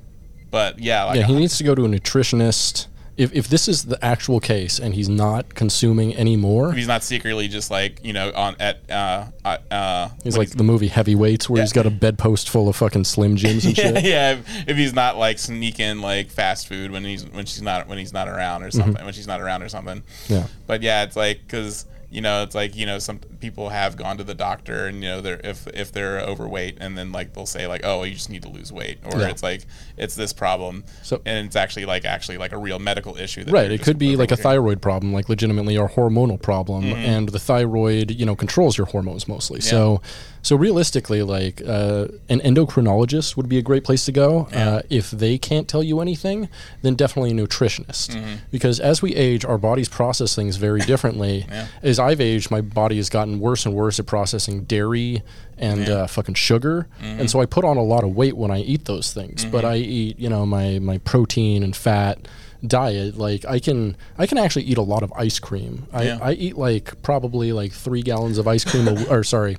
but 0.51 0.79
yeah, 0.79 1.05
like 1.05 1.17
Yeah, 1.17 1.27
he 1.27 1.35
needs 1.35 1.59
to 1.59 1.65
go 1.65 1.75
to 1.75 1.85
a 1.85 1.89
nutritionist. 1.89 2.87
If, 3.21 3.35
if 3.35 3.49
this 3.49 3.69
is 3.69 3.85
the 3.85 4.03
actual 4.03 4.41
case 4.41 4.79
and 4.79 4.95
he's 4.95 5.09
not 5.09 5.55
consuming 5.55 6.15
any 6.15 6.37
more, 6.37 6.73
he's 6.73 6.87
not 6.87 7.03
secretly 7.03 7.49
just 7.49 7.71
like 7.71 8.03
you 8.03 8.15
know 8.15 8.33
on 8.35 8.57
at 8.59 8.81
uh 8.91 9.27
uh, 9.45 9.59
uh 9.71 10.09
he's 10.25 10.39
like 10.39 10.51
the 10.51 10.65
movie 10.65 10.89
Heavyweights, 10.89 11.51
where 11.51 11.61
he's 11.61 11.75
got 11.75 11.85
a 11.85 11.91
bedpost 11.91 12.49
full 12.49 12.69
of 12.69 12.77
fucking 12.77 13.05
Slim 13.05 13.37
Jims 13.37 13.67
and 13.67 13.77
yeah, 13.79 13.85
shit. 13.85 14.05
yeah. 14.05 14.33
If, 14.33 14.69
if 14.71 14.77
he's 14.79 14.95
not 14.95 15.19
like 15.19 15.39
sneaking 15.39 16.01
like 16.01 16.31
fast 16.31 16.67
food 16.67 16.91
when 16.91 17.05
he's 17.05 17.27
when 17.29 17.45
she's 17.45 17.61
not 17.61 17.89
when 17.89 17.99
he's 17.99 18.15
not 18.15 18.27
around 18.27 18.63
or 18.63 18.71
something 18.71 19.05
when 19.05 19.13
she's 19.13 19.27
not 19.27 19.43
around 19.43 19.63
or 19.63 19.69
something. 19.69 20.03
Yeah. 20.29 20.47
But 20.67 20.81
yeah, 20.83 21.03
it's 21.03 21.17
like 21.17 21.43
because 21.47 21.85
you 22.11 22.21
know 22.21 22.43
it's 22.43 22.55
like 22.55 22.75
you 22.75 22.85
know 22.87 22.99
some 22.99 23.19
people 23.41 23.69
have 23.69 23.97
gone 23.97 24.19
to 24.19 24.25
the 24.25 24.35
doctor 24.35 24.87
and 24.87 24.97
you 25.03 25.09
know 25.09 25.21
they're 25.21 25.41
if 25.45 25.67
if 25.69 25.93
they're 25.93 26.21
overweight 26.21 26.77
and 26.81 26.99
then 26.99 27.13
like 27.13 27.33
they'll 27.35 27.47
say 27.47 27.67
like 27.69 27.83
oh 27.85 28.03
you 28.03 28.15
just 28.15 28.29
need 28.29 28.43
to 28.43 28.49
lose 28.49 28.73
weight 28.73 28.99
or 29.05 29.21
Yeah. 29.21 29.29
it's 29.29 29.43
like 29.43 29.63
it's 29.97 30.15
this 30.17 30.33
problem 30.33 30.85
So- 31.03 31.23
and 31.25 31.47
it's 31.47 31.57
actually 31.57 31.87
like 31.87 32.05
actually 32.05 32.37
like 32.39 32.53
a 32.53 32.59
real 32.59 32.79
medical 32.79 33.17
issue. 33.17 33.45
That 33.45 33.53
Right. 33.53 33.71
It 33.71 33.83
could 33.83 33.99
be 33.99 34.17
like 34.17 34.33
a 34.33 34.37
thyroid 34.37 34.83
problem, 34.83 35.13
like 35.13 35.29
legitimately 35.29 35.77
or 35.79 35.89
hormonal 35.89 36.41
problem, 36.41 36.85
Mm-hmm. 36.85 36.95
and 36.99 37.29
the 37.29 37.39
thyroid, 37.39 38.11
you 38.11 38.27
know, 38.27 38.35
controls 38.35 38.77
your 38.77 38.87
hormones 38.89 39.29
mostly. 39.29 39.61
So, 39.61 40.01
so 40.43 40.57
realistically, 40.57 41.23
like 41.23 41.61
uh, 41.67 42.09
an 42.29 42.41
endocrinologist 42.41 43.37
would 43.37 43.49
be 43.49 43.59
a 43.59 43.63
great 43.63 43.85
place 43.85 44.05
to 44.07 44.13
go. 44.13 44.49
Uh, 44.53 44.83
if 44.91 45.11
they 45.11 45.39
can't 45.39 45.69
tell 45.69 45.83
you 45.83 46.01
anything, 46.01 46.49
then 46.83 46.95
definitely 46.95 47.31
a 47.31 47.35
nutritionist, 47.35 48.11
Mm-hmm. 48.11 48.35
because 48.51 48.81
as 48.81 49.03
we 49.03 49.15
age, 49.15 49.45
our 49.45 49.59
bodies 49.59 49.89
process 49.89 50.35
things 50.35 50.57
very 50.57 50.81
differently. 50.81 51.47
Yeah. 51.51 51.67
As 51.83 51.99
I've 51.99 52.21
aged, 52.21 52.51
my 52.51 52.61
body 52.61 52.97
has 52.97 53.09
gotten 53.09 53.41
worse 53.41 53.67
and 53.67 53.75
worse 53.75 53.99
at 53.99 54.07
processing 54.07 54.65
dairy 54.65 55.23
and 55.59 55.89
uh, 55.89 56.07
fucking 56.07 56.35
sugar, 56.37 56.87
Mm-hmm. 57.03 57.21
and 57.21 57.31
so 57.31 57.41
I 57.41 57.47
put 57.47 57.65
on 57.65 57.77
a 57.77 57.83
lot 57.83 58.05
of 58.05 58.15
weight 58.17 58.37
when 58.37 58.51
I 58.51 58.61
eat 58.61 58.85
those 58.87 59.13
things. 59.13 59.45
But 59.45 59.65
I 59.65 59.77
eat, 59.77 60.19
you 60.19 60.29
know, 60.29 60.47
my 60.47 60.79
my 60.79 60.99
protein 60.99 61.63
and 61.63 61.75
fat 61.77 62.27
diet 62.67 63.17
like 63.17 63.43
i 63.47 63.59
can 63.59 63.97
i 64.19 64.27
can 64.27 64.37
actually 64.37 64.63
eat 64.65 64.77
a 64.77 64.83
lot 64.83 65.03
of 65.03 65.11
ice 65.17 65.39
cream 65.39 65.87
i, 65.95 66.03
Yeah. 66.03 66.19
I 66.21 66.33
eat 66.33 66.59
like 66.59 67.01
probably 67.01 67.53
like 67.55 67.73
three 67.73 68.03
gallons 68.03 68.37
of 68.37 68.47
ice 68.47 68.67
cream 68.67 68.87
a, 68.87 69.03
or 69.09 69.25
sorry 69.25 69.57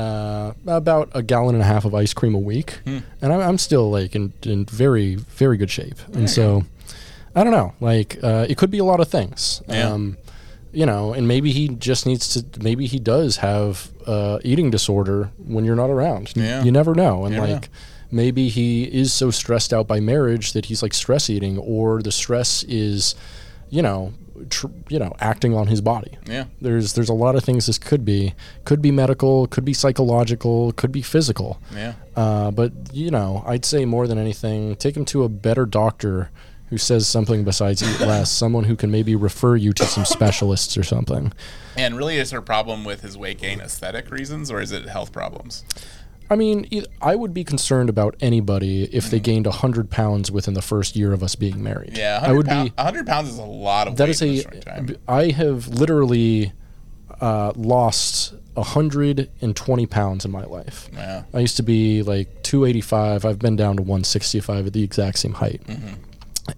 uh, 0.00 0.52
about 0.66 1.06
a 1.14 1.22
gallon 1.22 1.54
and 1.54 1.62
a 1.62 1.66
half 1.66 1.84
of 1.84 1.94
ice 1.94 2.12
cream 2.14 2.34
a 2.34 2.38
week 2.52 2.70
Hmm. 2.84 2.98
and 3.22 3.32
I'm, 3.32 3.40
I'm 3.40 3.58
still 3.58 3.90
like 3.90 4.14
in, 4.14 4.32
in 4.42 4.64
very 4.64 5.14
very 5.16 5.56
good 5.56 5.70
shape 5.70 5.98
and 6.14 6.28
so 6.28 6.64
i 7.36 7.42
don't 7.44 7.52
know 7.52 7.72
like 7.80 8.10
uh, 8.22 8.46
it 8.48 8.56
could 8.58 8.70
be 8.70 8.78
a 8.78 8.84
lot 8.92 9.00
of 9.00 9.08
things 9.08 9.62
Yeah. 9.68 9.92
um, 9.92 10.16
you 10.72 10.86
know, 10.86 11.12
and 11.12 11.26
maybe 11.26 11.50
he 11.50 11.66
just 11.66 12.06
needs 12.06 12.28
to. 12.34 12.44
Maybe 12.62 12.86
he 12.86 13.00
does 13.00 13.38
have 13.38 13.90
uh, 14.06 14.38
eating 14.44 14.70
disorder 14.70 15.32
when 15.54 15.64
you're 15.64 15.74
not 15.74 15.90
around. 15.90 16.32
Yeah. 16.36 16.62
You 16.62 16.70
never 16.70 16.94
know, 16.94 17.24
and 17.24 17.34
never 17.34 17.54
like. 17.54 17.68
Maybe 18.12 18.48
he 18.50 18.84
is 18.84 19.12
so 19.12 19.32
stressed 19.32 19.72
out 19.72 19.88
by 19.88 19.98
marriage 19.98 20.52
that 20.52 20.66
he's 20.66 20.80
like 20.80 20.94
stress 20.94 21.28
eating, 21.28 21.58
or 21.58 22.00
the 22.02 22.12
stress 22.12 22.62
is, 22.68 23.16
you 23.68 23.82
know, 23.82 24.12
tr- 24.48 24.68
you 24.88 24.98
know, 24.98 25.14
acting 25.20 25.54
on 25.54 25.66
his 25.66 25.80
body. 25.80 26.18
Yeah. 26.26 26.46
There's 26.60 26.94
there's 26.94 27.08
a 27.08 27.14
lot 27.14 27.36
of 27.36 27.44
things 27.44 27.66
this 27.66 27.78
could 27.78 28.04
be. 28.04 28.34
Could 28.64 28.80
be 28.80 28.90
medical, 28.90 29.46
could 29.46 29.64
be 29.64 29.74
psychological, 29.74 30.72
could 30.72 30.92
be 30.92 31.02
physical. 31.02 31.60
Yeah. 31.74 31.94
Uh, 32.16 32.50
but 32.50 32.72
you 32.92 33.10
know, 33.10 33.42
I'd 33.46 33.64
say 33.64 33.84
more 33.84 34.06
than 34.06 34.18
anything, 34.18 34.76
take 34.76 34.96
him 34.96 35.04
to 35.06 35.24
a 35.24 35.28
better 35.28 35.66
doctor 35.66 36.30
who 36.70 36.78
says 36.78 37.08
something 37.08 37.42
besides 37.44 37.82
eat 37.82 38.00
less. 38.06 38.30
Someone 38.30 38.64
who 38.64 38.76
can 38.76 38.90
maybe 38.90 39.16
refer 39.16 39.56
you 39.56 39.72
to 39.72 39.84
some 39.84 40.04
specialists 40.04 40.76
or 40.76 40.84
something. 40.84 41.32
And 41.76 41.96
really, 41.96 42.16
is 42.16 42.30
her 42.30 42.40
problem 42.40 42.84
with 42.84 43.02
his 43.02 43.18
weight 43.18 43.38
gain 43.40 43.60
aesthetic 43.60 44.10
reasons, 44.10 44.50
or 44.50 44.60
is 44.60 44.70
it 44.72 44.86
health 44.86 45.12
problems? 45.12 45.64
I 46.30 46.36
mean, 46.36 46.84
I 47.02 47.16
would 47.16 47.34
be 47.34 47.42
concerned 47.42 47.90
about 47.90 48.14
anybody 48.20 48.84
if 48.84 49.10
they 49.10 49.18
gained 49.18 49.46
hundred 49.46 49.90
pounds 49.90 50.30
within 50.30 50.54
the 50.54 50.62
first 50.62 50.94
year 50.94 51.12
of 51.12 51.22
us 51.24 51.34
being 51.34 51.60
married. 51.62 51.94
Mm. 51.94 51.98
Yeah, 51.98 52.20
I 52.22 52.32
would 52.32 52.46
100 52.46 52.64
be. 52.64 52.70
pound- 52.70 52.76
100 52.78 53.06
pounds 53.06 53.28
is 53.30 53.38
a 53.38 53.42
lot 53.42 53.88
of 53.88 53.96
That 53.96 54.04
weight 54.04 54.10
is 54.10 54.22
in 54.22 54.28
a. 54.28 54.42
short 54.42 54.60
time. 54.64 54.96
I 55.08 55.30
have 55.30 55.66
literally 55.68 56.52
uh, 57.20 57.52
lost 57.56 58.34
hundred 58.56 59.30
and 59.40 59.56
twenty 59.56 59.86
pounds 59.86 60.24
in 60.26 60.30
my 60.30 60.44
life. 60.44 60.88
Yeah. 60.92 61.22
I 61.32 61.38
used 61.40 61.56
to 61.56 61.62
be 61.62 62.02
like 62.02 62.42
285. 62.42 63.24
I've 63.24 63.38
been 63.38 63.56
down 63.56 63.76
to 63.76 63.82
165 63.82 64.66
at 64.66 64.72
the 64.74 64.82
exact 64.84 65.18
same 65.18 65.32
height. 65.32 65.62
Mm-hmm. 65.66 65.94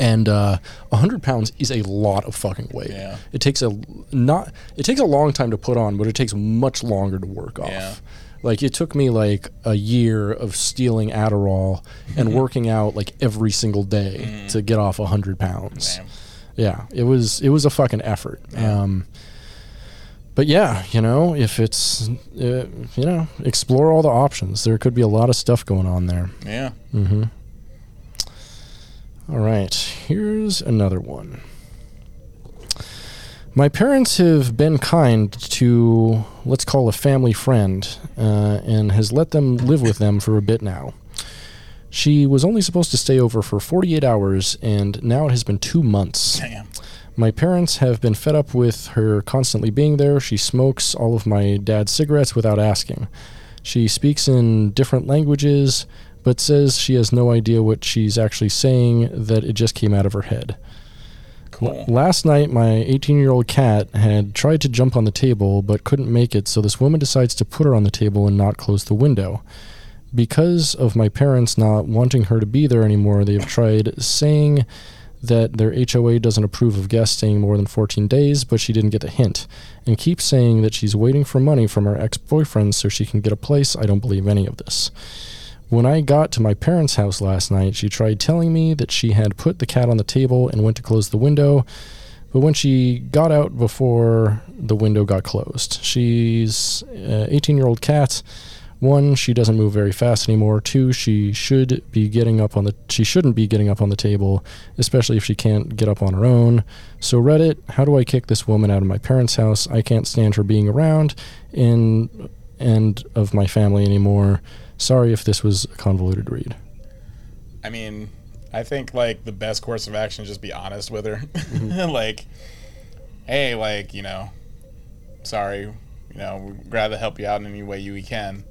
And 0.01 0.29
uh, 0.29 0.59
100 0.89 1.23
pounds 1.23 1.53
is 1.59 1.70
a 1.70 1.83
lot 1.83 2.25
of 2.25 2.35
fucking 2.35 2.70
weight. 2.73 2.91
Yeah. 2.91 3.18
It 3.33 3.41
takes 3.41 3.62
a 3.62 3.70
not. 4.11 4.53
It 4.77 4.83
takes 4.85 5.01
a 5.01 5.05
long 5.05 5.33
time 5.33 5.51
to 5.53 5.59
put 5.59 5.77
on, 5.77 5.97
but 5.97 6.07
it 6.09 6.14
takes 6.14 6.35
much 6.35 6.83
longer 6.83 7.18
to 7.18 7.27
work 7.27 7.59
off. 7.59 7.68
Yeah. 7.70 7.95
Like 8.43 8.62
it 8.62 8.74
took 8.74 8.95
me 8.95 9.09
like 9.11 9.49
a 9.64 9.74
year 9.74 10.32
of 10.32 10.57
stealing 10.57 11.11
Adderall 11.11 11.84
and 12.16 12.34
working 12.34 12.68
out 12.68 12.97
like 12.97 13.12
every 13.20 13.51
single 13.53 13.84
day 13.84 14.47
to 14.49 14.62
get 14.62 14.78
off 14.78 14.99
100 14.99 15.38
pounds. 15.38 15.97
Damn. 15.97 16.07
Yeah, 16.55 16.86
it 16.93 17.05
was 17.05 17.40
it 17.40 17.49
was 17.49 17.64
a 17.64 17.70
fucking 17.70 18.03
effort. 18.03 18.40
Um, 18.57 19.07
but 20.34 20.47
yeah, 20.47 20.84
you 20.90 21.01
know, 21.01 21.34
if 21.34 21.59
it's 21.61 22.09
uh, 22.09 22.66
you 22.97 23.05
know, 23.05 23.28
explore 23.45 23.93
all 23.93 24.03
the 24.03 24.09
options. 24.09 24.64
There 24.64 24.76
could 24.78 24.95
be 24.95 25.03
a 25.03 25.09
lot 25.09 25.28
of 25.28 25.36
stuff 25.36 25.64
going 25.64 25.86
on 25.86 26.07
there. 26.07 26.30
Yeah. 26.45 26.72
Mm-hmm. 26.93 27.24
All 29.30 29.38
right, 29.38 29.74
here's 29.74 30.61
another 30.61 31.01
one. 31.01 31.40
My 33.55 33.69
parents 33.69 34.17
have 34.17 34.57
been 34.57 34.79
kind 34.79 35.31
to, 35.31 36.25
let's 36.47 36.65
call 36.65 36.89
a 36.89 36.93
family 36.93 37.35
friend, 37.35 37.87
uh, 38.17 38.61
and 38.65 38.93
has 38.93 39.13
let 39.13 39.33
them 39.33 39.59
live 39.59 39.83
with 39.83 39.99
them 39.99 40.21
for 40.21 40.39
a 40.39 40.43
bit 40.43 40.63
now. 40.63 40.95
She 41.91 42.25
was 42.25 42.47
only 42.47 42.63
supposed 42.63 42.91
to 42.93 42.97
stay 42.97 43.21
over 43.21 43.43
for 43.43 43.61
48 43.61 44.03
hours, 44.05 44.57
and 44.63 45.03
now 45.05 45.27
it 45.27 45.33
has 45.33 45.45
been 45.45 45.59
two 45.59 45.83
months. 45.83 46.39
Damn. 46.39 46.67
My 47.15 47.31
parents 47.31 47.77
have 47.77 48.01
been 48.01 48.15
fed 48.15 48.35
up 48.35 48.55
with 48.55 48.87
her 48.89 49.21
constantly 49.21 49.69
being 49.69 49.99
there. 49.99 50.19
She 50.19 50.39
smokes 50.39 50.95
all 50.95 51.15
of 51.15 51.27
my 51.27 51.59
dad's 51.59 51.93
cigarettes 51.93 52.35
without 52.35 52.59
asking. 52.59 53.07
She 53.63 53.87
speaks 53.87 54.29
in 54.29 54.71
different 54.71 55.07
languages, 55.07 55.85
but 56.23 56.41
says 56.41 56.79
she 56.79 56.95
has 56.95 57.13
no 57.13 57.31
idea 57.31 57.63
what 57.63 57.85
she's 57.85 58.17
actually 58.17 58.49
saying, 58.49 59.11
that 59.13 59.45
it 59.45 59.53
just 59.53 59.75
came 59.75 59.93
out 59.93 60.07
of 60.07 60.15
her 60.15 60.23
head. 60.23 60.57
Cool. 61.53 61.85
Last 61.87 62.25
night, 62.25 62.51
my 62.51 62.71
18 62.71 63.19
year 63.19 63.31
old 63.31 63.47
cat 63.47 63.95
had 63.95 64.35
tried 64.35 64.61
to 64.63 64.69
jump 64.69 64.97
on 64.97 65.05
the 65.05 65.11
table 65.11 65.63
but 65.63 65.85
couldn't 65.85 66.13
make 66.13 66.35
it, 66.35 66.49
so 66.49 66.61
this 66.61 66.81
woman 66.81 66.99
decides 66.99 67.35
to 67.37 67.45
put 67.45 67.67
her 67.67 67.75
on 67.75 67.85
the 67.85 67.91
table 67.91 68.27
and 68.27 68.37
not 68.37 68.57
close 68.57 68.85
the 68.85 68.95
window. 68.95 69.43
Because 70.15 70.75
of 70.75 70.97
my 70.97 71.09
parents 71.09 71.57
not 71.57 71.87
wanting 71.87 72.25
her 72.25 72.41
to 72.41 72.47
be 72.47 72.67
there 72.67 72.83
anymore, 72.83 73.25
they 73.25 73.35
have 73.35 73.47
tried 73.47 74.03
saying 74.03 74.67
that 75.23 75.57
their 75.57 75.73
HOA 75.73 76.19
doesn't 76.19 76.43
approve 76.43 76.77
of 76.77 76.89
guests 76.89 77.17
staying 77.17 77.41
more 77.41 77.57
than 77.57 77.67
14 77.67 78.09
days, 78.09 78.45
but 78.45 78.61
she 78.61 78.73
didn't 78.73 78.91
get 78.91 79.03
the 79.03 79.09
hint, 79.09 79.47
and 79.87 79.97
keeps 79.97 80.25
saying 80.25 80.63
that 80.63 80.75
she's 80.75 80.97
waiting 80.97 81.25
for 81.25 81.39
money 81.39 81.67
from 81.67 81.85
her 81.85 81.97
ex 81.97 82.19
boyfriend 82.19 82.75
so 82.75 82.89
she 82.89 83.07
can 83.07 83.21
get 83.21 83.33
a 83.33 83.37
place. 83.37 83.77
I 83.77 83.87
don't 83.87 84.01
believe 84.01 84.27
any 84.27 84.47
of 84.47 84.57
this. 84.57 84.91
When 85.73 85.87
I 85.87 86.03
got 86.03 86.31
to 86.33 86.43
my 86.43 86.53
parents' 86.53 86.97
house 86.97 87.23
last 87.23 87.51
night, 87.51 87.75
she 87.75 87.89
tried 87.89 88.20
telling 88.20 88.53
me 88.53 88.75
that 88.75 88.91
she 88.91 89.12
had 89.12 89.39
put 89.39 89.59
the 89.59 89.64
cat 89.64 89.89
on 89.89 89.97
the 89.97 90.05
table 90.05 90.51
and 90.51 90.62
went 90.62 90.77
to 90.77 90.83
close 90.83 91.09
the 91.09 91.16
window. 91.16 91.64
But 92.31 92.41
when 92.41 92.53
she 92.53 92.99
got 92.99 93.33
out 93.33 93.57
before 93.57 94.43
the 94.49 94.77
window 94.77 95.07
got 95.07 95.25
closed, 95.25 95.83
she's 95.83 96.83
an 96.93 97.29
18 97.31 97.57
year 97.57 97.66
old 97.66 97.81
cat. 97.81 98.23
One, 98.81 99.14
she 99.14 99.33
doesn't 99.33 99.57
move 99.57 99.73
very 99.73 99.93
fast 99.93 100.29
anymore. 100.29 100.61
Two, 100.61 100.93
she 100.93 101.33
should 101.33 101.83
be 101.91 102.07
getting 102.07 102.39
up 102.39 102.55
on 102.55 102.64
the 102.64 102.75
she 102.91 103.03
shouldn't 103.03 103.35
be 103.35 103.47
getting 103.47 103.70
up 103.70 103.81
on 103.81 103.89
the 103.89 103.97
table, 103.97 104.45
especially 104.77 105.16
if 105.16 105.25
she 105.25 105.35
can't 105.35 105.75
get 105.75 105.89
up 105.89 106.03
on 106.03 106.12
her 106.12 106.27
own. 106.27 106.64
So 107.01 107.18
Reddit, 107.18 107.57
how 107.70 107.87
do 107.87 107.97
I 107.97 108.05
kick 108.05 108.27
this 108.27 108.47
woman 108.47 108.70
out 108.70 108.83
of 108.83 108.89
my 108.89 108.99
parents' 108.99 109.37
house? 109.37 109.66
I 109.68 109.81
can't 109.81 110.07
stand 110.07 110.35
her 110.35 110.43
being 110.43 110.68
around 110.68 111.14
and 111.55 112.29
and 112.59 113.03
of 113.14 113.33
my 113.33 113.47
family 113.47 113.87
anymore. 113.87 114.43
Sorry 114.83 115.12
if 115.12 115.22
this 115.22 115.45
was 115.45 115.64
a 115.64 115.76
convoluted 115.76 116.28
read. 116.28 116.57
I 117.62 117.70
mean, 117.70 118.11
I 118.53 118.64
think 118.64 118.93
like 118.93 119.24
the 119.24 119.30
best 119.30 119.62
course 119.62 119.87
of 119.87 119.95
action 119.95 120.22
is 120.24 120.28
just 120.28 120.43
be 120.43 120.53
honest 120.53 120.91
with 120.91 121.07
her. 121.07 121.22
like, 121.87 122.26
hey, 123.24 123.55
like 123.55 123.95
you 123.95 124.03
know, 124.03 124.30
sorry, 125.22 125.61
you 125.61 126.16
know, 126.16 126.39
we'd 126.39 126.72
rather 126.72 126.99
help 126.99 127.20
you 127.20 127.26
out 127.26 127.41
in 127.41 127.47
any 127.47 127.62
way 127.62 127.78
you 127.78 127.93
we 127.93 128.03
can, 128.03 128.43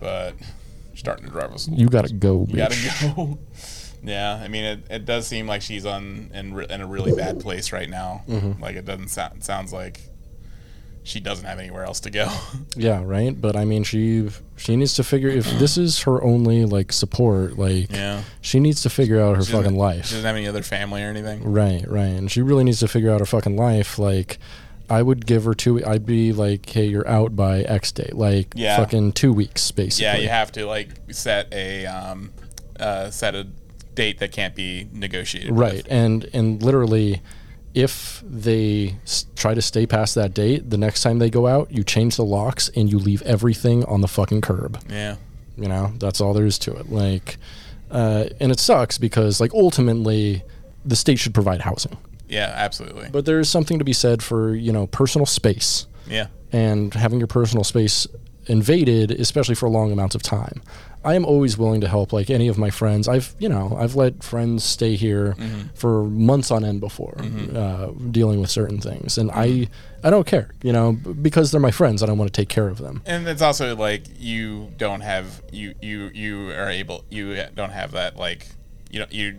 but 0.00 0.34
you're 0.40 0.96
starting 0.96 1.26
to 1.26 1.30
drive 1.30 1.52
us. 1.52 1.68
You 1.68 1.88
gotta 1.88 2.12
go, 2.12 2.40
bitch. 2.40 2.50
You 2.50 2.56
gotta 2.56 3.14
go. 3.14 3.38
yeah, 4.02 4.34
I 4.42 4.48
mean, 4.48 4.64
it, 4.64 4.80
it 4.90 5.04
does 5.04 5.28
seem 5.28 5.46
like 5.46 5.62
she's 5.62 5.86
on 5.86 6.32
in 6.34 6.60
in 6.68 6.80
a 6.80 6.86
really 6.86 7.14
bad 7.14 7.38
place 7.38 7.70
right 7.70 7.88
now. 7.88 8.24
Mm-hmm. 8.28 8.60
Like 8.60 8.74
it 8.74 8.84
doesn't 8.84 9.08
sound 9.08 9.44
sounds 9.44 9.72
like 9.72 10.00
she 11.06 11.20
doesn't 11.20 11.44
have 11.46 11.58
anywhere 11.58 11.84
else 11.84 12.00
to 12.00 12.10
go. 12.10 12.28
Yeah, 12.78 13.02
right. 13.04 13.38
But 13.40 13.56
I 13.56 13.64
mean, 13.64 13.84
she 13.84 14.28
she 14.56 14.76
needs 14.76 14.92
to 14.94 15.02
figure 15.04 15.30
if 15.30 15.46
this 15.58 15.78
is 15.78 16.00
her 16.02 16.22
only 16.22 16.66
like 16.66 16.92
support. 16.92 17.58
Like, 17.58 17.90
yeah, 17.90 18.22
she 18.42 18.60
needs 18.60 18.82
to 18.82 18.90
figure 18.90 19.18
out 19.20 19.36
her 19.36 19.42
She 19.44 19.52
fucking 19.52 19.70
She 19.72 19.76
life. 19.78 20.02
doesn't 20.10 20.24
have 20.24 20.36
any 20.36 20.46
other 20.46 20.62
family 20.62 21.02
or 21.02 21.08
anything. 21.08 21.42
Right, 21.42 21.88
right. 21.88 22.02
And 22.18 22.30
she 22.30 22.42
really 22.42 22.64
needs 22.64 22.80
to 22.80 22.88
figure 22.88 23.10
out 23.10 23.20
her 23.20 23.26
fucking 23.26 23.56
life. 23.56 23.98
Like, 23.98 24.38
I 24.90 25.00
would 25.02 25.24
give 25.26 25.44
her 25.44 25.54
two. 25.54 25.82
I'd 25.86 26.04
be 26.04 26.32
like, 26.34 26.68
hey, 26.68 26.84
you're 26.84 27.08
out 27.08 27.34
by 27.34 27.62
X 27.62 27.92
date. 27.92 28.14
Like, 28.14 28.52
Yeah. 28.54 28.76
fucking 28.76 29.12
two 29.12 29.32
weeks, 29.32 29.70
basically. 29.70 30.04
Yeah, 30.04 30.16
you 30.18 30.28
have 30.28 30.52
to 30.52 30.66
like 30.66 30.90
set 31.10 31.48
a 31.52 31.86
um, 31.86 32.30
uh, 32.78 33.10
set 33.10 33.34
a 33.34 33.46
date 33.94 34.18
that 34.18 34.32
can't 34.32 34.54
be 34.54 34.86
negotiated. 34.92 35.50
with. 35.52 35.58
Right, 35.60 35.86
and 35.88 36.28
and 36.34 36.62
literally, 36.62 37.22
if 37.76 38.24
they 38.26 38.96
s- 39.04 39.26
try 39.36 39.54
to 39.54 39.60
stay 39.62 39.86
past 39.86 40.14
that 40.16 40.32
date, 40.34 40.70
the 40.70 40.78
next 40.78 41.02
time 41.02 41.18
they 41.20 41.30
go 41.30 41.46
out, 41.46 41.70
you 41.70 41.84
change 41.84 42.16
the 42.16 42.24
locks 42.24 42.68
and 42.74 42.90
you 42.90 42.98
leave 42.98 43.20
everything 43.22 43.84
on 43.84 44.00
the 44.00 44.08
fucking 44.08 44.40
curb. 44.40 44.80
Yeah. 44.88 45.16
You 45.56 45.68
know, 45.68 45.92
that's 45.98 46.20
all 46.20 46.32
there 46.34 46.46
is 46.46 46.58
to 46.60 46.74
it. 46.76 46.90
Like, 46.90 47.36
uh, 47.90 48.24
and 48.40 48.50
it 48.50 48.58
sucks 48.58 48.98
because 48.98 49.40
like 49.40 49.52
ultimately, 49.54 50.42
the 50.84 50.96
state 50.96 51.18
should 51.18 51.34
provide 51.34 51.60
housing, 51.60 51.96
Yeah. 52.28 52.52
Absolutely. 52.56 53.08
but 53.12 53.26
there 53.26 53.38
is 53.40 53.48
something 53.48 53.78
to 53.78 53.84
be 53.84 53.92
said 53.92 54.22
for 54.22 54.54
you 54.54 54.72
know 54.72 54.86
personal 54.88 55.26
space 55.26 55.86
yeah. 56.08 56.26
and 56.52 56.94
having 56.94 57.18
your 57.18 57.28
personal 57.28 57.62
space 57.64 58.06
invaded, 58.46 59.10
especially 59.10 59.54
for 59.54 59.68
long 59.68 59.92
amounts 59.92 60.14
of 60.14 60.22
time. 60.22 60.62
I 61.06 61.14
am 61.14 61.24
always 61.24 61.56
willing 61.56 61.80
to 61.82 61.88
help, 61.88 62.12
like 62.12 62.30
any 62.30 62.48
of 62.48 62.58
my 62.58 62.70
friends. 62.70 63.06
I've, 63.06 63.32
you 63.38 63.48
know, 63.48 63.76
I've 63.78 63.94
let 63.94 64.24
friends 64.24 64.64
stay 64.64 64.96
here 64.96 65.36
mm-hmm. 65.38 65.68
for 65.74 66.02
months 66.02 66.50
on 66.50 66.64
end 66.64 66.80
before, 66.80 67.14
mm-hmm. 67.18 67.56
uh, 67.56 68.10
dealing 68.10 68.40
with 68.40 68.50
certain 68.50 68.80
things, 68.80 69.16
and 69.16 69.30
I, 69.30 69.48
mm-hmm. 69.48 70.06
I 70.06 70.10
don't 70.10 70.26
care, 70.26 70.50
you 70.62 70.72
know, 70.72 70.92
because 70.92 71.52
they're 71.52 71.60
my 71.60 71.70
friends. 71.70 72.02
I 72.02 72.06
don't 72.06 72.18
want 72.18 72.32
to 72.32 72.40
take 72.40 72.48
care 72.48 72.66
of 72.66 72.78
them. 72.78 73.02
And 73.06 73.28
it's 73.28 73.40
also 73.40 73.76
like 73.76 74.02
you 74.18 74.72
don't 74.76 75.00
have 75.02 75.42
you 75.52 75.74
you 75.80 76.10
you 76.12 76.50
are 76.50 76.70
able 76.70 77.04
you 77.08 77.40
don't 77.54 77.70
have 77.70 77.92
that 77.92 78.16
like 78.16 78.48
you 78.90 78.98
know 78.98 79.06
you 79.10 79.36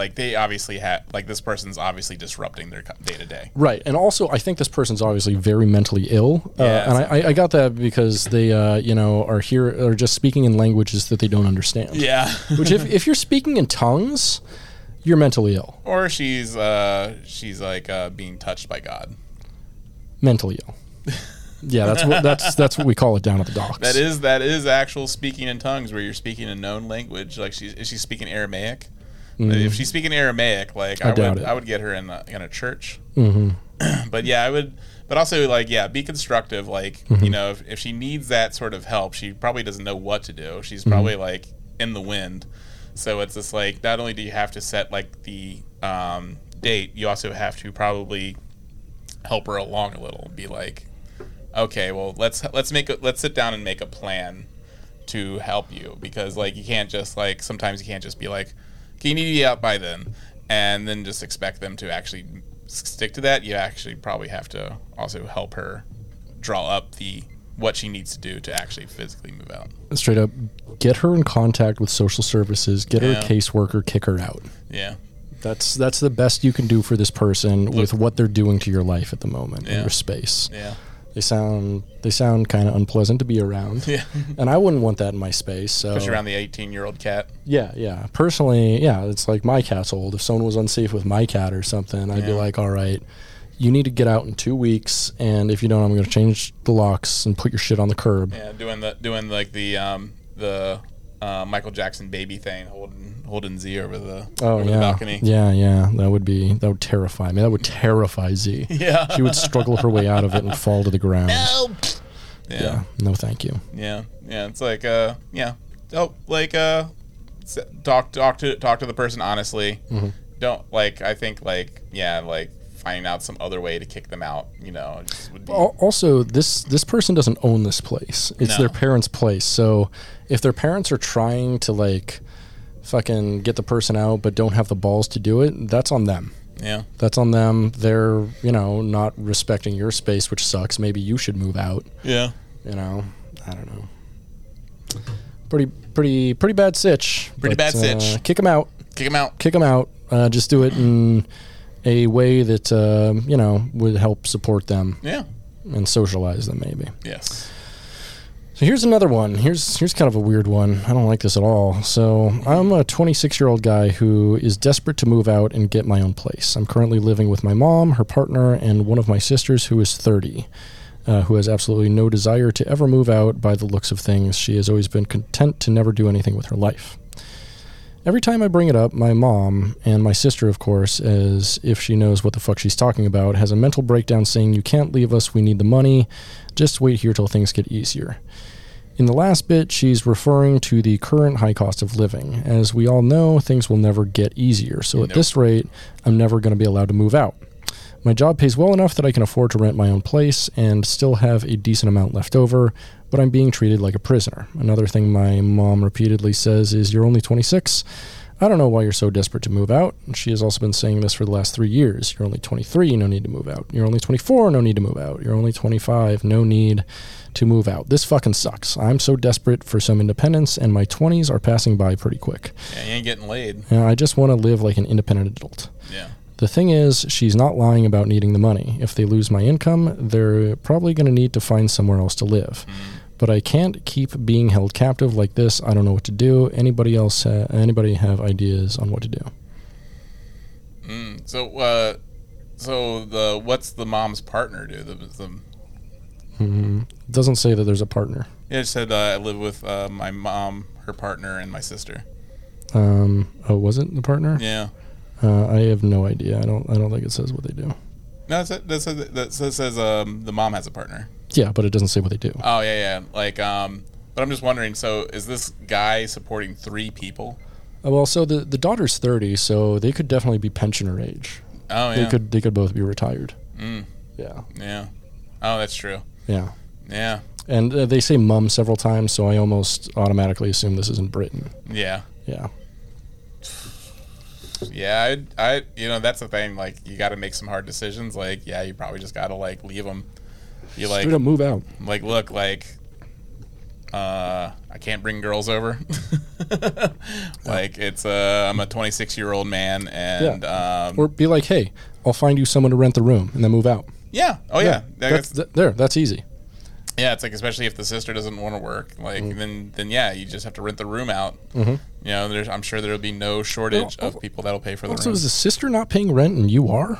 like 0.00 0.14
they 0.16 0.34
obviously 0.34 0.78
have 0.78 1.04
like 1.12 1.26
this 1.26 1.40
person's 1.40 1.78
obviously 1.78 2.16
disrupting 2.16 2.70
their 2.70 2.82
day 3.04 3.14
to 3.14 3.26
day. 3.26 3.50
Right, 3.54 3.82
and 3.86 3.94
also 3.96 4.28
I 4.30 4.38
think 4.38 4.58
this 4.58 4.68
person's 4.68 5.00
obviously 5.02 5.34
very 5.34 5.66
mentally 5.66 6.06
ill, 6.10 6.52
uh, 6.58 6.64
Yeah, 6.64 6.88
and 6.88 6.92
I, 6.98 7.02
I- 7.18 7.26
I 7.28 7.32
got 7.32 7.50
that 7.52 7.74
because 7.76 8.24
they, 8.24 8.50
uh, 8.52 8.76
you 8.76 8.94
know, 8.94 9.24
are 9.24 9.40
here 9.40 9.66
are 9.88 9.94
just 9.94 10.14
speaking 10.14 10.44
in 10.44 10.56
languages 10.56 11.08
that 11.10 11.18
they 11.20 11.28
don't 11.28 11.46
understand. 11.46 11.94
Yeah. 11.94 12.28
Which, 12.58 12.70
if, 12.72 12.84
if 12.90 13.06
you're 13.06 13.14
speaking 13.14 13.56
in 13.58 13.66
tongues, 13.66 14.40
you're 15.04 15.16
mentally 15.16 15.54
ill. 15.54 15.80
or 15.84 16.08
she's 16.08 16.56
uh 16.56 17.16
she's 17.24 17.60
like 17.60 17.88
uh 17.88 18.10
being 18.10 18.38
touched 18.38 18.68
by 18.68 18.80
God. 18.80 19.14
mentally 20.20 20.58
ill. 20.66 20.74
yeah, 21.62 21.86
that's 21.86 22.04
what 22.04 22.22
that's 22.22 22.54
that's 22.54 22.76
what 22.78 22.86
we 22.86 22.94
call 22.94 23.16
it 23.16 23.22
down 23.22 23.40
at 23.40 23.46
the 23.46 23.52
docks. 23.52 23.78
That 23.78 23.96
is 23.96 24.20
that 24.20 24.42
is 24.42 24.66
actual 24.66 25.06
speaking 25.06 25.48
in 25.48 25.58
tongues 25.58 25.92
where 25.92 26.02
you're 26.02 26.14
speaking 26.14 26.48
a 26.48 26.54
known 26.54 26.88
language. 26.88 27.38
Like 27.38 27.52
she's 27.52 27.74
is 27.74 27.88
she 27.88 27.96
speaking 27.96 28.28
Aramaic? 28.28 28.88
If 29.42 29.74
she's 29.74 29.88
speaking 29.88 30.12
Aramaic, 30.12 30.74
like 30.76 31.04
I, 31.04 31.12
doubt 31.12 31.34
would, 31.36 31.42
it. 31.42 31.46
I 31.48 31.54
would 31.54 31.66
get 31.66 31.80
her 31.80 31.94
in 31.94 32.10
a, 32.10 32.24
in 32.28 32.42
a 32.42 32.48
church. 32.48 33.00
hmm 33.14 33.50
but 34.10 34.24
yeah, 34.24 34.44
I 34.44 34.50
would. 34.50 34.74
But 35.08 35.16
also, 35.18 35.48
like, 35.48 35.68
yeah, 35.70 35.88
be 35.88 36.02
constructive. 36.02 36.68
Like, 36.68 37.04
Mm-hmm. 37.08 37.24
you 37.24 37.30
know, 37.30 37.50
if, 37.50 37.66
if 37.66 37.78
she 37.78 37.92
needs 37.92 38.28
that 38.28 38.54
sort 38.54 38.74
of 38.74 38.84
help, 38.84 39.14
she 39.14 39.32
probably 39.32 39.62
doesn't 39.62 39.82
know 39.82 39.96
what 39.96 40.22
to 40.24 40.32
do. 40.32 40.62
She's 40.62 40.82
Mm-hmm. 40.82 40.90
probably 40.90 41.16
like 41.16 41.46
in 41.80 41.94
the 41.94 42.00
wind. 42.00 42.46
So 42.94 43.20
it's 43.20 43.34
just 43.34 43.52
like 43.52 43.82
not 43.82 43.98
only 44.00 44.12
do 44.12 44.20
you 44.22 44.30
have 44.32 44.52
to 44.52 44.60
set 44.60 44.92
like 44.92 45.22
the 45.22 45.58
um, 45.82 46.36
date, 46.60 46.92
you 46.94 47.08
also 47.08 47.32
have 47.32 47.56
to 47.58 47.72
probably 47.72 48.36
help 49.24 49.46
her 49.46 49.56
along 49.56 49.94
a 49.94 50.00
little. 50.00 50.30
Be 50.34 50.46
like, 50.46 50.84
okay, 51.56 51.90
well, 51.92 52.14
let's 52.18 52.44
let's 52.52 52.70
make 52.72 52.88
a, 52.90 52.98
let's 53.00 53.20
sit 53.20 53.34
down 53.34 53.54
and 53.54 53.64
make 53.64 53.80
a 53.80 53.86
plan 53.86 54.46
to 55.06 55.38
help 55.38 55.72
you 55.72 55.96
because 56.00 56.36
like 56.36 56.54
you 56.54 56.62
can't 56.62 56.88
just 56.90 57.16
like 57.16 57.42
sometimes 57.42 57.80
you 57.80 57.86
can't 57.86 58.02
just 58.02 58.18
be 58.18 58.28
like, 58.28 58.52
be 59.00 59.44
out 59.44 59.60
by 59.60 59.78
then, 59.78 60.14
and 60.48 60.86
then 60.86 61.04
just 61.04 61.22
expect 61.22 61.60
them 61.60 61.76
to 61.76 61.92
actually 61.92 62.24
stick 62.66 63.12
to 63.14 63.20
that. 63.22 63.44
You 63.44 63.54
actually 63.54 63.94
probably 63.96 64.28
have 64.28 64.48
to 64.50 64.76
also 64.96 65.26
help 65.26 65.54
her 65.54 65.84
draw 66.40 66.68
up 66.68 66.94
the 66.96 67.22
what 67.56 67.76
she 67.76 67.88
needs 67.88 68.12
to 68.16 68.18
do 68.18 68.40
to 68.40 68.54
actually 68.54 68.86
physically 68.86 69.32
move 69.32 69.50
out. 69.50 69.68
Straight 69.98 70.16
up, 70.16 70.30
get 70.78 70.98
her 70.98 71.14
in 71.14 71.22
contact 71.24 71.78
with 71.80 71.90
social 71.90 72.24
services. 72.24 72.84
Get 72.86 73.02
her 73.02 73.12
a 73.12 73.16
caseworker. 73.22 73.84
Kick 73.84 74.06
her 74.06 74.18
out. 74.18 74.40
Yeah, 74.70 74.94
That's 75.42 75.74
that's 75.74 76.00
the 76.00 76.08
best 76.10 76.42
you 76.44 76.52
can 76.54 76.66
do 76.66 76.80
for 76.80 76.96
this 76.96 77.10
person 77.10 77.70
with 77.70 77.92
what 77.92 78.16
they're 78.16 78.28
doing 78.28 78.58
to 78.60 78.70
your 78.70 78.82
life 78.82 79.12
at 79.12 79.20
the 79.20 79.26
moment 79.28 79.66
in 79.68 79.74
Yeah. 79.74 79.80
your 79.82 79.90
space. 79.90 80.48
yeah, 80.52 80.74
They 81.14 81.20
sound 81.20 81.82
they 82.02 82.10
sound 82.10 82.48
kind 82.48 82.68
of 82.68 82.76
unpleasant 82.76 83.18
to 83.18 83.24
be 83.24 83.40
around, 83.40 83.86
yeah. 83.86 84.04
and 84.38 84.48
I 84.48 84.56
wouldn't 84.56 84.82
want 84.82 84.98
that 84.98 85.12
in 85.14 85.18
my 85.18 85.30
space. 85.30 85.72
So 85.72 85.90
Especially 85.90 86.14
around 86.14 86.24
the 86.26 86.34
18 86.34 86.72
year 86.72 86.84
old 86.84 86.98
cat. 86.98 87.28
yeah, 87.44 87.72
yeah. 87.74 88.06
Personally, 88.12 88.82
yeah, 88.82 89.04
it's 89.04 89.26
like 89.26 89.44
my 89.44 89.62
cat's 89.62 89.92
old. 89.92 90.14
If 90.14 90.22
someone 90.22 90.44
was 90.44 90.56
unsafe 90.56 90.92
with 90.92 91.04
my 91.04 91.26
cat 91.26 91.52
or 91.52 91.62
something, 91.62 92.10
I'd 92.10 92.26
be 92.26 92.32
like, 92.32 92.58
all 92.58 92.70
right, 92.70 93.02
you 93.58 93.70
need 93.70 93.84
to 93.84 93.90
get 93.90 94.06
out 94.06 94.24
in 94.24 94.34
two 94.34 94.54
weeks, 94.54 95.12
and 95.18 95.50
if 95.50 95.62
you 95.62 95.68
don't, 95.68 95.82
I'm 95.82 95.92
going 95.92 96.04
to 96.04 96.10
change 96.10 96.54
the 96.64 96.72
locks 96.72 97.26
and 97.26 97.36
put 97.36 97.52
your 97.52 97.58
shit 97.58 97.78
on 97.78 97.88
the 97.88 97.94
curb. 97.94 98.32
Yeah, 98.32 98.52
doing 98.52 98.80
the 98.80 98.96
doing 99.00 99.28
like 99.28 99.52
the 99.52 99.76
um 99.76 100.12
the 100.36 100.80
uh, 101.22 101.44
Michael 101.46 101.70
Jackson 101.70 102.08
baby 102.08 102.36
thing, 102.38 102.66
holding 102.66 103.22
holding 103.26 103.58
Z 103.58 103.78
over 103.80 103.98
the 103.98 104.26
Oh 104.42 104.54
over 104.54 104.64
the 104.64 104.70
yeah, 104.70 104.80
balcony. 104.80 105.20
yeah, 105.22 105.52
yeah. 105.52 105.90
That 105.94 106.10
would 106.10 106.24
be 106.24 106.54
that 106.54 106.68
would 106.68 106.80
terrify 106.80 107.30
me. 107.32 107.42
That 107.42 107.50
would 107.50 107.64
terrify 107.64 108.34
Z. 108.34 108.66
Yeah. 108.70 109.06
She 109.14 109.22
would 109.22 109.34
struggle 109.34 109.76
her 109.78 109.88
way 109.90 110.08
out 110.08 110.24
of 110.24 110.34
it 110.34 110.42
and 110.44 110.56
fall 110.56 110.82
to 110.84 110.90
the 110.90 110.98
ground. 110.98 111.28
No. 111.28 111.70
Yeah. 112.48 112.62
Yeah. 112.62 112.82
No, 113.00 113.14
thank 113.14 113.44
you. 113.44 113.60
Yeah. 113.74 114.02
Yeah. 114.26 114.46
It's 114.46 114.60
like 114.60 114.84
uh 114.84 115.14
yeah. 115.32 115.54
Oh, 115.92 116.14
like 116.26 116.54
uh 116.54 116.84
talk 117.84 118.12
talk 118.12 118.38
to 118.38 118.56
talk 118.56 118.78
to 118.80 118.86
the 118.86 118.94
person 118.94 119.20
honestly. 119.20 119.80
Mhm. 119.90 120.12
Don't 120.38 120.72
like 120.72 121.02
I 121.02 121.14
think 121.14 121.42
like 121.42 121.82
yeah, 121.92 122.20
like 122.20 122.50
finding 122.80 123.06
out 123.06 123.22
some 123.22 123.36
other 123.40 123.60
way 123.60 123.78
to 123.78 123.84
kick 123.84 124.08
them 124.08 124.22
out, 124.22 124.48
you 124.60 124.72
know, 124.72 125.02
just 125.06 125.32
would 125.32 125.44
be 125.46 125.52
Also, 125.52 126.22
this 126.22 126.62
this 126.64 126.84
person 126.84 127.14
doesn't 127.14 127.38
own 127.42 127.62
this 127.62 127.80
place. 127.80 128.32
It's 128.38 128.52
No. 128.52 128.58
their 128.58 128.68
parents' 128.68 129.08
place. 129.08 129.44
So 129.44 129.90
if 130.28 130.40
their 130.40 130.52
parents 130.52 130.90
are 130.92 130.98
trying 130.98 131.58
to 131.60 131.72
like 131.72 132.20
fucking 132.82 133.42
get 133.42 133.56
the 133.56 133.62
person 133.62 133.96
out 133.96 134.22
but 134.22 134.34
don't 134.34 134.52
have 134.54 134.68
the 134.68 134.74
balls 134.74 135.06
to 135.08 135.18
do 135.20 135.40
it, 135.42 135.68
that's 135.68 135.92
on 135.92 136.04
them. 136.04 136.32
yeah. 136.62 136.82
That's 136.98 137.16
on 137.18 137.30
them. 137.30 137.72
They're, 137.78 138.26
you 138.42 138.52
know, 138.52 138.80
not 138.82 139.12
respecting 139.16 139.74
your 139.74 139.90
space, 139.90 140.30
which 140.30 140.44
sucks. 140.44 140.78
Maybe 140.78 141.00
you 141.00 141.16
should 141.16 141.36
move 141.36 141.56
out, 141.56 141.84
Yeah. 142.02 142.30
you 142.64 142.74
know. 142.74 143.04
I 143.46 143.52
don't 143.54 143.66
know. 143.74 143.84
Pretty 145.48 145.66
pretty 145.94 146.34
pretty 146.34 146.52
bad 146.52 146.76
sitch. 146.76 147.30
Pretty 147.40 147.56
bad 147.56 147.72
sitch. 147.74 148.14
Uh, 148.16 148.18
kick 148.22 148.36
them 148.36 148.46
out. 148.46 148.68
Kick 148.94 149.06
them 149.06 149.16
out. 149.16 149.38
Kick 149.38 149.52
them 149.52 149.62
out. 149.62 149.88
Uh, 150.10 150.28
just 150.28 150.50
do 150.50 150.62
it 150.64 150.72
in 150.76 151.26
a 151.84 152.06
way 152.06 152.42
that 152.42 152.70
uh, 152.72 153.14
you 153.26 153.36
know 153.36 153.64
would 153.74 153.96
help 153.96 154.26
support 154.26 154.66
them 154.66 154.98
Yeah. 155.02 155.24
and 155.64 155.88
socialize 155.88 156.46
them 156.46 156.60
maybe. 156.64 156.88
Yes. 157.04 157.50
So 158.54 158.66
here's 158.66 158.84
another 158.84 159.08
one. 159.08 159.36
Here's 159.36 159.78
here's 159.78 159.94
kind 159.94 160.06
of 160.08 160.14
a 160.14 160.20
weird 160.20 160.46
one. 160.46 160.82
I 160.86 160.92
don't 160.92 161.06
like 161.06 161.20
this 161.20 161.36
at 161.38 161.42
all. 161.42 161.82
So 161.82 162.28
I'm 162.46 162.70
a 162.72 162.84
26 162.84 163.40
year 163.40 163.48
old 163.48 163.62
guy 163.62 163.88
who 163.88 164.36
is 164.36 164.58
desperate 164.58 164.98
to 164.98 165.06
move 165.06 165.28
out 165.28 165.54
and 165.54 165.70
get 165.70 165.86
my 165.86 166.02
own 166.02 166.12
place. 166.12 166.56
I'm 166.56 166.66
currently 166.66 166.98
living 166.98 167.30
with 167.30 167.42
my 167.42 167.54
mom, 167.54 167.92
her 167.92 168.04
partner, 168.04 168.52
and 168.52 168.84
one 168.84 168.98
of 168.98 169.08
my 169.08 169.16
sisters 169.18 169.66
who 169.66 169.80
is 169.80 169.96
30, 169.96 170.46
uh, 171.06 171.22
who 171.22 171.36
has 171.36 171.48
absolutely 171.48 171.88
no 171.88 172.10
desire 172.10 172.50
to 172.52 172.68
ever 172.68 172.86
move 172.86 173.08
out. 173.08 173.40
By 173.40 173.54
the 173.56 173.64
looks 173.64 173.90
of 173.90 173.98
things, 173.98 174.36
she 174.36 174.56
has 174.56 174.68
always 174.68 174.88
been 174.88 175.06
content 175.06 175.58
to 175.60 175.70
never 175.70 175.90
do 175.90 176.06
anything 176.10 176.36
with 176.36 176.46
her 176.46 176.56
life. 176.56 176.98
Every 178.06 178.22
time 178.22 178.42
I 178.42 178.48
bring 178.48 178.68
it 178.68 178.76
up, 178.76 178.94
my 178.94 179.12
mom 179.12 179.76
and 179.84 180.02
my 180.02 180.12
sister, 180.12 180.48
of 180.48 180.58
course, 180.58 181.00
as 181.00 181.60
if 181.62 181.78
she 181.78 181.96
knows 181.96 182.24
what 182.24 182.32
the 182.32 182.40
fuck 182.40 182.58
she's 182.58 182.74
talking 182.74 183.04
about, 183.04 183.36
has 183.36 183.52
a 183.52 183.56
mental 183.56 183.82
breakdown 183.82 184.24
saying, 184.24 184.54
You 184.54 184.62
can't 184.62 184.92
leave 184.92 185.12
us, 185.12 185.34
we 185.34 185.42
need 185.42 185.58
the 185.58 185.64
money. 185.64 186.08
Just 186.54 186.80
wait 186.80 187.00
here 187.00 187.12
till 187.12 187.26
things 187.26 187.52
get 187.52 187.68
easier. 187.68 188.16
In 188.96 189.04
the 189.04 189.12
last 189.12 189.48
bit, 189.48 189.70
she's 189.70 190.06
referring 190.06 190.60
to 190.60 190.80
the 190.80 190.96
current 190.96 191.38
high 191.38 191.52
cost 191.52 191.82
of 191.82 191.96
living. 191.96 192.36
As 192.46 192.72
we 192.72 192.88
all 192.88 193.02
know, 193.02 193.38
things 193.38 193.68
will 193.68 193.76
never 193.76 194.06
get 194.06 194.32
easier, 194.34 194.82
so 194.82 195.02
at 195.02 195.10
this 195.10 195.36
rate, 195.36 195.66
I'm 196.06 196.16
never 196.16 196.40
going 196.40 196.52
to 196.52 196.58
be 196.58 196.64
allowed 196.64 196.88
to 196.88 196.94
move 196.94 197.14
out. 197.14 197.34
My 198.02 198.14
job 198.14 198.38
pays 198.38 198.56
well 198.56 198.72
enough 198.72 198.94
that 198.94 199.04
I 199.04 199.12
can 199.12 199.22
afford 199.22 199.50
to 199.50 199.58
rent 199.58 199.76
my 199.76 199.90
own 199.90 200.00
place 200.00 200.48
and 200.56 200.86
still 200.86 201.16
have 201.16 201.44
a 201.44 201.56
decent 201.56 201.88
amount 201.88 202.14
left 202.14 202.34
over, 202.34 202.72
but 203.10 203.20
I'm 203.20 203.30
being 203.30 203.50
treated 203.50 203.80
like 203.80 203.94
a 203.94 204.00
prisoner. 204.00 204.48
Another 204.58 204.86
thing 204.86 205.12
my 205.12 205.40
mom 205.40 205.84
repeatedly 205.84 206.32
says 206.32 206.74
is, 206.74 206.92
You're 206.92 207.04
only 207.04 207.20
26. 207.20 207.84
I 208.42 208.48
don't 208.48 208.56
know 208.56 208.68
why 208.68 208.82
you're 208.82 208.92
so 208.92 209.10
desperate 209.10 209.42
to 209.42 209.50
move 209.50 209.70
out. 209.70 209.94
She 210.14 210.30
has 210.30 210.42
also 210.42 210.60
been 210.60 210.72
saying 210.72 211.02
this 211.02 211.12
for 211.12 211.26
the 211.26 211.30
last 211.30 211.54
three 211.54 211.68
years. 211.68 212.14
You're 212.18 212.24
only 212.24 212.38
23, 212.38 212.96
no 212.96 213.06
need 213.06 213.24
to 213.24 213.30
move 213.30 213.48
out. 213.48 213.66
You're 213.70 213.84
only 213.84 214.00
24, 214.00 214.50
no 214.50 214.62
need 214.62 214.76
to 214.76 214.82
move 214.82 214.96
out. 214.96 215.20
You're 215.20 215.34
only 215.34 215.52
25, 215.52 216.24
no 216.24 216.42
need 216.42 216.84
to 217.34 217.44
move 217.44 217.68
out. 217.68 217.90
This 217.90 218.02
fucking 218.04 218.32
sucks. 218.32 218.78
I'm 218.78 218.98
so 218.98 219.14
desperate 219.14 219.62
for 219.62 219.78
some 219.78 220.00
independence, 220.00 220.56
and 220.56 220.72
my 220.72 220.86
20s 220.86 221.30
are 221.30 221.38
passing 221.38 221.76
by 221.76 221.96
pretty 221.96 222.16
quick. 222.16 222.52
Yeah, 222.74 222.84
you 222.86 222.92
ain't 222.92 223.04
getting 223.04 223.28
laid. 223.28 223.64
And 223.68 223.80
I 223.84 223.94
just 223.94 224.16
want 224.16 224.30
to 224.30 224.36
live 224.36 224.62
like 224.62 224.78
an 224.78 224.86
independent 224.86 225.36
adult. 225.36 225.68
Yeah. 225.92 226.08
The 226.38 226.48
thing 226.48 226.70
is, 226.70 227.04
she's 227.10 227.36
not 227.36 227.58
lying 227.58 227.84
about 227.84 228.08
needing 228.08 228.32
the 228.32 228.38
money. 228.38 228.78
If 228.80 228.94
they 228.94 229.04
lose 229.04 229.30
my 229.30 229.42
income, 229.42 229.94
they're 229.98 230.56
probably 230.56 230.94
going 230.94 231.04
to 231.06 231.12
need 231.12 231.34
to 231.34 231.40
find 231.40 231.70
somewhere 231.70 231.98
else 231.98 232.14
to 232.14 232.24
live. 232.24 232.64
Mm. 232.66 232.99
But 233.20 233.28
I 233.28 233.40
can't 233.40 233.84
keep 233.84 234.24
being 234.24 234.48
held 234.48 234.72
captive 234.72 235.14
like 235.14 235.34
this. 235.34 235.62
I 235.62 235.74
don't 235.74 235.84
know 235.84 235.92
what 235.92 236.04
to 236.04 236.10
do. 236.10 236.48
Anybody 236.48 236.96
else? 236.96 237.24
Ha- 237.24 237.46
anybody 237.50 237.94
have 237.94 238.18
ideas 238.18 238.78
on 238.78 238.90
what 238.90 239.02
to 239.02 239.08
do? 239.08 239.20
Mm. 240.88 241.28
So 241.28 241.58
uh 241.58 241.94
so 242.56 243.04
the 243.04 243.38
what's 243.42 243.70
the 243.72 243.84
mom's 243.84 244.22
partner 244.22 244.66
do? 244.66 244.82
The, 244.82 244.94
the 244.94 245.30
hmm 246.38 246.80
Doesn't 247.10 247.36
say 247.36 247.52
that 247.52 247.64
there's 247.64 247.82
a 247.82 247.86
partner. 247.86 248.26
yeah, 248.48 248.60
it 248.60 248.64
said 248.66 248.90
uh, 248.90 248.96
I 248.96 249.16
live 249.18 249.36
with 249.38 249.62
uh, 249.64 249.88
my 249.90 250.10
mom, 250.10 250.66
her 250.86 250.94
partner, 250.94 251.38
and 251.38 251.52
my 251.52 251.60
sister. 251.60 252.04
Um, 252.72 253.28
oh, 253.48 253.58
was 253.58 253.76
it 253.76 253.94
the 253.94 254.00
partner? 254.00 254.38
Yeah. 254.40 254.68
Uh, 255.22 255.46
I 255.48 255.60
have 255.64 255.82
no 255.82 256.06
idea. 256.06 256.38
I 256.38 256.42
don't. 256.42 256.68
I 256.70 256.74
don't 256.78 256.90
think 256.90 257.04
it 257.04 257.12
says 257.12 257.32
what 257.32 257.44
they 257.44 257.52
do. 257.52 257.74
No, 258.28 258.42
that 258.42 258.46
says, 258.46 258.62
that 258.64 258.80
says, 258.80 259.10
that 259.10 259.32
says, 259.34 259.56
says 259.56 259.78
um, 259.78 260.24
the 260.24 260.32
mom 260.32 260.54
has 260.54 260.66
a 260.66 260.70
partner. 260.70 261.08
Yeah, 261.32 261.52
but 261.52 261.64
it 261.64 261.70
doesn't 261.70 261.88
say 261.88 262.00
what 262.00 262.10
they 262.10 262.16
do. 262.16 262.32
Oh 262.42 262.60
yeah, 262.60 262.78
yeah. 262.78 263.00
Like, 263.14 263.38
um, 263.38 263.84
but 264.14 264.22
I'm 264.22 264.30
just 264.30 264.42
wondering. 264.42 264.74
So, 264.74 265.06
is 265.12 265.26
this 265.26 265.50
guy 265.66 266.06
supporting 266.06 266.54
three 266.54 266.90
people? 266.90 267.38
Uh, 267.84 267.90
well, 267.90 268.06
so 268.06 268.24
the 268.24 268.40
the 268.40 268.58
daughter's 268.58 268.98
thirty, 268.98 269.36
so 269.36 269.78
they 269.78 269.92
could 269.92 270.08
definitely 270.08 270.38
be 270.38 270.50
pensioner 270.50 271.00
age. 271.00 271.42
Oh 271.70 271.90
yeah. 271.90 271.96
They 271.96 272.10
could. 272.10 272.30
They 272.30 272.40
could 272.40 272.54
both 272.54 272.74
be 272.74 272.82
retired. 272.82 273.34
Mm, 273.58 273.84
Yeah. 274.16 274.42
yeah. 274.56 274.86
Oh, 275.42 275.58
that's 275.58 275.74
true. 275.76 276.02
Yeah. 276.26 276.50
Yeah. 276.88 277.20
And 277.48 277.72
uh, 277.74 277.86
they 277.86 278.00
say 278.00 278.16
mum 278.16 278.48
several 278.48 278.76
times, 278.76 279.12
so 279.12 279.26
I 279.28 279.36
almost 279.36 279.90
automatically 279.96 280.50
assume 280.50 280.76
this 280.76 280.88
is 280.88 280.98
in 280.98 281.08
Britain. 281.08 281.50
Yeah. 281.70 282.02
Yeah. 282.26 282.48
Yeah. 284.70 285.16
I, 285.38 285.42
I, 285.42 285.62
you 285.76 285.88
know, 285.88 285.98
that's 286.00 286.20
the 286.20 286.28
thing. 286.28 286.56
Like, 286.56 286.76
you 286.84 286.96
got 286.96 287.10
to 287.10 287.16
make 287.16 287.34
some 287.34 287.48
hard 287.48 287.66
decisions. 287.66 288.14
Like, 288.14 288.46
yeah, 288.46 288.62
you 288.62 288.74
probably 288.74 289.00
just 289.00 289.14
got 289.14 289.28
to 289.28 289.34
like 289.34 289.64
leave 289.64 289.84
them. 289.84 290.04
You 290.76 290.88
like, 290.88 291.02
Straight 291.02 291.14
up 291.14 291.20
move 291.20 291.40
out. 291.40 291.62
like, 291.84 292.02
look, 292.02 292.30
like, 292.30 292.66
uh, 293.92 294.50
I 294.70 294.78
can't 294.78 295.02
bring 295.02 295.20
girls 295.20 295.48
over. 295.48 295.78
like, 297.44 297.78
it's 297.78 298.04
uh, 298.04 298.48
I'm 298.50 298.60
a 298.60 298.66
26 298.66 299.16
year 299.18 299.32
old 299.32 299.46
man, 299.46 299.88
and 299.88 300.44
um, 300.44 300.98
Or 300.98 301.08
be 301.08 301.26
like, 301.26 301.44
hey, 301.46 301.72
I'll 302.06 302.12
find 302.12 302.38
you 302.38 302.44
someone 302.44 302.70
to 302.70 302.76
rent 302.76 302.94
the 302.94 303.02
room 303.02 303.30
and 303.34 303.42
then 303.44 303.50
move 303.50 303.66
out. 303.66 303.86
yeah, 304.12 304.36
oh 304.50 304.60
yeah, 304.60 304.78
I 304.78 305.10
That's, 305.10 305.30
th- 305.30 305.48
there, 305.54 305.70
that's 305.72 305.96
easy. 305.96 306.24
Yeah, 306.98 307.12
it's 307.14 307.22
like 307.22 307.32
especially 307.32 307.64
if 307.66 307.76
the 307.76 307.84
sister 307.84 308.12
doesn't 308.12 308.36
want 308.36 308.54
to 308.54 308.60
work, 308.60 308.92
like 308.98 309.22
Mm. 309.22 309.38
then 309.38 309.72
then 309.74 309.90
yeah, 309.90 310.12
you 310.12 310.26
just 310.26 310.44
have 310.44 310.52
to 310.54 310.62
rent 310.62 310.76
the 310.76 310.84
room 310.84 311.08
out. 311.08 311.34
Mhm. 311.54 311.78
You 312.02 312.10
know, 312.10 312.28
there's 312.28 312.48
I'm 312.48 312.60
sure 312.62 312.80
there'll 312.82 312.98
be 312.98 313.12
no 313.12 313.42
shortage 313.42 313.96
Well, 314.00 314.08
of 314.08 314.20
people 314.20 314.42
that'll 314.42 314.60
pay 314.60 314.76
for 314.76 314.86
the 314.86 314.92
Also, 314.92 315.06
room. 315.06 315.14
is 315.14 315.22
the 315.22 315.30
sister 315.30 315.70
not 315.70 315.88
paying 315.88 316.12
rent 316.12 316.36
and 316.36 316.50
you 316.50 316.68
are? 316.68 316.98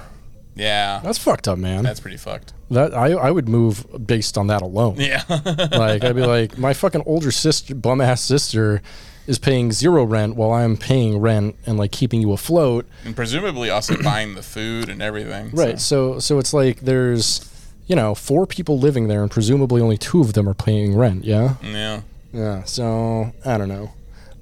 Yeah, 0.61 1.01
That's 1.03 1.19
fucked 1.19 1.49
up, 1.49 1.59
man. 1.59 1.83
that's 1.83 2.01
pretty 2.01 2.17
fucked. 2.19 2.53
that 2.71 2.95
I, 2.95 3.13
I 3.13 3.31
would 3.31 3.49
move 3.49 3.87
based 4.07 4.37
on 4.39 4.47
that 4.49 4.63
alone. 4.63 4.97
Yeah, 4.99 5.23
like 5.73 6.05
I'd 6.05 6.15
be 6.17 6.27
like, 6.27 6.59
my 6.59 6.73
fucking 6.75 7.03
older 7.07 7.31
sister, 7.31 7.75
bum 7.75 8.01
ass 8.01 8.21
sister, 8.21 8.83
is 9.27 9.39
paying 9.39 9.71
zero 9.73 10.03
rent 10.05 10.35
while 10.37 10.53
I'm 10.53 10.77
paying 10.77 11.19
rent 11.19 11.57
and 11.67 11.79
like 11.79 11.93
keeping 11.93 12.21
you 12.21 12.33
afloat. 12.33 12.87
and 13.05 13.15
presumably 13.17 13.71
also 13.71 14.01
buying 14.03 14.35
the 14.35 14.43
food 14.43 14.89
and 14.89 15.01
everything. 15.03 15.51
Right. 15.53 15.79
So. 15.81 16.15
So 16.15 16.19
so 16.21 16.39
it's 16.39 16.53
like 16.53 16.81
there's 16.81 17.47
you 17.87 17.97
know 17.97 18.15
four 18.15 18.47
people 18.47 18.79
living 18.79 19.09
there 19.09 19.23
and 19.23 19.31
presumably 19.31 19.81
only 19.83 19.97
two 19.99 20.21
of 20.21 20.33
them 20.35 20.49
are 20.49 20.55
paying 20.55 20.97
rent. 20.97 21.25
Yeah. 21.25 21.55
Yeah. 21.63 22.03
Yeah. 22.33 22.63
So 22.65 23.33
I 23.45 23.57
don't 23.59 23.69
know. 23.69 23.93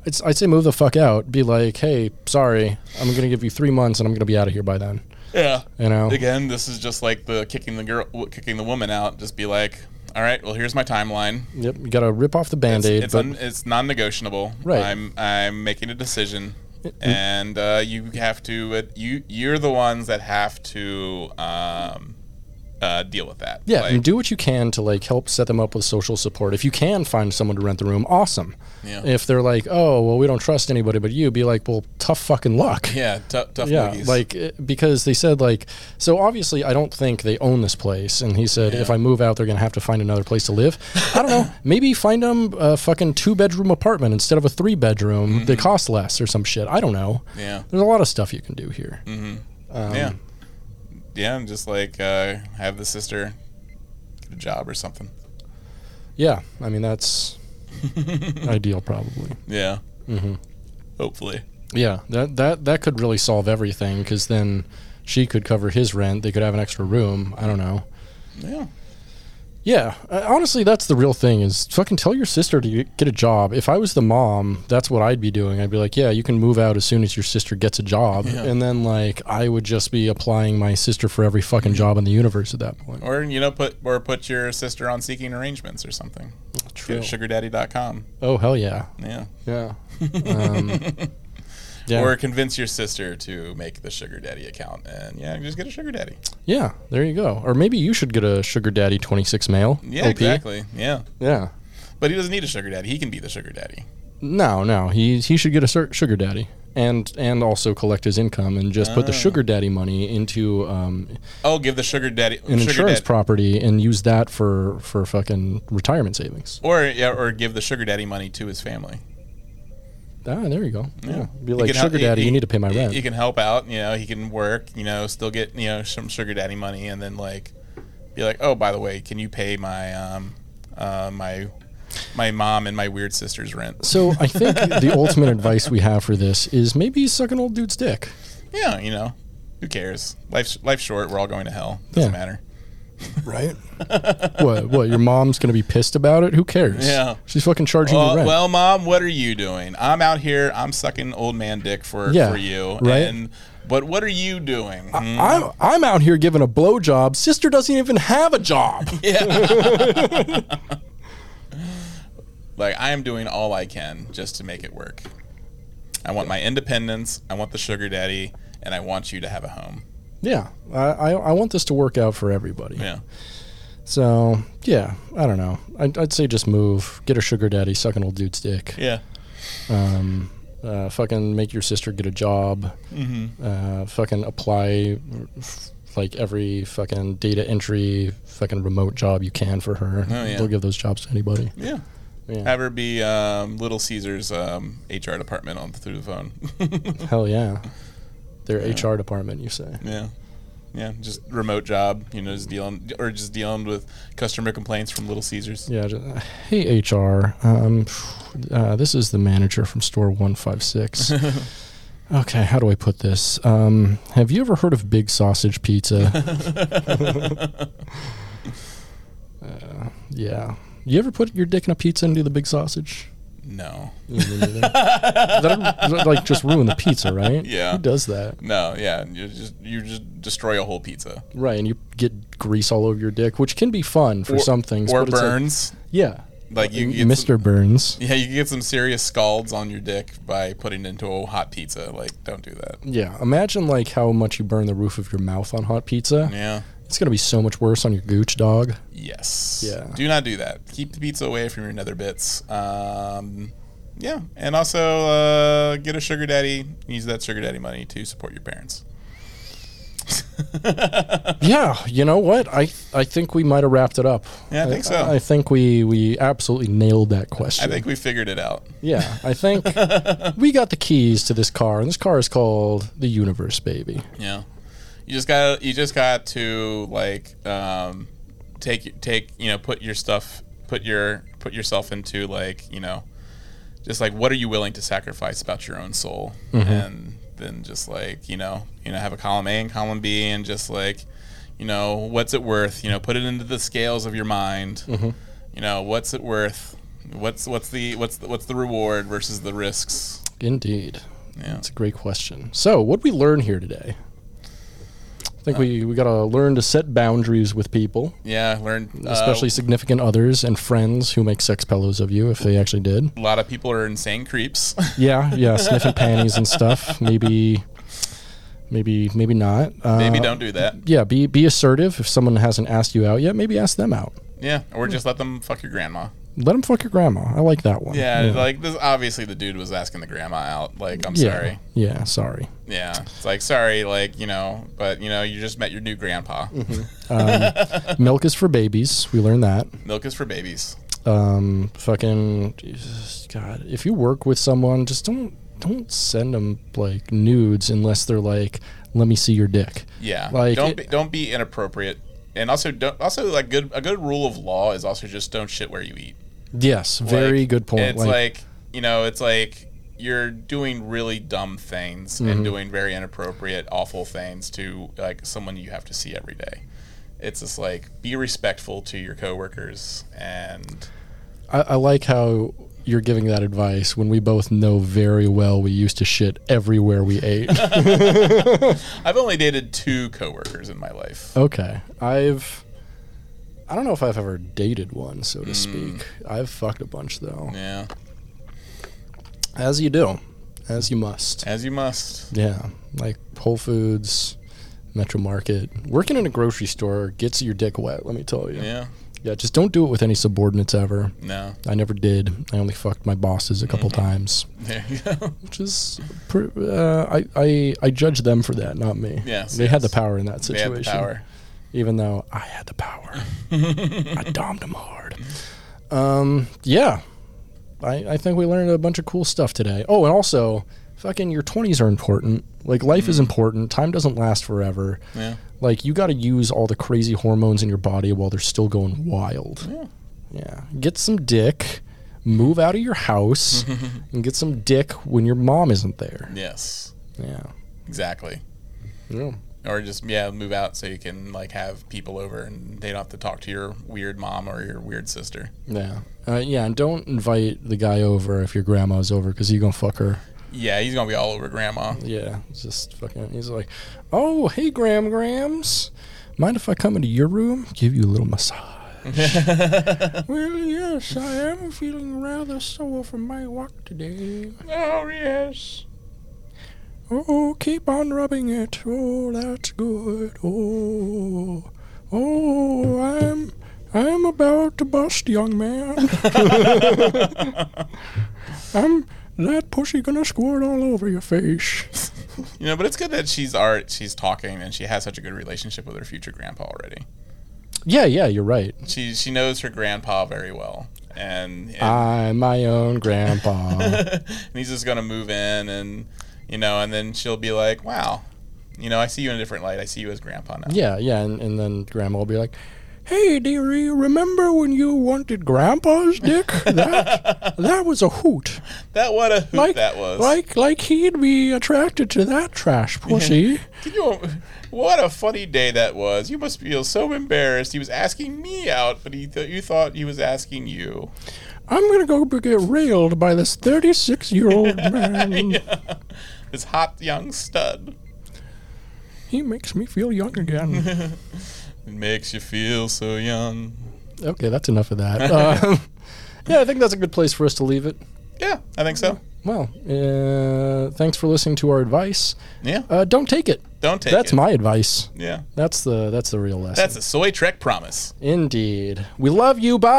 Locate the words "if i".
38.75-38.97, 73.53-73.77, 456.57-456.75